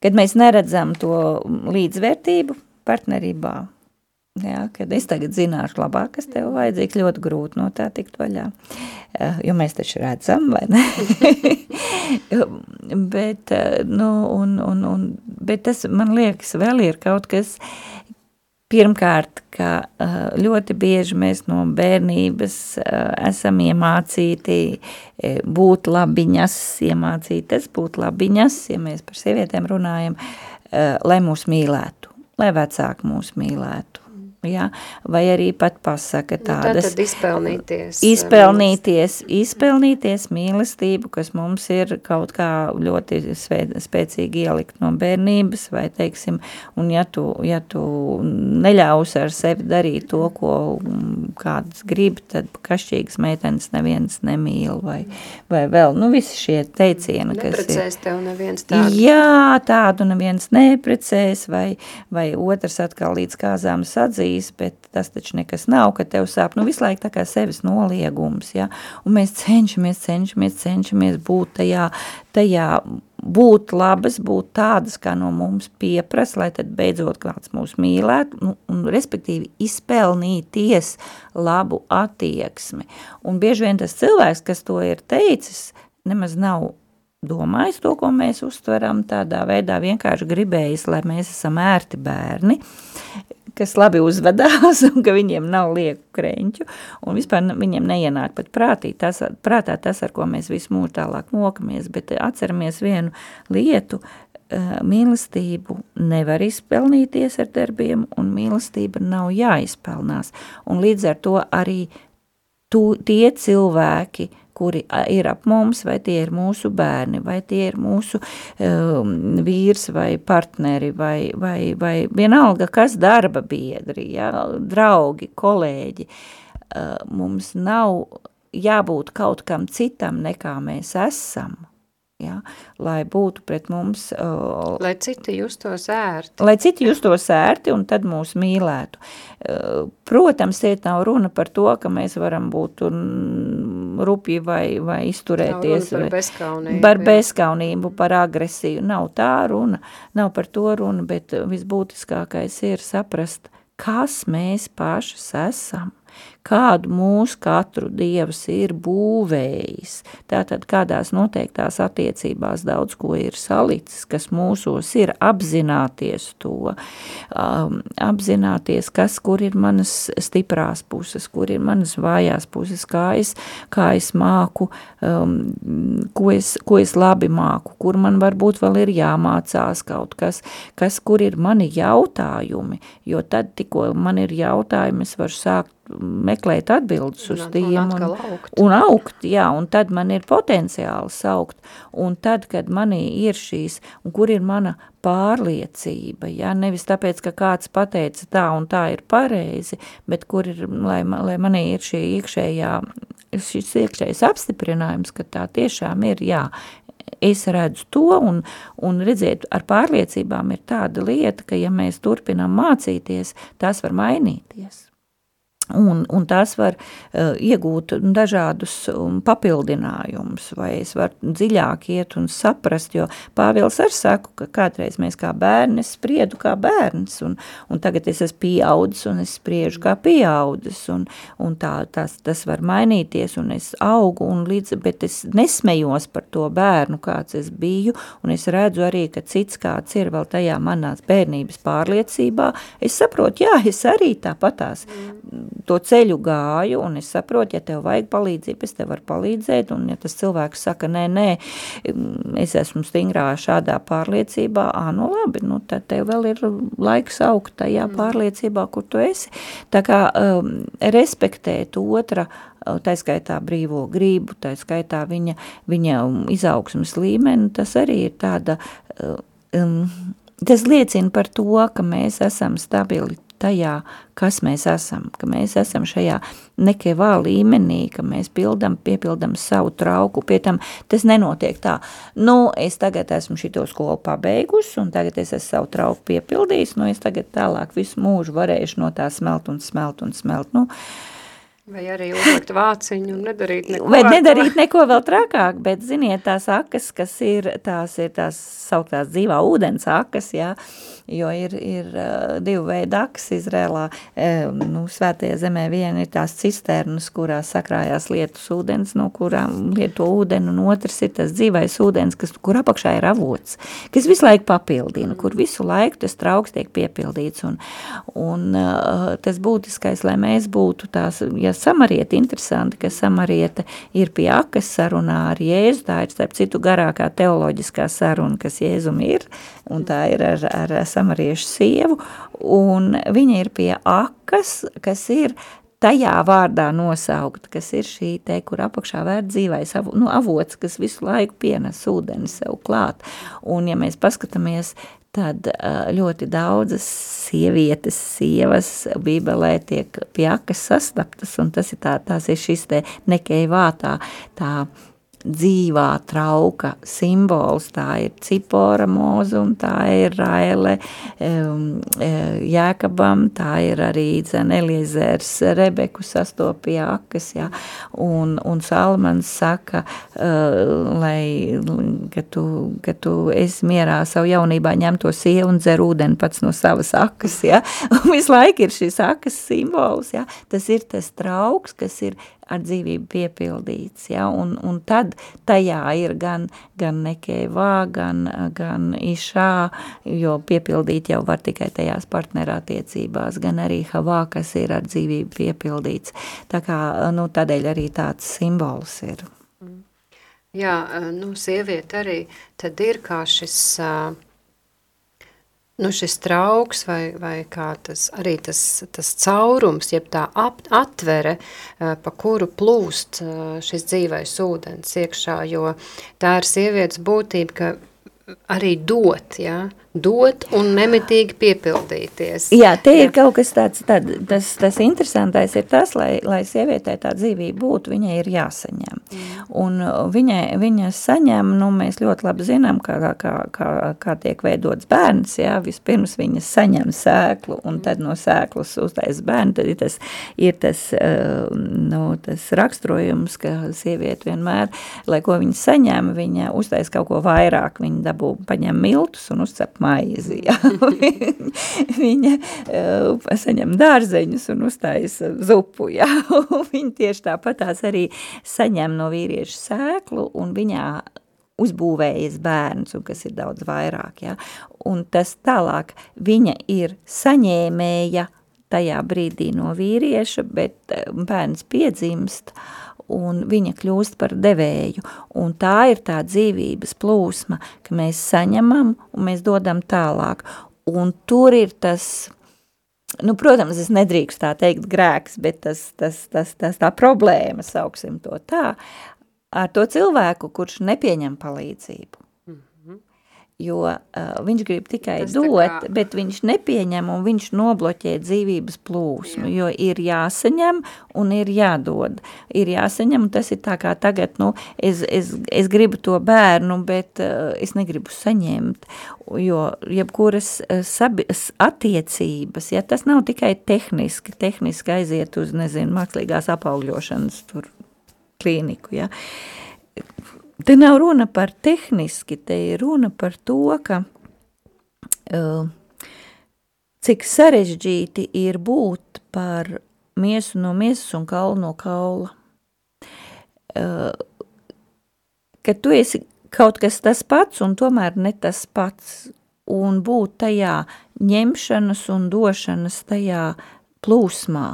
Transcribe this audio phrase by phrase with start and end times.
[0.05, 1.15] kad mēs neredzam to
[1.73, 3.55] līdzvērtību partnerībā,
[4.41, 8.49] Jā, kad es tagad zināšu labāk, kas tev vajadzīgs, ļoti grūti no tā tikt vaļā.
[9.18, 10.84] Eh, jo mēs taču redzam, vai ne?
[13.14, 17.57] bet, eh, nu, un, un, un, bet tas, man liekas, vēl ir kaut kas,
[18.70, 22.57] pirmkārt, ka eh, ļoti bieži mēs no bērnības
[23.28, 24.61] esam iemācīti
[25.43, 30.14] būt labiņas, iemācītas būt labiņas, ja mēs par sievietēm runājam,
[30.70, 34.00] lai mūs mīlētu, lai vecāki mūs mīlētu
[34.47, 34.70] ja?
[35.09, 36.84] vai arī pat pasaka nu, tādas.
[36.84, 38.01] Nu, tad izpelnīties.
[38.07, 46.41] Izpelnīties, izpelnīties mīlestību, kas mums ir kaut kā ļoti spēcīgi ielikt no bērnības, vai teiksim,
[46.80, 47.82] un ja tu, ja tu
[48.24, 50.55] neļaus ar sevi darīt to, ko
[51.41, 55.03] kāds grib, tad kašķīgas meitenes neviens nemīl, vai,
[55.53, 57.59] vai vēl, nu visi šie teicieni, kas ir.
[57.61, 58.95] Neprecēs tev neviens tādu.
[59.01, 61.66] Jā, tādu neviens neprecēs, vai,
[62.12, 66.57] vai otrs atkal līdz kāzām sadzīt, darījis, bet tas taču nekas nav, ka tev sāp,
[66.57, 68.68] nu visu laiku tā kā sevis noliegums, ja,
[69.05, 71.91] un mēs cenšamies, cenšamies, cenšamies būt tajā,
[72.33, 72.81] tajā
[73.20, 78.57] būt labas, būt tādas, kā no mums pieprasa, lai tad beidzot kāds mūs mīlētu, nu,
[78.68, 80.97] un respektīvi izpelnīties
[81.35, 82.87] labu attieksmi.
[83.24, 85.72] Un bieži vien tas cilvēks, kas to ir teicis,
[86.09, 86.72] nemaz nav
[87.20, 92.57] domājis to, ko mēs uztveram tādā veidā, vienkārši gribējis, lai mēs esam ērti bērni,
[93.59, 96.67] kas labi uzvedās un ka viņiem nav lieku kreņķu
[97.07, 101.31] un vispār viņiem neienāk pat prātī, tas, prātā tas, ar ko mēs visu mūžu tālāk
[101.37, 103.15] mokamies, bet atceramies vienu
[103.53, 104.01] lietu,
[104.51, 105.77] mīlestību
[106.11, 110.33] nevar izpelnīties ar darbiem, un mīlestība nav jāizpelnās.
[110.67, 111.85] Un līdz ar to arī
[112.73, 114.31] tu, tie cilvēki,
[114.61, 119.15] kuri ir ap mums, vai tie ir mūsu bērni, vai tie ir mūsu um,
[119.47, 124.31] vīrs vai partneri, vai, vai, vai vienalga, kas darba biedri, ja,
[124.61, 128.05] draugi, kolēģi, uh, mums nav
[128.53, 131.70] jābūt kaut kam citam, nekā mēs esam
[132.21, 132.39] ja,
[132.83, 134.11] lai būtu pret mums.
[134.14, 136.45] Uh, lai citi justos ērti.
[136.47, 139.01] Lai citi justos ērti un tad mūs mīlētu.
[139.01, 142.85] Uh, protams, šeit nav runa par to, ka mēs varam būt
[144.11, 145.93] rupji vai, vai izturēties.
[145.93, 146.83] Nav par bezkaunību.
[146.85, 148.85] Par bezkaunību, par agresiju.
[148.91, 149.81] Nav tā runa,
[150.18, 153.51] nav par to runa, bet visbūtiskākais ir saprast,
[153.81, 155.95] kas mēs pašas esam
[156.47, 159.95] kādu mūsu katru dievs ir būvējis.
[160.30, 168.91] Tātad kādās noteiktās attiecībās daudz ko ir salicis, kas mūsos ir apzināties to, um, apzināties,
[168.95, 173.34] kas, kur ir manas stiprās puses, kur ir manas vājās puses, kā es,
[173.72, 174.70] kā es māku,
[175.05, 175.36] um,
[176.16, 180.41] ko, es, ko es labi māku, kur man varbūt vēl ir jāmācās kaut kas,
[180.78, 186.39] kas, kur ir mani jautājumi, jo tad tikko man ir jautājumi, es varu sākt meklēt
[186.47, 187.76] atbildes uz un, tiem.
[187.78, 188.55] Un, un, augt.
[188.61, 191.59] un augt, jā, un tad man ir potenciāls augt.
[191.93, 197.32] Un tad, kad manī ir šīs, un kur ir mana pārliecība, jā, nevis tāpēc, ka
[197.32, 202.03] kāds pateica tā un tā ir pareizi, bet kur ir, lai, lai manī ir šī
[202.18, 202.74] iekšējā,
[203.32, 206.45] šis iekšējais apstiprinājums, ka tā tiešām ir, jā,
[207.20, 208.43] es redzu to, un,
[208.76, 214.89] un redziet, ar pārliecībām ir tāda lieta, ka ja mēs turpinām mācīties, tās var mainīties.
[215.77, 222.29] Un, un tās var uh, iegūt dažādus um, papildinājumus, vai es varu dziļāk iet un
[222.31, 223.07] saprast, jo
[223.37, 227.37] Pāvils arī saka, ka kādreiz mēs kā bērni, spriedu kā bērns, un,
[227.71, 231.07] un tagad es esmu pieaudzis, un es spriežu kā pieaudzis, un,
[231.43, 236.27] un tā, tas, tas var mainīties, un es augu, un līdz, bet es nesmejos par
[236.35, 237.95] to bērnu, kāds es biju,
[238.31, 242.51] es redzu arī, ka cits kāds ir vēl tajā manās bērnības pārliecībā,
[242.81, 244.87] es saprotu, jā, es arī tāpatās
[245.67, 249.89] to ceļu gāju, un es saprotu, ja tev vajag palīdzību, es tev varu palīdzēt, un
[249.91, 251.29] ja tas cilvēks saka, nē, nē,
[252.43, 256.45] es esmu stingrā šādā pārliecībā, ā, nu labi, nu tad tev vēl ir
[256.81, 257.97] laiks augt tajā mm.
[257.99, 259.33] pārliecībā, kur tu esi.
[259.73, 262.27] Tā kā um, respektēt otra,
[262.85, 265.37] tā skaitā brīvo grību, tā skaitā viņa,
[265.71, 266.03] viņa
[266.33, 268.59] izaugsmas līmeni, tas arī ir tāda,
[269.57, 269.83] um,
[270.45, 273.80] tas liecina par to, ka mēs esam stabili tajā,
[274.18, 276.18] kas mēs esam, ka mēs esam šajā
[276.61, 280.61] nekevā līmenī, ka mēs pildam, piepildam savu trauku, pie tam
[280.91, 281.78] tas nenotiek tā,
[282.20, 286.91] nu, es tagad esmu šito skolu pabeigusi, un tagad es esmu savu trauku piepildījis, nu,
[286.91, 290.68] es tagad tālāk visu mūžu varēšu no tā smelt un smelt un smelt, nu,
[291.69, 293.89] Vai arī uzlikt vāciņu un nedarīt neko.
[293.93, 298.39] Vai nedarīt neko vēl trakāk, bet ziniet, tās akas, kas ir, tās ir tās
[298.71, 300.55] sauktās dzīvā ūdens akas, jā,
[301.11, 306.35] jo ir, ir uh, divu veidu akas Izrēlā, um, nu, svētajā zemē viena ir tās
[306.41, 312.19] cisternas, kurās sakrājās lietus ūdens, no kurām lieto ūdeni, un otrs ir tas dzīvais ūdens,
[312.19, 313.61] kas, kur apakšā ir avots,
[313.95, 317.61] kas visu laiku papildina, kur visu laiku tas trauks tiek piepildīts, un,
[318.17, 324.29] un uh, tas būtiskais, lai mēs būtu tās, ja samarieta interesanti, ka samarieta ir pie
[324.35, 329.27] akas sarunā ar Jēzu, tā ir starp citu garākā teoloģiskā saruna, kas Jēzum ir,
[329.71, 332.01] un tā ir ar, ar samariešu sievu,
[332.41, 335.37] un viņa ir pie akas, kas ir
[335.81, 341.07] tajā vārdā nosaukt, kas ir šī te, kur apakšā vērt dzīvais nu, avots, kas visu
[341.09, 343.01] laiku pienes ūdeni sev klāt.
[343.41, 344.75] Un ja mēs paskatāmies,
[345.17, 345.49] tad
[345.97, 346.85] ļoti daudzas
[347.27, 348.71] sievietes, sievas
[349.03, 353.97] bībelē tiek pie akas sastaptas, un tas ir tā, tās ir šis te nekei vātā,
[354.39, 354.89] tā, tā
[355.21, 360.77] dzīvā trauka simbols, tā ir Cipora mūza un tā ir Raele
[361.21, 367.51] um, Jēkabam, tā ir arī Eliezers Rebeku sastopīja akas, ja,
[368.01, 369.85] un, un Salmans saka,
[370.16, 371.61] uh, lai,
[372.14, 372.45] ka tu,
[372.85, 376.95] ka tu esi mierā savu jaunībā ņem to sievu un dzer ūdeni pats no savas
[376.97, 377.61] akas, ja,
[377.95, 382.16] un visu laiku ir šis akas simbols, ja, tas ir tas trauks, kas ir
[382.51, 385.15] ar dzīvību piepildīts, ja, un, un tad
[385.49, 386.49] tajā ir gan,
[386.81, 388.25] gan nekēvā, gan,
[388.57, 389.51] gan išā,
[390.21, 396.17] jo piepildīt jau var tikai tajās partnerattiecībās, gan arī havā, kas ir ar dzīvību piepildīts.
[396.51, 396.81] Tā kā,
[397.15, 399.25] nu, tādēļ arī tāds simbols ir.
[400.57, 400.75] Jā,
[401.15, 402.19] nu, sieviete arī
[402.59, 404.17] tad ir kā šis uh,
[405.81, 408.61] nu šis trauks vai, vai kā tas, arī tas,
[408.93, 411.37] tas caurums, jeb tā ap, atvere,
[411.78, 413.22] pa kuru plūst
[413.66, 415.74] šis dzīvais ūdens iekšā, jo
[416.20, 417.70] tā ir sievietes būtība, ka
[418.53, 419.64] arī dot, ja?
[419.91, 422.51] Dot un nemitīgi piepildīties.
[422.55, 423.14] Jā, te ir Jā.
[423.16, 427.91] kaut kas tāds, tād, tas, tas interesantais ir tas, lai, lai sievietē tā dzīvība būtu,
[427.91, 429.01] viņai ir jāsaņem.
[429.01, 429.41] Mm.
[429.59, 429.80] Un
[430.14, 435.34] viņai, viņa saņem, nu, mēs ļoti labi zinām, kā, kā, kā, kā tiek veidots bērns,
[435.41, 439.99] jā, vispirms viņa saņem sēklu, un tad no sēklas uztais bērnu, tad ir tas,
[440.38, 440.84] ir tas,
[441.51, 444.70] nu, tas raksturojums, ka sieviete vienmēr,
[445.11, 449.80] lai ko viņa saņem, viņa uztais kaut ko vairāk, viņa dabū, paņem miltus un uzcep
[449.83, 450.41] maizi.
[450.47, 450.57] Ja?
[452.05, 455.91] viņa uh, saņem dārzeņus un uztaisa zupu.
[455.95, 456.09] Ja?
[456.72, 458.09] viņa tieši tāpatās arī
[458.47, 460.91] saņem no vīrieša sēklu un viņā
[461.61, 464.24] uzbūvējies bērns, un kas ir daudz vairāk.
[464.24, 464.37] Ja?
[464.89, 468.31] Un tas tālāk viņa ir saņēmēja
[468.70, 475.05] tajā brīdī no vīrieša, bet eh, bērns piedzimst, uh, un viņa kļūst par devēju.
[475.41, 480.45] Un tā ir tā dzīvības plūsma, ka mēs saņemam un mēs dodam tālāk.
[480.91, 482.31] Un tur ir tas,
[483.23, 488.19] nu, protams, es nedrīkst tā teikt grēks, bet tas, tas, tas, tas tā problēma, sauksim
[488.25, 488.75] to tā,
[489.51, 492.30] ar to cilvēku, kurš nepieņem palīdzību
[493.61, 494.01] jo uh,
[494.47, 495.91] viņš grib tikai Tas dot, kā...
[495.93, 499.53] bet viņš nepieņem un viņš nobloķē dzīvības plūsmu, Jā.
[499.59, 500.83] jo ir jāsaņem
[501.21, 502.21] un ir jādod.
[502.57, 506.81] Ir jāsaņem, un tas ir tā kā tagad, nu, es, es, es gribu to bērnu,
[506.89, 508.89] bet uh, es negribu saņemt,
[509.41, 511.29] jo jebkuras uh, sabi,
[511.61, 517.69] attiecības, ja tas nav tikai tehniski, tehniski aiziet uz, nezinu, mākslīgās apaugļošanas tur
[518.41, 519.11] klīniku, ja,
[520.65, 524.03] Te nav runa par tehniski, te ir runa par to, ka
[525.33, 525.69] uh,
[527.01, 529.71] cik sarežģīti ir būt par
[530.21, 532.33] miesu no miesas un kaulu no kaula.
[533.79, 534.11] Uh,
[535.63, 539.31] ka tu esi kaut kas tas pats un tomēr ne tas pats,
[539.71, 540.75] un būt tajā
[541.23, 543.47] ņemšanas un došanas tajā
[544.05, 544.69] plūsmā.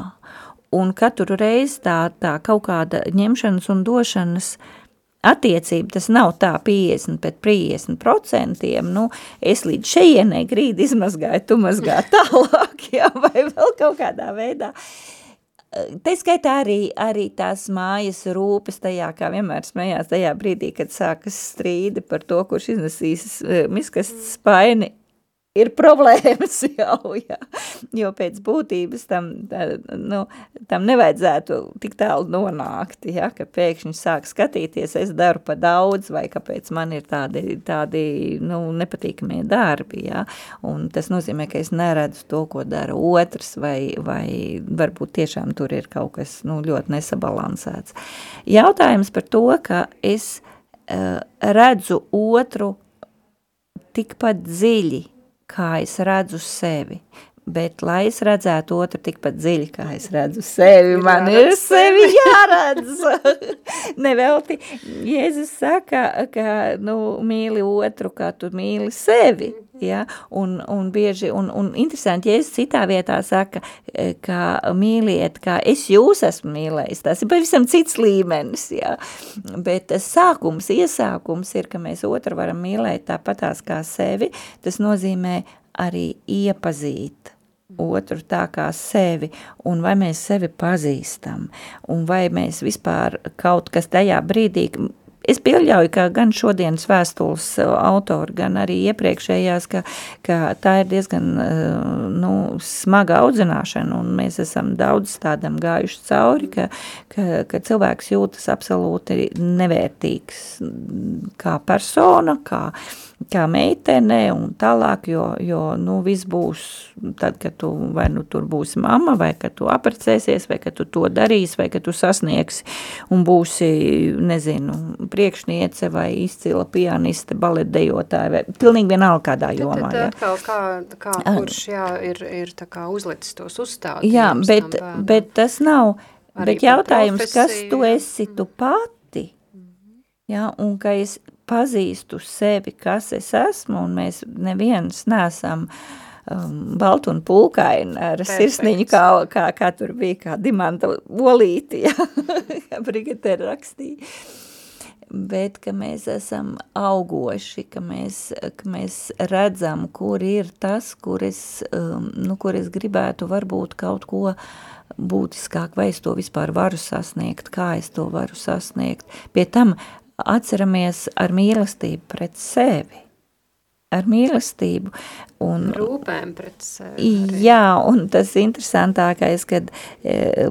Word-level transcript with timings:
Un 0.75 0.91
katru 0.97 1.37
reizi 1.39 1.79
tā, 1.85 1.99
tā 2.19 2.35
kaut 2.43 2.65
kāda 2.67 3.05
ņemšanas 3.15 3.69
un 3.71 3.85
došanas 3.87 4.57
uh, 4.57 4.86
attiecība, 5.31 5.97
tas 5.97 6.09
nav 6.13 6.37
tā 6.43 6.53
50 6.67 7.21
pret 7.23 7.39
50 7.45 8.01
procentiem, 8.03 8.89
nu, 8.95 9.09
es 9.41 9.65
līdz 9.69 9.93
šejienai 9.97 10.45
grīdi 10.49 10.87
izmazgāju, 10.87 11.45
tu 11.49 11.61
mazgā 11.63 12.01
tālāk, 12.15 12.89
jā, 12.95 13.11
vai 13.15 13.47
vēl 13.49 13.77
kaut 13.79 14.01
kādā 14.01 14.33
veidā. 14.37 14.73
Te 16.07 16.15
skaitā 16.17 16.61
arī, 16.63 16.79
arī 16.97 17.27
tās 17.37 17.67
mājas 17.75 18.23
rūpes 18.33 18.79
tajā, 18.81 19.11
kā 19.19 19.29
vienmēr 19.35 19.67
smējās 19.67 20.09
tajā 20.09 20.31
brīdī, 20.39 20.71
kad 20.77 20.95
sākas 20.95 21.37
strīdi 21.51 22.01
par 22.07 22.25
to, 22.25 22.39
kurš 22.49 22.71
iznesīs 22.77 23.27
eh, 23.45 23.67
miskas 23.69 24.13
spaini 24.31 24.95
ir 25.57 25.73
problēmas 25.77 26.59
jau, 26.79 27.15
jā. 27.19 27.39
jo 27.97 28.13
pēc 28.17 28.39
būtības 28.45 29.07
tam, 29.11 29.31
tā, 29.51 29.67
nu, 29.97 30.25
tam 30.71 30.87
nevajadzētu 30.89 31.61
tik 31.83 31.97
tālu 32.01 32.29
nonākt, 32.33 33.09
ja, 33.11 33.31
ka 33.35 33.49
pēkšņi 33.49 33.95
sāk 33.97 34.29
skatīties, 34.29 34.97
es 35.01 35.15
daru 35.17 35.43
pa 35.47 35.57
daudz, 35.59 36.11
vai 36.15 36.27
kāpēc 36.33 36.71
man 36.77 36.95
ir 36.97 37.07
tādi, 37.09 37.59
tādi 37.67 38.05
nu, 38.43 38.61
nepatīkamie 38.77 39.43
darbi, 39.49 40.07
ja, 40.11 40.27
un 40.67 40.89
tas 40.93 41.11
nozīmē, 41.13 41.49
ka 41.51 41.61
es 41.63 41.73
neredzu 41.75 42.27
to, 42.31 42.45
ko 42.53 42.67
dara 42.69 42.97
otrs, 42.97 43.55
vai, 43.63 43.95
vai 43.99 44.27
varbūt 44.67 45.17
tiešām 45.21 45.55
tur 45.57 45.73
ir 45.77 45.89
kaut 45.93 46.17
kas 46.19 46.41
nu, 46.49 46.61
ļoti 46.65 46.93
nesabalansēts. 46.97 47.97
Jautājums 48.51 49.13
par 49.15 49.27
to, 49.31 49.47
ka 49.65 49.87
es 50.05 50.37
uh, 50.91 51.21
redzu 51.41 52.03
otru 52.15 52.75
tikpat 53.97 54.43
dziļi, 54.45 55.03
kā 55.51 55.77
es 55.83 55.99
redzu 56.07 56.41
sevi. 56.43 57.01
Bet, 57.47 57.79
lai 57.87 58.09
es 58.09 58.17
redzētu 58.27 58.75
otru 58.83 58.99
tikpat 59.07 59.37
dziļi, 59.39 59.67
kā 59.71 59.85
es 59.95 60.09
redzu 60.11 60.43
sevi, 60.43 60.97
man 60.99 61.29
ir 61.31 61.53
sevi 61.55 62.09
jāredz. 62.11 63.05
Nevelti, 64.03 64.57
Jēzus 65.07 65.53
saka, 65.61 66.01
ka, 66.35 66.49
nu, 66.83 66.97
mīli 67.23 67.63
otru, 67.63 68.11
kā 68.11 68.33
tu 68.35 68.51
mīli 68.51 68.91
sevi. 68.91 69.53
Ja? 69.79 70.01
Un, 70.35 70.57
un 70.73 70.89
bieži, 70.91 71.31
un, 71.31 71.53
un 71.55 71.69
interesanti, 71.79 72.33
Jēzus 72.33 72.51
citā 72.57 72.83
vietā 72.91 73.21
saka, 73.23 73.63
ka 74.27 74.41
mīliet, 74.75 75.39
kā 75.45 75.61
es 75.63 75.85
jūs 75.93 76.25
esmu 76.27 76.51
mīlējis. 76.57 77.05
Tas 77.07 77.23
ir 77.23 77.31
pavisam 77.31 77.69
cits 77.71 77.95
līmenis, 78.03 78.73
ja? 78.75 78.97
Bet 79.55 79.93
tas 79.95 80.11
sākums, 80.17 80.73
iesākums 80.75 81.55
ir, 81.55 81.71
ka 81.71 81.79
mēs 81.79 82.03
otru 82.11 82.43
varam 82.43 82.59
mīlēt 82.67 83.07
tāpatās 83.13 83.63
kā 83.63 83.85
sevi. 83.87 84.33
Tas 84.67 84.83
nozīmē 84.83 85.45
arī 85.87 86.09
iepazīt 86.27 87.26
otru 87.75 88.23
tā 88.23 88.45
kā 88.53 88.69
sevi, 88.75 89.31
un 89.67 89.83
vai 89.83 89.97
mēs 89.99 90.21
sevi 90.29 90.49
pazīstam, 90.49 91.49
un 91.91 92.05
vai 92.09 92.27
mēs 92.31 92.63
vispār 92.63 93.19
kaut 93.41 93.71
kas 93.75 93.91
tajā 93.91 94.21
brīdī, 94.23 94.69
Es 95.27 95.41
pieļauju, 95.43 95.91
ka 95.91 96.07
gan 96.15 96.31
šodienas 96.35 96.87
vēstules 96.87 97.47
autori, 97.65 98.35
gan 98.39 98.59
arī 98.63 98.77
iepriekšējās, 98.93 99.67
ka, 99.73 99.83
ka 100.27 100.39
tā 100.63 100.77
ir 100.83 100.91
diezgan 100.93 101.33
nu, 102.15 102.33
smaga 102.63 103.21
audzināšana, 103.25 103.99
un 103.99 104.13
mēs 104.19 104.39
esam 104.43 104.75
daudz 104.79 105.17
tādam 105.23 105.59
gājuši 105.63 105.99
cauri, 106.07 106.51
ka, 106.53 106.69
ka, 107.13 107.27
ka 107.51 107.63
cilvēks 107.67 108.13
jūtas 108.15 108.47
absolūti 108.55 109.33
nevērtīgs 109.41 110.45
kā 111.43 111.57
persona, 111.67 112.37
kā, 112.47 112.63
kā 113.33 113.47
meitene 113.51 114.21
un 114.35 114.55
tālāk, 114.61 115.11
jo, 115.11 115.27
jo 115.43 115.63
nu, 115.81 115.99
viss 116.07 116.29
būs 116.29 116.67
tad, 117.19 117.41
kad 117.43 117.57
tu 117.61 117.73
vai 117.97 118.07
nu 118.13 118.23
tur 118.31 118.47
būsi 118.49 118.81
mamma, 118.83 119.17
vai 119.19 119.33
kad 119.39 119.57
tu 119.59 119.69
aprecēsies, 119.73 120.49
vai 120.51 120.61
kad 120.63 120.77
tu 120.79 120.87
to 120.87 121.07
darīsi, 121.13 121.59
vai 121.61 121.69
kad 121.73 121.85
tu 121.85 121.95
sasniegsi 121.97 122.65
un 123.13 123.25
būsi, 123.27 123.71
nezinu, 124.21 124.77
priekšniece 125.17 125.91
vai 125.95 126.11
izcila 126.23 126.67
pianiste, 126.73 127.37
baletdejotāja, 127.41 128.33
vai 128.35 128.43
pilnīgi 128.61 128.93
vienalga 128.93 129.33
kādā 129.33 129.53
jomā. 129.57 129.89
Tad, 129.95 130.19
tad 130.21 130.45
kā, 130.45 130.59
kā 131.01 131.15
kurš, 131.25 131.63
jā, 131.73 131.87
ir, 132.11 132.21
ir 132.43 132.53
tā 132.57 132.69
kā 132.71 132.87
uzlicis 132.93 133.39
tos 133.39 133.57
uzstādījumus. 133.65 134.13
Jā, 134.13 134.33
bet, 134.47 134.77
bet 135.09 135.33
tas 135.41 135.59
nav, 135.65 135.97
Arī 136.37 136.57
bet 136.57 136.67
jautājums, 136.67 137.23
profesiju, 137.23 137.41
kas 137.41 137.71
tu 137.73 137.83
esi 137.89 138.29
tu 138.37 138.45
pati, 138.61 139.25
jā, 140.29 140.51
un 140.61 140.77
ka 140.81 140.93
es 141.01 141.17
pazīstu 141.49 142.21
sevi, 142.23 142.75
kas 142.77 143.13
es 143.17 143.31
esmu, 143.37 143.87
un 143.87 143.95
mēs 143.97 144.23
neviens 144.27 145.05
nesam 145.09 145.67
um, 145.69 146.75
baltu 146.79 147.13
un 147.15 147.23
pulkaini 147.27 147.97
ar 147.97 148.21
Perfekts. 148.21 148.59
sirsniņu, 148.59 148.89
kā, 148.91 149.05
kā, 149.33 149.47
kā 149.57 149.71
tur 149.77 149.95
bija, 149.97 150.19
kā 150.25 150.41
dimanta 150.41 150.91
olīti, 151.07 151.85
ja, 151.87 152.83
Brigitte 152.85 153.39
rakstīja. 153.41 154.03
Bet 155.11 155.61
ka 155.63 155.73
mēs 155.77 156.07
esam 156.11 156.57
augoši, 156.77 157.67
ka 157.71 157.83
mēs, 157.85 158.21
ka 158.59 158.71
mēs 158.71 158.99
redzam, 159.31 159.87
kur 159.95 160.23
ir 160.23 160.51
tas, 160.63 160.95
kur 160.99 161.23
es, 161.27 161.63
um, 161.71 162.11
nu, 162.17 162.37
kur 162.41 162.59
es 162.59 162.71
gribētu 162.75 163.29
varbūt 163.31 163.77
kaut 163.79 164.07
ko 164.11 164.35
būtiskāk, 164.97 165.77
vai 165.79 165.91
es 165.93 166.03
to 166.03 166.17
vispār 166.19 166.55
varu 166.57 166.79
sasniegt, 166.81 167.51
kā 167.55 167.75
es 167.81 167.91
to 167.95 168.09
varu 168.13 168.39
sasniegt. 168.39 169.07
Pie 169.35 169.47
tam 169.47 169.77
atceramies 170.17 171.07
ar 171.17 171.35
mīlestību 171.37 172.09
pret 172.11 172.39
sevi 172.41 173.06
ar 173.97 174.11
mīlestību. 174.11 174.93
Un, 175.45 175.69
Rūpēm 175.77 176.33
pret 176.37 176.65
sevi. 176.65 177.11
Arī. 177.27 177.41
Jā, 177.45 177.63
un 177.85 178.07
tas 178.13 178.31
interesantākais, 178.41 179.45
kad 179.49 179.69
e, 180.01 180.47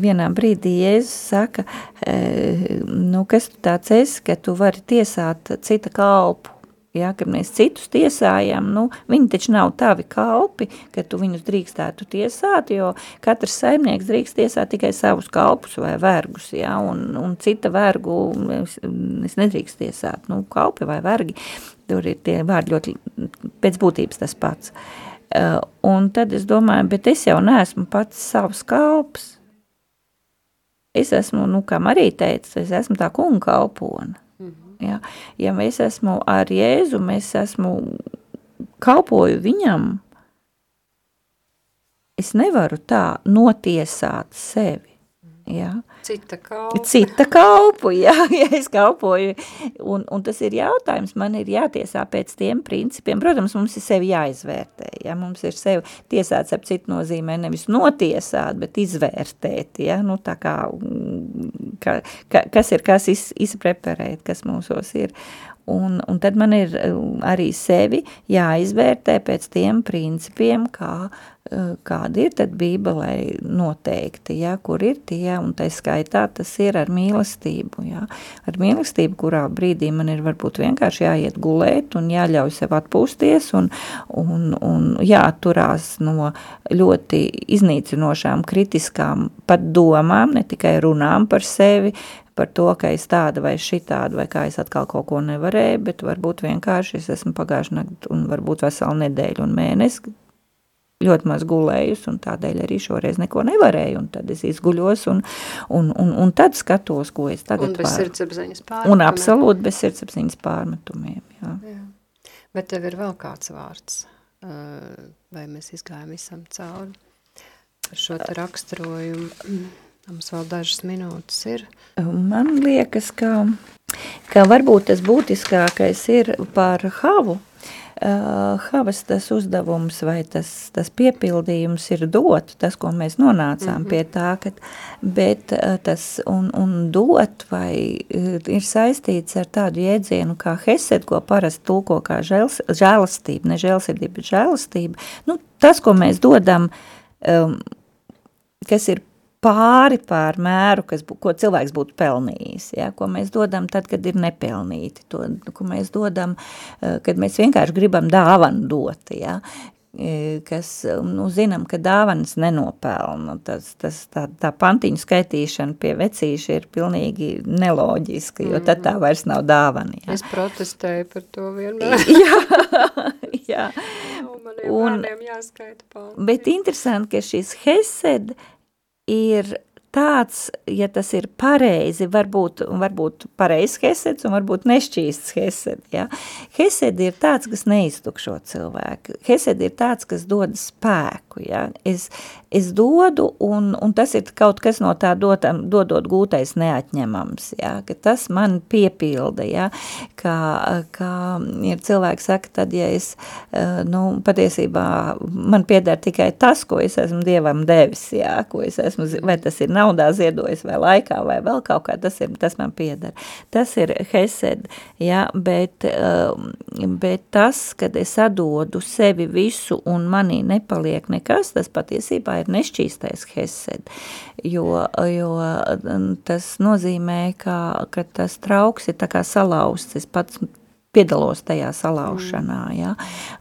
vienā 0.00 0.30
brīdī 0.36 0.78
Jēzus 0.80 1.16
saka, 1.34 1.66
e, 2.00 2.78
nu, 2.88 3.26
kas 3.28 3.50
tu 3.52 3.60
tāds 3.64 3.92
esi, 3.92 4.22
ka 4.24 4.38
tu 4.40 4.56
vari 4.56 4.80
tiesāt 4.88 5.52
cita 5.66 5.92
kalpu. 5.92 6.54
Ja, 6.96 7.10
kad 7.12 7.28
mēs 7.28 7.50
citus 7.52 7.90
tiesājam, 7.92 8.70
nu, 8.72 8.86
viņi 9.12 9.28
taču 9.34 9.52
nav 9.52 9.74
tavi 9.78 10.06
kalpi, 10.08 10.70
ka 10.94 11.04
tu 11.04 11.18
viņus 11.20 11.44
drīkstētu 11.44 12.06
tiesāt, 12.14 12.72
jo 12.72 12.94
katrs 13.24 13.58
saimnieks 13.60 14.08
drīkst 14.08 14.38
tiesāt 14.40 14.72
tikai 14.72 14.94
savus 14.96 15.28
kalpus 15.32 15.76
vai 15.78 15.98
vergus, 16.00 16.48
ja, 16.56 16.78
un, 16.80 17.10
un 17.20 17.36
cita 17.44 17.68
vergu 17.74 18.16
es, 18.56 18.78
es 19.28 19.36
nedrīkst 19.36 19.84
tiesāt, 19.84 20.30
nu, 20.32 20.40
kalpi 20.48 20.88
vai 20.88 21.02
vergi. 21.04 21.36
Tur 21.88 22.06
ir 22.06 22.18
tie 22.24 22.42
vārdi 22.44 22.74
ļoti 22.74 22.94
pēc 23.62 23.78
būtības 23.80 24.20
tas 24.20 24.34
pats. 24.36 24.72
Uh, 25.28 25.58
un 25.84 26.08
tad 26.12 26.32
es 26.32 26.46
domāju, 26.48 26.86
bet 26.88 27.08
es 27.10 27.26
jau 27.26 27.38
neesmu 27.44 27.86
pats 27.92 28.20
savs 28.30 28.62
kalps. 28.64 29.34
Es 30.96 31.12
esmu, 31.12 31.44
nu, 31.46 31.60
kā 31.68 31.78
Marija 31.80 32.14
teica, 32.24 32.54
es 32.62 32.72
esmu 32.74 32.96
tā 32.96 33.10
kunga 33.12 33.40
kalpona. 33.44 34.16
Mm 34.38 34.50
-hmm. 34.50 34.88
ja? 34.88 35.00
ja 35.38 35.54
es 35.62 35.80
esmu 35.80 36.20
ar 36.26 36.46
Jēzu, 36.46 37.10
es 37.16 37.34
esmu 37.34 37.98
kalpoju 38.78 39.40
viņam, 39.40 39.98
es 42.18 42.34
nevaru 42.34 42.76
tā 42.76 43.18
notiesāt 43.24 44.34
sevi. 44.34 44.98
Ja? 45.46 45.82
Cita 46.08 46.38
kalpa. 46.40 46.80
Cita 46.88 47.24
kalpu, 47.28 47.90
jā, 47.92 48.14
ja 48.40 48.46
es 48.56 48.70
kalpoju. 48.72 49.34
Un, 49.84 50.06
un 50.08 50.22
tas 50.24 50.38
ir 50.40 50.56
jautājums, 50.56 51.12
man 51.20 51.36
ir 51.36 51.50
jātiesā 51.52 52.06
pēc 52.08 52.32
tiem 52.38 52.62
principiem. 52.64 53.20
Protams, 53.20 53.52
mums 53.58 53.76
ir 53.76 53.84
sevi 53.84 54.08
jāizvērtē, 54.14 54.88
ja 55.04 55.16
mums 55.18 55.44
ir 55.44 55.58
sevi 55.58 55.84
tiesāts 56.08 56.56
ap 56.56 56.64
citu 56.68 56.94
nozīmē, 56.94 57.36
nevis 57.42 57.66
notiesāt, 57.68 58.56
bet 58.62 58.80
izvērtēt, 58.80 59.82
ja, 59.84 60.00
nu 60.00 60.16
tā 60.24 60.38
kā, 60.40 60.56
ka, 61.84 61.98
ka, 62.32 62.46
kas 62.56 62.72
ir, 62.72 62.86
kas 62.88 63.12
iz, 63.12 63.28
izpreparēt, 63.36 64.24
kas 64.24 64.46
mūsos 64.48 64.96
ir. 64.96 65.12
Un, 65.68 65.98
un 66.08 66.16
tad 66.16 66.38
man 66.40 66.54
ir 66.56 66.72
arī 67.28 67.50
sevi 67.52 67.98
jāizvērtē 68.32 69.18
pēc 69.26 69.50
tiem 69.52 69.82
principiem, 69.84 70.64
kā 70.72 71.10
Eh, 71.12 71.37
kāda 71.88 72.20
ir 72.22 72.34
tad 72.36 72.52
bībelē 72.58 73.40
noteikti, 73.42 74.38
ja, 74.42 74.56
kur 74.62 74.82
ir 74.84 74.98
tie, 75.08 75.38
un 75.38 75.54
tā 75.56 75.68
skaitā 75.72 76.26
tas 76.34 76.50
ir 76.62 76.76
ar 76.80 76.90
mīlestību, 76.92 77.84
ja, 77.88 78.04
ar 78.48 78.60
mīlestību, 78.60 79.16
kurā 79.20 79.44
brīdī 79.52 79.90
man 79.94 80.12
ir 80.12 80.22
varbūt 80.26 80.60
vienkārši 80.62 81.06
jāiet 81.06 81.40
gulēt 81.42 81.96
un 81.98 82.10
jāļauj 82.12 82.54
sev 82.60 82.76
atpūsties 82.78 83.50
un, 83.58 83.70
un, 84.08 84.52
un 84.60 84.88
jāturās 85.04 85.96
no 86.04 86.32
ļoti 86.70 87.24
iznīcinošām, 87.58 88.44
kritiskām 88.48 89.28
pat 89.48 89.68
domām, 89.72 90.36
ne 90.36 90.44
tikai 90.48 90.78
runām 90.84 91.28
par 91.30 91.46
sevi, 91.46 91.94
par 92.38 92.52
to, 92.54 92.68
ka 92.78 92.92
es 92.94 93.08
tāda 93.10 93.42
vai 93.42 93.56
šitāda, 93.58 94.20
vai 94.20 94.28
kā 94.30 94.44
es 94.46 94.60
atkal 94.62 94.86
kaut 94.90 95.08
ko 95.10 95.24
nevarēju, 95.24 95.82
bet 95.88 96.06
varbūt 96.06 96.44
vienkārši 96.46 97.00
es 97.00 97.10
esmu 97.16 97.34
pagājuši 97.34 97.80
nakti 97.80 98.14
un 98.14 98.28
varbūt 98.30 98.68
veselu 98.68 99.00
nedēļu 99.06 99.46
un 99.48 99.56
mēnesi 99.58 100.14
ļoti 101.04 101.28
maz 101.30 101.44
gulējusi, 101.46 102.08
un 102.10 102.18
tādēļ 102.22 102.62
arī 102.64 102.78
šoreiz 102.82 103.20
neko 103.22 103.44
nevarēju, 103.46 104.02
tad 104.16 104.30
es 104.34 104.42
izguļos, 104.48 105.06
un, 105.12 105.22
un, 105.70 105.92
un, 105.94 106.12
un 106.24 106.32
tad 106.34 106.58
skatos, 106.58 107.12
ko 107.14 107.28
es 107.30 107.44
tagad 107.46 107.70
un 107.70 107.78
bez 107.78 107.94
sirdsapziņas 107.94 108.64
pārmetumiem. 108.66 108.96
Un 108.96 109.04
absolūti 109.06 109.66
bez 109.68 109.78
sirdsapziņas 109.84 110.38
pārmetumiem, 110.42 111.22
jā. 111.38 111.54
jā. 111.70 112.32
Bet 112.56 112.70
tev 112.72 112.88
ir 112.90 112.98
vēl 112.98 113.14
kāds 113.20 113.54
vārds, 113.54 114.00
vai 114.42 115.44
mēs 115.46 115.70
izgājām 115.78 116.10
visam 116.16 116.42
cauri 116.50 116.96
par 117.86 118.00
šo 118.06 118.18
te 118.18 118.34
raksturojumu? 118.38 119.28
Mums 120.08 120.32
vēl 120.32 120.46
dažas 120.48 120.82
minūtes 120.88 121.42
ir. 121.52 121.66
Man 122.00 122.54
liekas, 122.64 123.10
ka, 123.12 123.44
ka 124.32 124.46
varbūt 124.48 124.88
tas 124.88 125.02
būtiskākais 125.04 126.06
ir 126.14 126.32
par 126.56 126.82
havu, 127.02 127.36
Havas 127.98 129.00
tas 129.08 129.24
uzdevums 129.34 129.96
vai 130.06 130.20
tas, 130.22 130.48
tas 130.74 130.90
piepildījums 130.94 131.86
ir 131.96 132.04
dot, 132.06 132.52
tas, 132.62 132.76
ko 132.78 132.92
mēs 132.94 133.16
nonācām 133.18 133.80
mm 133.80 133.84
-hmm. 133.84 133.88
pie 133.90 134.04
tā, 134.04 134.36
ka, 134.42 134.52
bet 135.02 135.52
uh, 135.52 135.78
tas 135.82 136.20
un, 136.26 136.50
un 136.54 136.92
dot 136.92 137.46
vai 137.50 137.98
uh, 137.98 138.38
ir 138.46 138.62
saistīts 138.62 139.36
ar 139.36 139.46
tādu 139.46 139.82
jēdzienu 139.82 140.36
kā 140.38 140.54
hesed, 140.66 141.04
ko 141.04 141.20
parasti 141.20 141.64
tulko 141.64 142.00
kā 142.00 142.20
žēls, 142.22 142.60
žēlastība, 142.68 143.48
ne 143.48 143.58
žēlsirdība, 143.58 144.14
bet 144.14 144.24
žēlastība. 144.24 144.94
Nu, 145.26 145.38
tas, 145.58 145.80
ko 145.80 145.94
mēs 145.94 146.20
dodam, 146.20 146.70
um, 147.26 147.58
kas 148.68 148.88
ir 148.88 149.02
pāri 149.44 150.00
pār 150.02 150.38
mēru, 150.42 150.84
kas, 150.88 151.04
ko 151.06 151.32
cilvēks 151.38 151.72
būtu 151.76 151.96
pelnījis, 151.98 152.72
ja, 152.78 152.90
ko 152.96 153.08
mēs 153.10 153.32
dodam 153.34 153.68
tad, 153.70 153.88
kad 153.90 154.06
ir 154.06 154.18
nepelnīti, 154.18 155.06
to, 155.12 155.24
ko 155.54 155.66
mēs 155.68 155.92
dodam, 155.94 156.36
eh, 156.82 156.98
kad 157.04 157.20
mēs 157.20 157.38
vienkārši 157.38 157.76
gribam 157.76 158.10
dāvanu 158.10 158.66
dot, 158.70 159.12
ja, 159.14 159.38
eh, 159.94 160.40
kas, 160.46 160.72
nu, 161.06 161.28
zinām, 161.30 161.68
ka 161.70 161.78
dāvanas 161.78 162.34
nenopelna, 162.40 163.38
tas, 163.44 163.70
tas 163.78 164.02
tā, 164.10 164.26
tā 164.42 164.50
pantiņu 164.50 164.98
skaitīšana 165.04 165.78
pie 165.78 165.94
vecīša 166.02 166.58
ir 166.58 166.68
pilnīgi 166.74 167.30
neloģiska, 167.46 168.42
jo 168.42 168.62
tad 168.66 168.82
tā 168.82 168.98
vairs 168.98 169.24
nav 169.30 169.46
dāvana. 169.46 170.02
Ja. 170.02 170.18
Es 170.18 170.26
protestēju 170.26 171.10
par 171.14 171.26
to 171.30 171.54
vienmēr. 171.54 172.06
jā, 172.24 173.10
jā. 173.46 173.72
Un, 174.68 175.04
jāskaita 175.22 175.84
pantiņu. 175.94 176.24
Bet 176.26 176.48
interesanti, 176.50 177.14
ka 177.14 177.22
šis 177.22 177.54
Hesed 177.62 178.34
ir 179.08 179.56
tāds, 179.94 180.48
ja 180.68 180.88
tas 180.92 181.10
ir 181.16 181.28
pareizi, 181.40 182.08
varbūt, 182.12 182.62
varbūt 182.80 183.28
pareizs 183.40 183.78
heseds 183.82 184.26
un 184.28 184.34
varbūt 184.36 184.66
nešķīsts 184.68 185.34
hesed, 185.38 185.82
ja? 185.94 186.06
Hesed 186.58 187.00
ir 187.02 187.16
tāds, 187.20 187.48
kas 187.50 187.64
neiztukšo 187.68 188.36
cilvēku. 188.50 189.16
Hesed 189.28 189.62
ir 189.64 189.72
tāds, 189.78 190.08
kas 190.08 190.26
dod 190.28 190.58
spēku, 190.60 191.42
ja? 191.48 191.68
Es, 191.88 192.08
es 192.50 192.72
dodu 192.72 193.34
un, 193.38 193.76
un 193.80 193.92
tas 193.92 194.14
ir 194.16 194.28
kaut 194.36 194.60
kas 194.64 194.80
no 194.80 194.94
tā 194.96 195.12
dotam, 195.20 195.66
dodot 195.68 196.06
gūtais 196.08 196.54
neatņemams, 196.56 197.50
ja? 197.60 197.74
Ka 197.84 197.96
tas 198.08 198.28
man 198.32 198.58
piepilda, 198.72 199.44
ja? 199.44 199.68
Kā, 200.18 200.36
kā 200.96 201.12
ir 201.68 201.82
cilvēki 201.84 202.24
saka, 202.24 202.52
tad, 202.60 202.72
ja 202.76 202.88
es, 202.94 203.10
eh, 203.52 203.82
nu, 203.88 204.20
patiesībā 204.24 204.86
man 205.28 205.66
pieder 205.68 206.00
tikai 206.00 206.30
tas, 206.40 206.64
ko 206.68 206.80
es 206.80 206.96
esmu 207.00 207.20
Dievam 207.26 207.66
devis, 207.68 208.06
ja? 208.16 208.38
Ko 208.48 208.62
es 208.64 208.80
esmu, 208.80 209.10
vai 209.28 209.36
tas 209.42 209.60
ir 209.60 209.72
naudā 209.74 210.08
ziedojis 210.16 210.64
vai 210.64 210.80
laikā 210.80 211.20
vai 211.28 211.40
vēl 211.44 211.60
kaut 211.66 211.84
kā, 211.90 211.98
tas, 212.00 212.16
ir, 212.24 212.32
tas 212.40 212.56
man 212.60 212.72
pieder. 212.72 213.12
Tas 213.52 213.76
ir 213.76 213.92
hesed, 214.14 214.64
ja, 215.02 215.26
bet, 215.34 215.84
um, 215.92 216.54
bet 216.96 217.28
tas, 217.34 217.60
kad 217.76 217.96
es 218.00 218.16
atdodu 218.22 218.80
sevi 218.84 219.28
visu 219.28 219.82
un 219.88 220.08
manī 220.08 220.40
nepaliek 220.46 221.10
nekas, 221.12 221.52
tas 221.52 221.68
patiesībā 221.68 222.37
ir 222.42 222.52
nešķīstais 222.52 223.26
hesed, 223.34 223.90
jo, 224.44 224.84
jo 225.12 225.30
tas 226.28 226.52
nozīmē, 226.62 227.22
ka, 227.40 227.58
ka 227.94 228.06
tas 228.20 228.38
trauks 228.42 228.90
ir 228.90 228.98
tā 229.00 229.10
kā 229.10 229.24
salauzts, 229.26 229.98
es 229.98 230.06
pats 230.06 230.40
piedalos 230.96 231.44
tajā 231.46 231.72
salaušanā, 231.76 232.62
ja, 232.78 232.94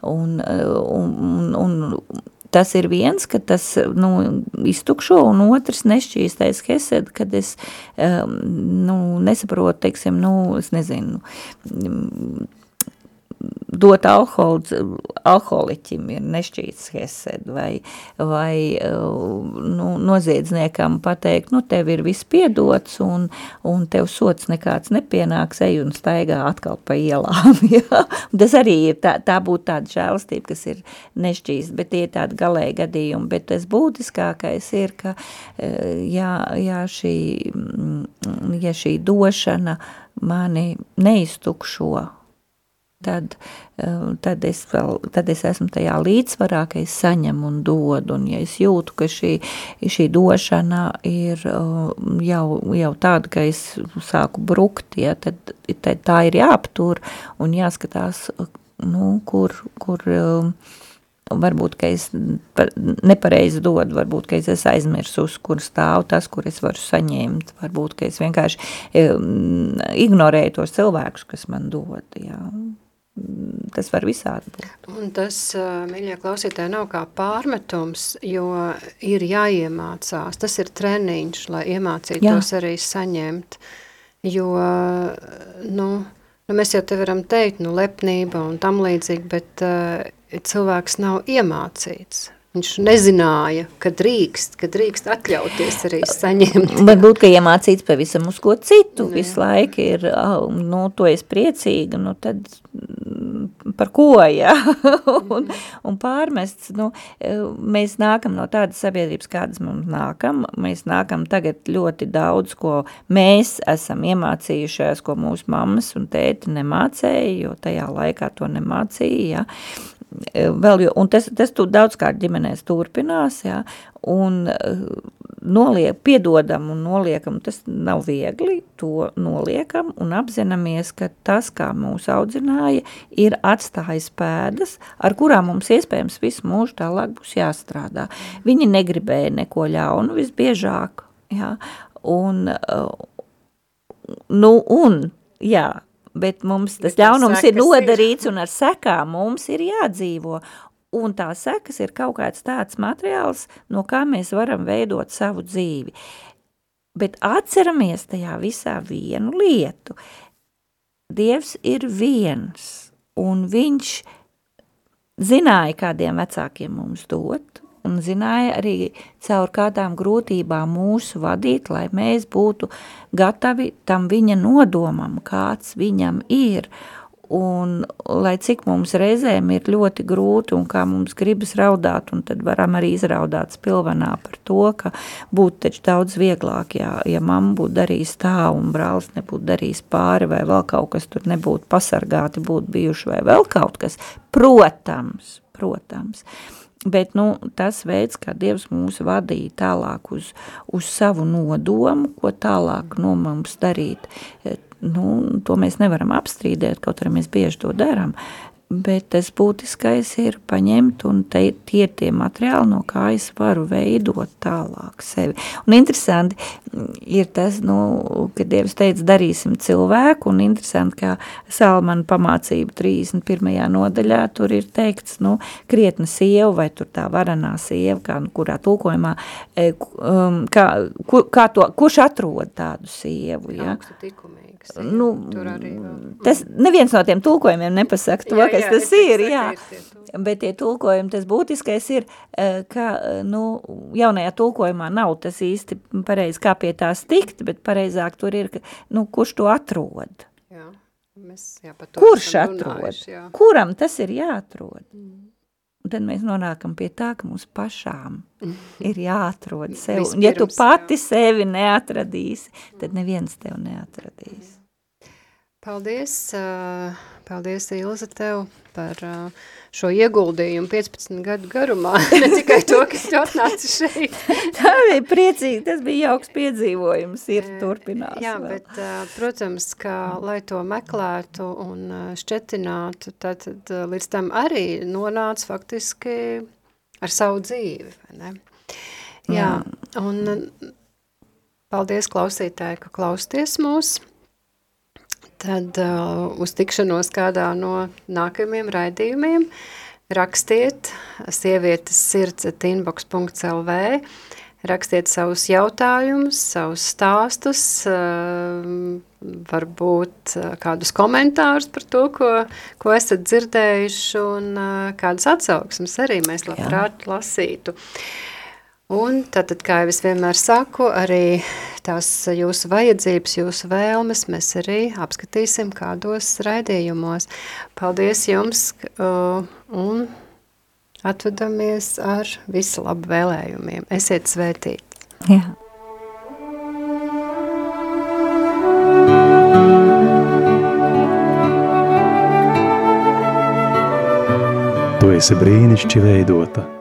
un, 0.05 0.39
un, 0.41 1.53
un, 1.57 1.77
un 1.91 2.25
Tas 2.51 2.71
ir 2.79 2.87
viens, 2.87 3.25
ka 3.27 3.41
tas 3.43 3.63
nu, 3.99 4.09
iztukšo, 4.71 5.17
un 5.29 5.41
otrs 5.49 5.83
nešķīstais 5.87 6.61
hesed, 6.63 7.09
kad 7.15 7.33
es 7.35 7.55
um, 7.99 8.37
nu, 8.87 8.95
nesaprotu, 9.23 9.81
teiksim, 9.83 10.21
nu, 10.23 10.31
es 10.55 10.71
nezinu, 10.71 11.19
dot 13.80 14.05
alkoholu 14.09 14.97
alkoholiķim 15.28 16.07
ir 16.15 16.23
nešķīts 16.23 16.91
hesed, 16.95 17.47
vai, 17.51 17.82
vai 18.19 18.78
nu, 18.80 19.89
noziedzniekam 20.01 20.99
pateikt, 21.03 21.51
nu, 21.55 21.61
tev 21.67 21.91
ir 21.91 22.03
viss 22.05 22.28
piedots, 22.28 22.99
un, 23.03 23.28
un 23.67 23.86
tev 23.91 24.09
sots 24.11 24.49
nekāds 24.51 24.91
nepienāks, 24.95 25.61
ej 25.65 25.82
un 25.84 25.93
staigā 25.95 26.39
atkal 26.47 26.80
pa 26.88 26.97
ielām, 26.97 27.59
ja? 27.75 28.03
Tas 28.32 28.55
arī 28.57 28.78
ir, 28.91 28.99
tā, 29.03 29.17
tā 29.23 29.39
būtu 29.43 29.67
tāda 29.71 29.93
žēlastība, 29.93 30.51
kas 30.53 30.65
ir 30.71 30.84
nešķīst, 31.19 31.75
bet 31.78 31.91
tie 31.93 32.05
ir 32.07 32.13
tādi 32.15 32.39
galēji 32.39 32.78
gadījumi, 32.82 33.32
bet 33.32 33.49
tas 33.51 33.67
būtiskākais 33.69 34.71
ir, 34.80 34.95
ka, 34.99 35.15
ja, 35.57 36.34
ja 36.61 36.84
šī, 36.91 37.15
ja 38.63 38.75
šī 38.75 38.97
došana, 39.07 39.78
mani 40.17 40.71
neiztukšo 40.97 42.07
tad, 43.03 43.35
eh, 43.77 44.13
tad, 44.21 44.45
es 44.47 44.63
vēl, 44.71 44.97
tad 45.13 45.29
es 45.29 45.43
esmu 45.47 45.69
tajā 45.73 45.97
līdzsvarā, 46.03 46.63
ka 46.71 46.79
es 46.81 46.95
saņemu 47.03 47.47
un 47.47 47.59
dodu, 47.65 48.17
un 48.17 48.25
ja 48.31 48.41
es 48.43 48.57
jūtu, 48.61 48.95
ka 48.97 49.09
šī, 49.11 49.37
šī 49.95 50.09
došana 50.13 50.83
ir 51.07 51.43
eh, 51.45 51.77
jau, 52.27 52.47
jau 52.81 52.93
tāda, 53.07 53.31
ka 53.33 53.45
es 53.47 53.61
sāku 54.09 54.43
brukt, 54.53 54.97
ja, 54.99 55.15
tad, 55.15 55.39
tad 55.81 56.03
tā 56.07 56.23
ir 56.29 56.39
jāaptur 56.41 57.03
un 57.43 57.53
jāskatās, 57.57 58.27
nu, 58.85 59.17
kur, 59.25 59.55
kur 59.81 60.03
varbūt, 61.27 61.75
ka 61.77 61.89
es 61.91 62.07
nepareizi 62.13 63.59
dodu, 63.61 63.97
varbūt, 63.97 64.29
ka 64.31 64.39
es 64.39 64.47
esmu 64.53 64.71
aizmirsus, 64.71 65.37
kur 65.43 65.61
stāv 65.61 66.07
tas, 66.09 66.29
kur 66.31 66.47
es 66.47 66.61
varu 66.63 66.79
saņemt, 66.79 67.53
varbūt, 67.61 67.97
ka 67.99 68.07
es 68.07 68.21
vienkārši 68.23 68.61
ignorēju 70.07 70.57
tos 70.59 70.75
cilvēkus, 70.77 71.27
kas 71.27 71.47
man 71.51 71.71
dod, 71.73 72.05
jā. 72.15 72.41
Tas 73.74 73.89
var 73.93 74.05
visādi 74.07 74.51
būt. 74.53 74.89
Un 74.93 75.09
tas, 75.15 75.38
mīļie 75.89 76.18
klausītāji, 76.22 76.72
nav 76.74 76.88
kā 76.91 77.01
pārmetums, 77.18 78.11
jo 78.26 78.51
ir 79.05 79.26
jāiemācās. 79.26 80.38
Tas 80.41 80.57
ir 80.61 80.72
treniņš, 80.78 81.47
lai 81.53 81.63
iemācītos 81.76 82.53
Jā. 82.53 82.61
arī 82.61 82.76
saņemt. 82.82 83.59
Jo, 84.28 84.47
nu, 85.65 85.89
nu, 86.03 86.55
mēs 86.57 86.74
jau 86.76 86.84
te 86.86 86.97
varam 86.99 87.22
teikt, 87.30 87.61
nu, 87.63 87.74
lepnība 87.78 88.41
un 88.49 88.57
tam 88.61 88.82
līdzīgi, 88.84 89.28
bet 89.30 89.65
uh, 89.65 90.07
cilvēks 90.36 90.97
nav 91.03 91.30
iemācīts. 91.30 92.28
Viņš 92.57 92.70
nezināja, 92.82 93.68
ka 93.78 93.91
drīkst, 93.93 94.55
ka 94.57 94.70
drīkst 94.72 95.09
atļauties 95.13 95.78
arī 95.89 95.99
saņemt. 96.09 96.80
Varbūt, 96.89 97.20
ka 97.22 97.30
iemācīts 97.30 97.86
pavisam 97.86 98.26
uz 98.32 98.39
ko 98.41 98.55
citu, 98.57 99.05
ne. 99.11 99.20
visu 99.20 99.41
laiku 99.43 99.84
ir, 99.84 100.07
nu, 100.57 100.88
to 100.97 101.05
es 101.11 101.22
priecīga, 101.28 101.99
nu, 102.01 102.15
tad 102.18 102.47
par 103.78 103.91
ko, 103.95 104.09
jā, 104.32 104.53
un, 105.38 105.49
un 105.88 105.97
pārmests, 106.01 106.71
nu, 106.78 106.89
mēs 107.78 107.97
nākam 108.01 108.38
no 108.38 108.47
tādas 108.51 108.82
sabiedrības, 108.84 109.32
kādas 109.32 109.61
mums 109.63 109.89
nākam, 109.91 110.45
mēs 110.59 110.86
nākam 110.89 111.25
tagad 111.30 111.69
ļoti 111.71 112.09
daudz, 112.13 112.55
ko 112.59 112.82
mēs 113.13 113.57
esam 113.67 114.05
iemācījušies, 114.07 115.03
ko 115.05 115.17
mūsu 115.19 115.49
mammas 115.53 115.93
un 115.99 116.09
tēti 116.11 116.53
nemācēja, 116.55 117.36
jo 117.43 117.53
tajā 117.61 117.91
laikā 117.93 118.32
to 118.38 118.49
nemācīja, 118.51 119.45
jā, 119.45 119.45
vēl, 120.34 120.88
jo, 120.88 120.93
un 120.95 121.09
tas, 121.11 121.30
tas 121.36 121.51
tu 121.55 121.67
daudzkārt 121.69 122.19
ģimenēs 122.21 122.63
turpinās, 122.67 123.41
jā, 123.45 123.61
un 124.07 124.45
eh, 124.51 124.84
noliek, 125.47 125.97
piedodam 126.03 126.69
un 126.73 126.83
noliekam, 126.85 127.39
tas 127.43 127.61
nav 127.65 128.05
viegli, 128.07 128.59
to 128.79 129.09
noliekam 129.19 129.93
un 130.01 130.13
apzināmies, 130.17 130.91
ka 130.97 131.09
tas, 131.27 131.49
kā 131.53 131.71
mūs 131.77 132.07
audzināja, 132.11 132.83
ir 133.11 133.37
atstājis 133.47 134.09
pēdas, 134.17 134.77
ar 134.99 135.17
kurām 135.19 135.51
mums 135.51 135.71
iespējams 135.73 136.19
visu 136.23 136.47
mūžu 136.47 136.77
tālāk 136.83 137.15
būs 137.17 137.37
jāstrādā. 137.39 138.07
Viņi 138.47 138.69
negribēja 138.71 139.33
neko 139.41 139.67
ļaunu 139.73 140.17
visbiežāk, 140.19 141.05
jā, 141.33 141.55
un, 142.03 142.47
eh, 142.51 142.87
nu, 144.29 144.53
un, 144.83 145.01
jā, 145.43 145.69
bet 146.17 146.43
mums 146.47 146.77
tas 146.81 146.97
ļaunums 146.97 147.43
ir 147.47 147.57
nodarīts 147.59 148.29
un 148.29 148.41
ar 148.41 148.51
sekām 148.51 149.13
mums 149.15 149.47
ir 149.53 149.67
jādzīvo. 149.67 150.41
Un 150.95 151.11
tā 151.17 151.27
sekas 151.35 151.81
ir 151.83 151.91
kaut 151.91 152.15
kāds 152.21 152.45
tāds 152.47 152.79
materiāls, 152.79 153.47
no 153.67 153.83
kā 153.83 154.05
mēs 154.07 154.31
varam 154.35 154.63
veidot 154.67 155.11
savu 155.11 155.43
dzīvi. 155.43 155.91
Bet 156.97 157.19
atceramies 157.21 158.07
tajā 158.07 158.38
visā 158.41 158.77
vienu 158.81 159.35
lietu. 159.35 159.97
Dievs 161.13 161.57
ir 161.63 161.85
viens, 161.91 162.89
un 163.19 163.45
viņš 163.51 163.91
zināja, 165.19 165.75
kādiem 165.83 166.19
vecākiem 166.23 166.73
mums 166.79 167.05
dot, 167.11 167.61
un 167.88 167.99
zināja 168.03 168.57
arī 168.59 168.91
caur 169.23 169.51
kādām 169.53 169.95
grūtībām 169.99 170.75
mūsu 170.75 171.21
vadīt, 171.23 171.71
lai 171.73 171.88
mēs 171.95 172.27
būtu 172.31 172.69
gatavi 173.17 173.71
tam 173.88 174.07
viņa 174.11 174.38
nodomam, 174.41 175.19
kāds 175.23 175.75
viņam 175.79 176.21
ir. 176.33 176.67
Un 177.34 177.82
lai 178.07 178.38
cik 178.39 178.61
mums 178.69 178.93
reizēm 178.95 179.49
ir 179.51 179.65
ļoti 179.67 180.05
grūti 180.07 180.55
un 180.55 180.63
kā 180.69 180.86
mums 180.88 181.15
gribas 181.17 181.55
raudāt, 181.59 182.13
un 182.15 182.21
tad 182.28 182.43
varam 182.47 182.78
arī 182.80 182.93
izraudāt 182.95 183.57
spilvenā 183.57 184.13
par 184.23 184.38
to, 184.47 184.61
ka 184.80 184.93
būtu 185.36 185.65
taču 185.65 185.82
daudz 185.84 186.15
vieglāk, 186.21 186.78
ja, 186.80 186.93
ja 187.03 187.19
mamma 187.19 187.51
būtu 187.57 187.75
darījis 187.82 188.15
tā 188.23 188.38
un 188.55 188.71
brālis 188.75 189.09
nebūtu 189.17 189.43
darījis 189.49 189.84
pāri 189.91 190.30
vai 190.32 190.45
vēl 190.47 190.63
kaut 190.71 190.93
kas 190.95 191.09
tur 191.11 191.28
nebūtu 191.28 191.67
pasargāti, 191.67 192.43
būtu 192.47 192.71
bijuši 192.78 193.11
vai 193.11 193.19
vēl 193.28 193.43
kaut 193.51 193.75
kas. 193.82 193.99
Protams, 194.32 195.41
protams. 195.57 196.23
Bet 196.88 197.15
nu, 197.17 197.34
tas 197.57 197.82
veids, 197.89 198.19
kā 198.21 198.32
Dievs 198.38 198.67
mūs 198.71 199.01
vadīja 199.03 199.51
tālāk 199.59 200.11
uz, 200.15 200.30
uz 200.71 200.88
savu 200.88 201.25
nodomu, 201.28 202.13
ko 202.15 202.32
tālāk 202.32 202.95
no 203.01 203.15
mums 203.17 203.57
darīt, 203.59 204.07
nu, 204.82 205.39
to 205.45 205.57
mēs 205.59 205.80
nevaram 205.82 206.13
apstrīdēt, 206.17 206.82
kaut 206.84 207.01
arī 207.01 207.17
mēs 207.17 207.32
bieži 207.32 207.63
to 207.63 207.73
darām 207.78 208.15
bet 208.67 209.05
tas 209.13 209.30
būtiskais 209.32 210.09
ir 210.19 210.38
paņemt 210.49 211.05
un 211.07 211.21
te, 211.32 211.39
tie 211.69 211.86
ir 211.86 211.91
tie 211.95 212.09
materiāli, 212.11 212.67
no 212.73 212.82
kā 212.88 213.05
es 213.15 213.30
varu 213.38 213.63
veidot 213.69 214.34
tālāk 214.43 215.03
sevi. 215.05 215.38
Un 215.63 215.75
interesanti 215.78 216.36
ir 217.07 217.30
tas, 217.32 217.61
nu, 217.63 217.78
ka 218.36 218.43
Dievs 218.47 218.75
teica, 218.78 219.05
darīsim 219.07 219.55
cilvēku, 219.63 220.34
un 220.34 220.43
interesanti, 220.43 220.99
kā 220.99 221.15
Salmana 221.53 222.03
pamācība 222.07 222.75
31. 222.75 223.55
nodaļā, 223.71 224.19
tur 224.36 224.51
ir 224.57 224.67
teikts, 224.75 225.21
nu, 225.23 225.38
krietna 225.71 226.09
sieva, 226.09 226.51
vai 226.59 226.67
tur 226.75 226.91
tā 226.91 227.07
varanā 227.13 227.55
sieva, 227.61 228.01
kā, 228.03 228.19
nu, 228.23 228.34
kurā 228.36 228.59
tulkojumā, 228.63 229.15
e, 229.55 229.71
um, 229.95 230.43
kā, 230.51 230.67
kur, 231.07 231.30
kā 231.32 231.47
to, 231.55 231.71
kurš 231.80 232.01
atrod 232.09 232.51
tādu 232.57 232.91
sievu, 232.91 233.55
ja? 233.55 233.80
Augstu 234.58 234.82
tikumīgs. 234.82 234.97
Nu, 234.97 236.16
tas 236.26 236.41
neviens 236.47 236.93
no 236.95 237.03
tiem 237.08 237.22
tulkojumiem 237.24 237.76
nepasaka 237.78 238.28
to, 238.28 238.38
jā, 238.39 238.47
kas 238.51 238.66
jā, 238.66 238.72
tas 238.74 238.91
ir, 238.97 239.24
jā. 239.32 239.43
Bet 240.24 240.41
tie 240.41 240.53
tulkojumi, 240.58 241.12
tas 241.14 241.28
būtiskais 241.28 241.89
ir, 241.93 242.08
eh, 242.38 242.64
ka, 242.70 242.88
eh, 242.95 243.22
nu, 243.28 243.62
jaunajā 243.97 244.34
tulkojumā 244.39 244.89
nav 244.93 245.18
tas 245.22 245.41
īsti 245.43 245.80
pareizi, 246.08 246.39
kā 246.39 246.55
pie 246.58 246.74
tās 246.74 247.05
tikt, 247.05 247.43
bet 247.45 247.62
pareizāk 247.64 248.16
tur 248.18 248.36
ir, 248.36 248.49
ka, 248.49 248.64
nu, 248.89 249.05
kurš 249.05 249.36
to 249.36 249.49
atrod. 249.51 250.28
Jā, 250.49 250.72
mēs, 251.20 251.60
jā, 251.64 251.76
to 251.78 252.01
kurš 252.01 252.34
atrod? 252.36 252.82
Runājuši, 252.82 253.10
jā. 253.14 253.24
Kuram 253.36 253.76
tas 253.76 253.99
ir 253.99 254.16
jāatrod? 254.16 254.86
Mm. 254.93 255.28
Un 255.88 255.91
tad 255.93 256.03
mēs 256.03 256.23
nonākam 256.27 256.73
pie 256.75 256.89
tā, 256.91 257.13
ka 257.15 257.23
mums 257.29 257.45
pašām 257.55 258.17
ir 258.83 258.97
jāatrod 258.99 259.71
sev. 259.79 260.03
Un 260.11 260.25
ja 260.25 260.33
tu 260.35 260.49
pati 260.51 260.97
jā. 260.97 261.03
sevi 261.05 261.45
neatradīsi, 261.47 262.51
tad 262.81 262.91
neviens 262.97 263.38
tev 263.39 263.55
neatradīs. 263.61 264.57
Paldies, 265.63 266.17
paldies 267.28 267.69
Ilza 267.75 268.07
tev 268.07 268.45
par 268.78 268.99
šo 269.75 269.89
ieguldījumu 269.93 270.69
15 270.71 271.21
gadu 271.25 271.49
garumā, 271.51 271.95
ne 272.21 272.30
tikai 272.34 272.59
to, 272.67 272.80
ka 272.89 273.01
tu 273.01 273.17
atnāci 273.19 273.71
šeit. 273.71 274.17
Tā 274.57 274.73
bija 274.88 275.03
priecīgi, 275.09 275.63
tas 275.67 275.82
bija 275.86 276.11
jauks 276.11 276.32
piedzīvojums, 276.36 277.25
ir 277.36 277.49
turpinās. 277.61 278.19
Jā, 278.23 278.38
vēl. 278.41 278.57
bet, 278.57 278.82
protams, 279.17 279.69
ka, 279.80 279.97
lai 280.23 280.39
to 280.45 280.61
meklētu 280.65 281.47
un 281.65 281.86
šķetinātu, 282.19 283.15
tad, 283.21 283.45
tad 283.45 283.73
līdz 283.93 284.11
tam 284.13 284.32
arī 284.36 284.67
nonāca 284.88 285.51
faktiski 285.53 286.17
ar 287.03 287.13
savu 287.13 287.43
dzīvi, 287.45 287.93
vai 288.07 288.19
ne? 288.21 288.36
Jā. 289.28 289.57
un 289.99 290.23
paldies 291.73 292.07
klausītāji, 292.11 292.80
ka 292.86 292.93
klausties 292.93 293.57
mūsu. 293.59 294.05
Tad 295.38 295.77
uh, 295.77 296.31
uz 296.41 296.55
tikšanos 296.57 297.11
kādā 297.13 297.51
no 297.57 297.88
nākamajiem 298.09 298.71
raidījumiem 298.73 299.45
rakstiet 300.13 300.89
sievietes 301.35 301.97
sirds 301.99 302.47
at 302.47 302.63
inbox.lv, 302.65 303.73
rakstiet 304.67 305.11
savus 305.11 305.43
jautājumus, 305.51 306.39
savus 306.55 306.85
stāstus, 306.93 307.61
uh, 307.91 308.97
varbūt 309.51 310.38
uh, 310.39 310.55
kādus 310.63 310.93
komentārus 310.95 311.69
par 311.69 311.85
to, 311.85 312.07
ko, 312.15 312.31
ko 312.81 312.95
esat 312.95 313.27
dzirdējuši 313.27 314.23
un 314.23 314.49
uh, 314.55 314.71
kādas 314.97 315.29
atsauksmes 315.35 315.99
arī 316.07 316.23
mēs 316.25 316.47
labprāt 316.49 317.05
Jā. 317.05 317.13
lasītu. 317.13 317.77
Uh, 317.77 318.36
Un 318.88 319.25
tātad, 319.27 319.59
kā 319.67 319.81
jau 319.83 319.89
es 319.91 319.97
vienmēr 319.99 320.38
saku, 320.39 320.85
arī 320.88 321.41
tās 321.83 322.07
jūsu 322.31 322.69
vajadzības, 322.71 323.33
jūsu 323.35 323.67
vēlmes 323.67 324.21
mēs 324.31 324.47
arī 324.61 324.77
apskatīsim 324.95 325.73
kādos 325.75 326.29
raidījumos. 326.47 327.27
Paldies 327.75 328.21
jums 328.31 328.61
uh, 328.95 329.43
un 329.75 330.05
atvedamies 331.03 331.97
ar 331.99 332.31
visu 332.47 332.85
labu 332.88 333.11
vēlējumiem. 333.11 333.89
Esiet 333.91 334.31
svētīti! 334.31 335.03
Jā. 335.27 335.43
Tu 345.03 345.13
esi 345.19 345.39
brīnišķīgi 345.43 346.07
veidota 346.07 346.76